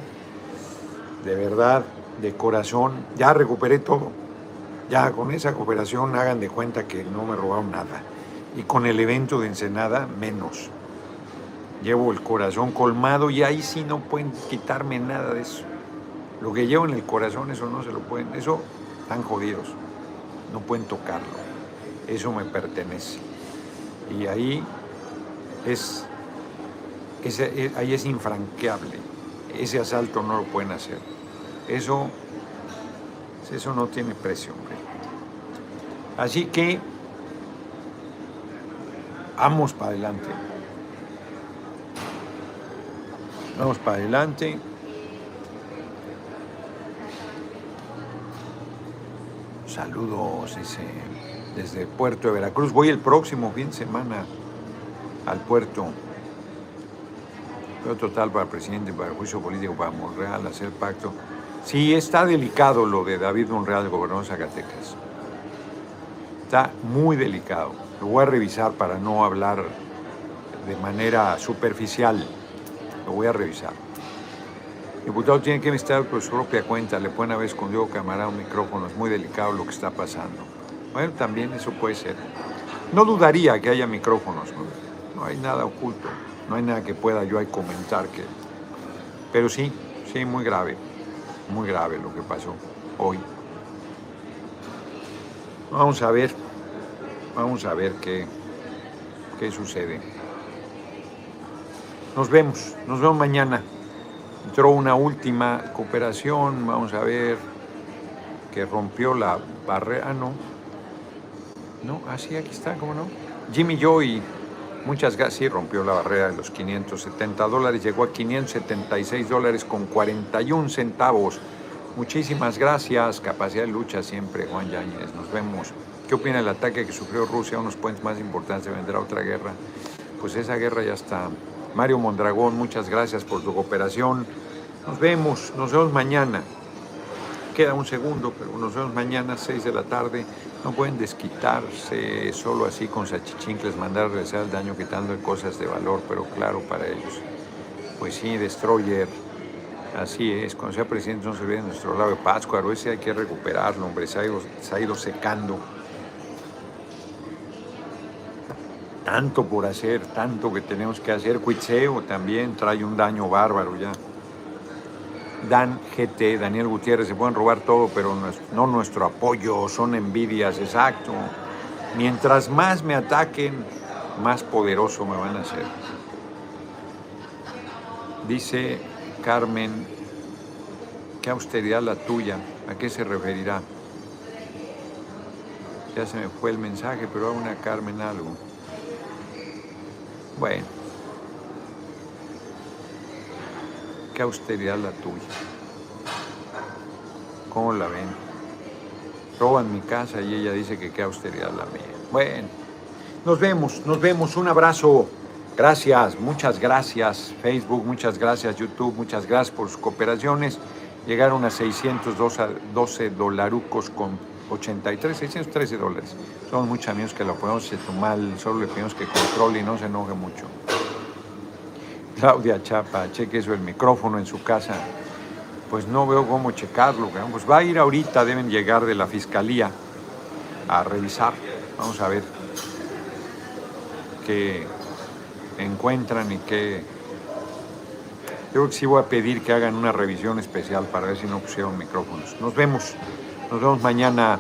De 1.23 1.35
verdad, 1.35 1.83
de 2.21 2.35
corazón, 2.35 2.93
ya 3.17 3.33
recuperé 3.33 3.79
todo. 3.79 4.11
Ya 4.89 5.11
con 5.11 5.31
esa 5.31 5.53
cooperación 5.53 6.15
hagan 6.15 6.41
de 6.41 6.49
cuenta 6.49 6.87
que 6.87 7.03
no 7.03 7.23
me 7.23 7.35
robaron 7.35 7.71
nada. 7.71 8.03
Y 8.57 8.63
con 8.63 8.85
el 8.85 8.99
evento 8.99 9.39
de 9.39 9.47
Ensenada, 9.47 10.07
menos. 10.19 10.69
Llevo 11.81 12.11
el 12.11 12.21
corazón 12.21 12.71
colmado 12.71 13.29
y 13.29 13.43
ahí 13.43 13.61
sí 13.61 13.85
no 13.85 13.99
pueden 13.99 14.31
quitarme 14.49 14.99
nada 14.99 15.33
de 15.33 15.41
eso. 15.41 15.63
Lo 16.41 16.51
que 16.53 16.65
llevo 16.65 16.85
en 16.85 16.95
el 16.95 17.03
corazón, 17.03 17.51
eso 17.51 17.67
no 17.67 17.83
se 17.83 17.91
lo 17.91 17.99
pueden, 17.99 18.33
eso 18.33 18.61
están 19.03 19.21
jodidos, 19.23 19.67
no 20.51 20.59
pueden 20.59 20.85
tocarlo. 20.85 21.27
Eso 22.07 22.31
me 22.31 22.43
pertenece. 22.45 23.19
Y 24.19 24.25
ahí 24.25 24.63
es, 25.65 26.05
ahí 27.77 27.93
es 27.93 28.05
infranqueable. 28.05 28.97
Ese 29.57 29.79
asalto 29.79 30.23
no 30.23 30.37
lo 30.37 30.43
pueden 30.45 30.71
hacer. 30.71 30.97
Eso, 31.67 32.09
eso 33.51 33.73
no 33.73 33.87
tiene 33.87 34.15
precio, 34.15 34.53
hombre. 34.53 34.75
Así 36.17 36.45
que 36.45 36.79
vamos 39.37 39.73
para 39.73 39.91
adelante. 39.91 40.27
Vamos 43.57 43.77
para 43.77 43.97
adelante. 43.97 44.70
Saludos 49.73 50.57
desde 51.55 51.85
Puerto 51.85 52.27
de 52.27 52.33
Veracruz. 52.33 52.73
Voy 52.73 52.89
el 52.89 52.99
próximo 52.99 53.53
fin 53.53 53.67
de 53.67 53.73
semana 53.73 54.25
al 55.25 55.39
puerto. 55.39 55.85
Pero 57.81 57.95
total 57.95 58.31
para 58.31 58.43
el 58.43 58.49
presidente, 58.49 58.91
para 58.91 59.11
el 59.11 59.15
juicio 59.15 59.39
político, 59.39 59.73
para 59.73 59.91
Monreal, 59.91 60.45
hacer 60.45 60.71
pacto. 60.71 61.13
Sí, 61.63 61.93
está 61.93 62.25
delicado 62.25 62.85
lo 62.85 63.05
de 63.05 63.17
David 63.17 63.47
Monreal, 63.47 63.87
gobernador 63.87 64.25
de 64.25 64.29
Zacatecas. 64.29 64.97
Está 66.43 66.71
muy 66.83 67.15
delicado. 67.15 67.71
Lo 68.01 68.07
voy 68.07 68.23
a 68.23 68.25
revisar 68.25 68.73
para 68.73 68.97
no 68.97 69.23
hablar 69.23 69.63
de 70.67 70.75
manera 70.75 71.39
superficial. 71.39 72.27
Lo 73.05 73.13
voy 73.13 73.27
a 73.27 73.31
revisar. 73.31 73.71
Diputado 75.05 75.41
tiene 75.41 75.59
que 75.59 75.69
estar 75.69 76.03
por 76.03 76.21
su 76.21 76.29
propia 76.29 76.63
cuenta, 76.63 76.99
le 76.99 77.09
pueden 77.09 77.31
haber 77.31 77.47
escondido 77.47 77.87
cámara 77.87 78.27
o 78.27 78.31
micrófono, 78.31 78.85
es 78.85 78.95
muy 78.95 79.09
delicado 79.09 79.51
lo 79.51 79.63
que 79.63 79.71
está 79.71 79.89
pasando. 79.89 80.43
Bueno, 80.93 81.13
también 81.13 81.51
eso 81.53 81.71
puede 81.71 81.95
ser. 81.95 82.15
No 82.93 83.03
dudaría 83.03 83.59
que 83.59 83.69
haya 83.69 83.87
micrófonos, 83.87 84.49
no, 85.15 85.25
hay 85.25 85.37
nada 85.37 85.65
oculto, 85.65 86.07
no 86.47 86.55
hay 86.55 86.61
nada 86.61 86.83
que 86.83 86.93
pueda 86.93 87.23
yo 87.23 87.39
ahí 87.39 87.47
comentar 87.47 88.07
que... 88.09 88.23
Pero 89.33 89.49
sí, 89.49 89.71
sí, 90.13 90.23
muy 90.23 90.43
grave, 90.43 90.77
muy 91.49 91.67
grave 91.67 91.97
lo 91.97 92.13
que 92.13 92.21
pasó 92.21 92.53
hoy. 92.99 93.17
Vamos 95.71 96.01
a 96.03 96.11
ver, 96.11 96.31
vamos 97.35 97.65
a 97.65 97.73
ver 97.73 97.93
qué, 97.93 98.27
qué 99.39 99.51
sucede. 99.51 99.99
Nos 102.15 102.29
vemos, 102.29 102.75
nos 102.85 102.99
vemos 102.99 103.17
mañana. 103.17 103.63
Entró 104.45 104.71
una 104.71 104.95
última 104.95 105.71
cooperación, 105.73 106.65
vamos 106.65 106.93
a 106.93 106.99
ver, 107.03 107.37
que 108.51 108.65
rompió 108.65 109.13
la 109.13 109.39
barrera, 109.65 110.09
ah, 110.09 110.13
no. 110.13 110.33
No, 111.83 112.01
así 112.09 112.35
ah, 112.35 112.39
aquí 112.39 112.49
está, 112.51 112.75
¿cómo 112.75 112.93
no? 112.93 113.07
Jimmy 113.53 113.77
Joy, 113.77 114.21
muchas 114.85 115.15
gracias, 115.15 115.39
sí, 115.39 115.47
rompió 115.47 115.83
la 115.83 115.93
barrera 115.93 116.31
de 116.31 116.37
los 116.37 116.51
570 116.51 117.47
dólares, 117.47 117.83
llegó 117.83 118.03
a 118.03 118.11
576 118.11 119.29
dólares 119.29 119.63
con 119.63 119.85
41 119.85 120.69
centavos. 120.69 121.39
Muchísimas 121.95 122.57
gracias, 122.57 123.21
capacidad 123.21 123.63
de 123.63 123.71
lucha 123.71 124.01
siempre, 124.01 124.47
Juan 124.47 124.69
Yáñez, 124.69 125.13
nos 125.15 125.31
vemos. 125.31 125.71
¿Qué 126.07 126.15
opina 126.15 126.37
del 126.37 126.49
ataque 126.49 126.85
que 126.85 126.91
sufrió 126.91 127.25
Rusia 127.25 127.57
a 127.57 127.61
unos 127.61 127.75
puentes 127.75 128.03
más 128.03 128.19
importantes? 128.19 128.73
¿Vendrá 128.73 128.99
otra 128.99 129.21
guerra? 129.21 129.53
Pues 130.19 130.35
esa 130.35 130.55
guerra 130.55 130.83
ya 130.83 130.93
está 130.93 131.29
Mario 131.75 131.97
Mondragón, 131.97 132.57
muchas 132.57 132.89
gracias 132.89 133.23
por 133.23 133.41
tu 133.41 133.53
cooperación. 133.53 134.25
Nos 134.85 134.99
vemos, 134.99 135.53
nos 135.55 135.71
vemos 135.71 135.93
mañana. 135.93 136.41
Queda 137.55 137.73
un 137.73 137.85
segundo, 137.85 138.33
pero 138.37 138.57
nos 138.57 138.75
vemos 138.75 138.93
mañana, 138.93 139.37
6 139.37 139.63
de 139.63 139.71
la 139.71 139.83
tarde. 139.83 140.25
No 140.63 140.71
pueden 140.71 140.97
desquitarse 140.97 142.31
solo 142.33 142.65
así 142.65 142.87
con 142.87 143.07
sachichincles, 143.07 143.75
mandar 143.77 144.05
a 144.05 144.07
regresar 144.09 144.41
el 144.41 144.51
daño 144.51 144.75
quitando 144.75 145.15
cosas 145.21 145.57
de 145.59 145.65
valor, 145.65 146.01
pero 146.07 146.25
claro 146.25 146.59
para 146.61 146.87
ellos. 146.87 147.19
Pues 147.99 148.15
sí, 148.15 148.37
Destroyer, 148.37 149.07
así 149.99 150.31
es. 150.31 150.55
Cuando 150.55 150.75
sea 150.75 150.85
presidente 150.85 151.27
no 151.27 151.35
se 151.35 151.43
olvide 151.43 151.61
nuestro 151.61 151.97
lado 151.97 152.11
de 152.11 152.15
Pátzcuaro, 152.17 152.71
ese 152.71 152.91
hay 152.91 152.97
que 152.97 153.13
recuperarlo, 153.13 153.85
hombre, 153.85 154.07
se 154.07 154.19
ha 154.19 154.79
ido 154.79 154.95
secando. 154.95 155.59
Tanto 159.11 159.45
por 159.45 159.65
hacer, 159.65 160.05
tanto 160.05 160.53
que 160.53 160.61
tenemos 160.61 161.01
que 161.01 161.11
hacer. 161.11 161.41
Cuitseo 161.41 162.01
también 162.03 162.55
trae 162.55 162.81
un 162.81 162.95
daño 162.95 163.27
bárbaro 163.27 163.75
ya. 163.75 163.91
Dan 165.49 165.81
GT, 165.97 166.39
Daniel 166.39 166.69
Gutiérrez, 166.69 167.09
se 167.09 167.15
pueden 167.15 167.35
robar 167.35 167.59
todo, 167.59 167.89
pero 167.93 168.15
no 168.55 168.67
nuestro 168.67 169.05
apoyo, 169.05 169.67
son 169.67 169.95
envidias, 169.95 170.59
exacto. 170.59 171.11
Mientras 171.97 172.47
más 172.47 172.83
me 172.83 172.95
ataquen, 172.95 173.65
más 174.23 174.43
poderoso 174.43 175.05
me 175.05 175.17
van 175.17 175.35
a 175.35 175.41
hacer. 175.41 175.65
Dice 178.29 178.79
Carmen, 179.25 179.87
qué 181.21 181.31
austeridad 181.31 181.81
la 181.81 181.95
tuya, 181.95 182.37
¿a 182.69 182.75
qué 182.75 182.89
se 182.89 183.03
referirá? 183.03 183.61
Ya 185.97 186.05
se 186.05 186.15
me 186.15 186.29
fue 186.29 186.51
el 186.51 186.57
mensaje, 186.57 187.09
pero 187.11 187.27
a 187.27 187.31
una 187.31 187.55
Carmen 187.55 187.99
algo. 187.99 188.50
Bueno, 190.41 190.65
qué 194.15 194.23
austeridad 194.23 194.75
la 194.75 194.89
tuya. 194.89 195.21
¿Cómo 197.53 197.73
la 197.73 197.85
ven? 197.85 198.07
Roban 199.39 199.71
mi 199.71 199.81
casa 199.81 200.19
y 200.19 200.33
ella 200.33 200.51
dice 200.53 200.79
que 200.79 200.91
qué 200.91 201.03
austeridad 201.03 201.51
la 201.51 201.65
mía. 201.65 201.95
Bueno, 202.11 202.47
nos 203.23 203.39
vemos, 203.39 203.85
nos 203.85 204.01
vemos. 204.01 204.35
Un 204.35 204.47
abrazo. 204.47 205.05
Gracias, 205.55 206.19
muchas 206.19 206.59
gracias 206.59 207.35
Facebook, 207.43 207.85
muchas 207.85 208.17
gracias 208.17 208.55
YouTube, 208.55 208.95
muchas 208.95 209.27
gracias 209.27 209.55
por 209.55 209.69
sus 209.69 209.77
cooperaciones. 209.77 210.57
Llegaron 211.05 211.45
a 211.45 211.51
612 211.51 213.11
dolarucos 213.11 213.91
con 213.91 214.17
83, 214.51 215.17
613 215.17 215.77
dólares. 215.77 216.15
Son 216.49 216.67
muchos 216.67 216.89
amigos 216.89 217.13
que 217.13 217.23
lo 217.23 217.35
podemos 217.35 217.65
hacer 217.65 217.79
mal, 217.99 218.35
solo 218.37 218.59
le 218.59 218.67
pedimos 218.67 218.93
que 218.93 219.05
controle 219.05 219.59
y 219.59 219.63
no 219.63 219.77
se 219.77 219.85
enoje 219.85 220.13
mucho. 220.13 220.45
Claudia 222.19 222.61
Chapa, 222.61 223.11
cheque 223.11 223.39
eso 223.39 223.53
el 223.53 223.61
micrófono 223.61 224.19
en 224.19 224.25
su 224.25 224.43
casa. 224.43 224.75
Pues 225.69 225.87
no 225.87 226.05
veo 226.05 226.27
cómo 226.27 226.51
checarlo. 226.51 227.09
Pues 227.31 227.49
va 227.49 227.57
a 227.57 227.63
ir 227.63 227.79
ahorita, 227.79 228.25
deben 228.25 228.49
llegar 228.49 228.85
de 228.85 228.93
la 228.93 229.07
fiscalía 229.07 229.71
a 230.67 230.83
revisar. 230.83 231.33
Vamos 231.77 231.99
a 232.01 232.09
ver 232.09 232.23
qué 234.27 234.67
encuentran 235.57 236.31
y 236.31 236.37
qué. 236.39 236.83
Yo 238.47 238.59
creo 238.59 238.67
que 238.67 238.75
sí 238.75 238.85
voy 238.85 239.01
a 239.01 239.05
pedir 239.05 239.41
que 239.41 239.53
hagan 239.53 239.75
una 239.75 239.93
revisión 239.93 240.39
especial 240.39 240.85
para 240.87 241.07
ver 241.07 241.17
si 241.17 241.25
no 241.25 241.39
pusieron 241.39 241.77
micrófonos. 241.77 242.35
Nos 242.41 242.53
vemos. 242.53 242.95
Nos 243.51 243.59
vemos 243.59 243.81
mañana 243.81 244.39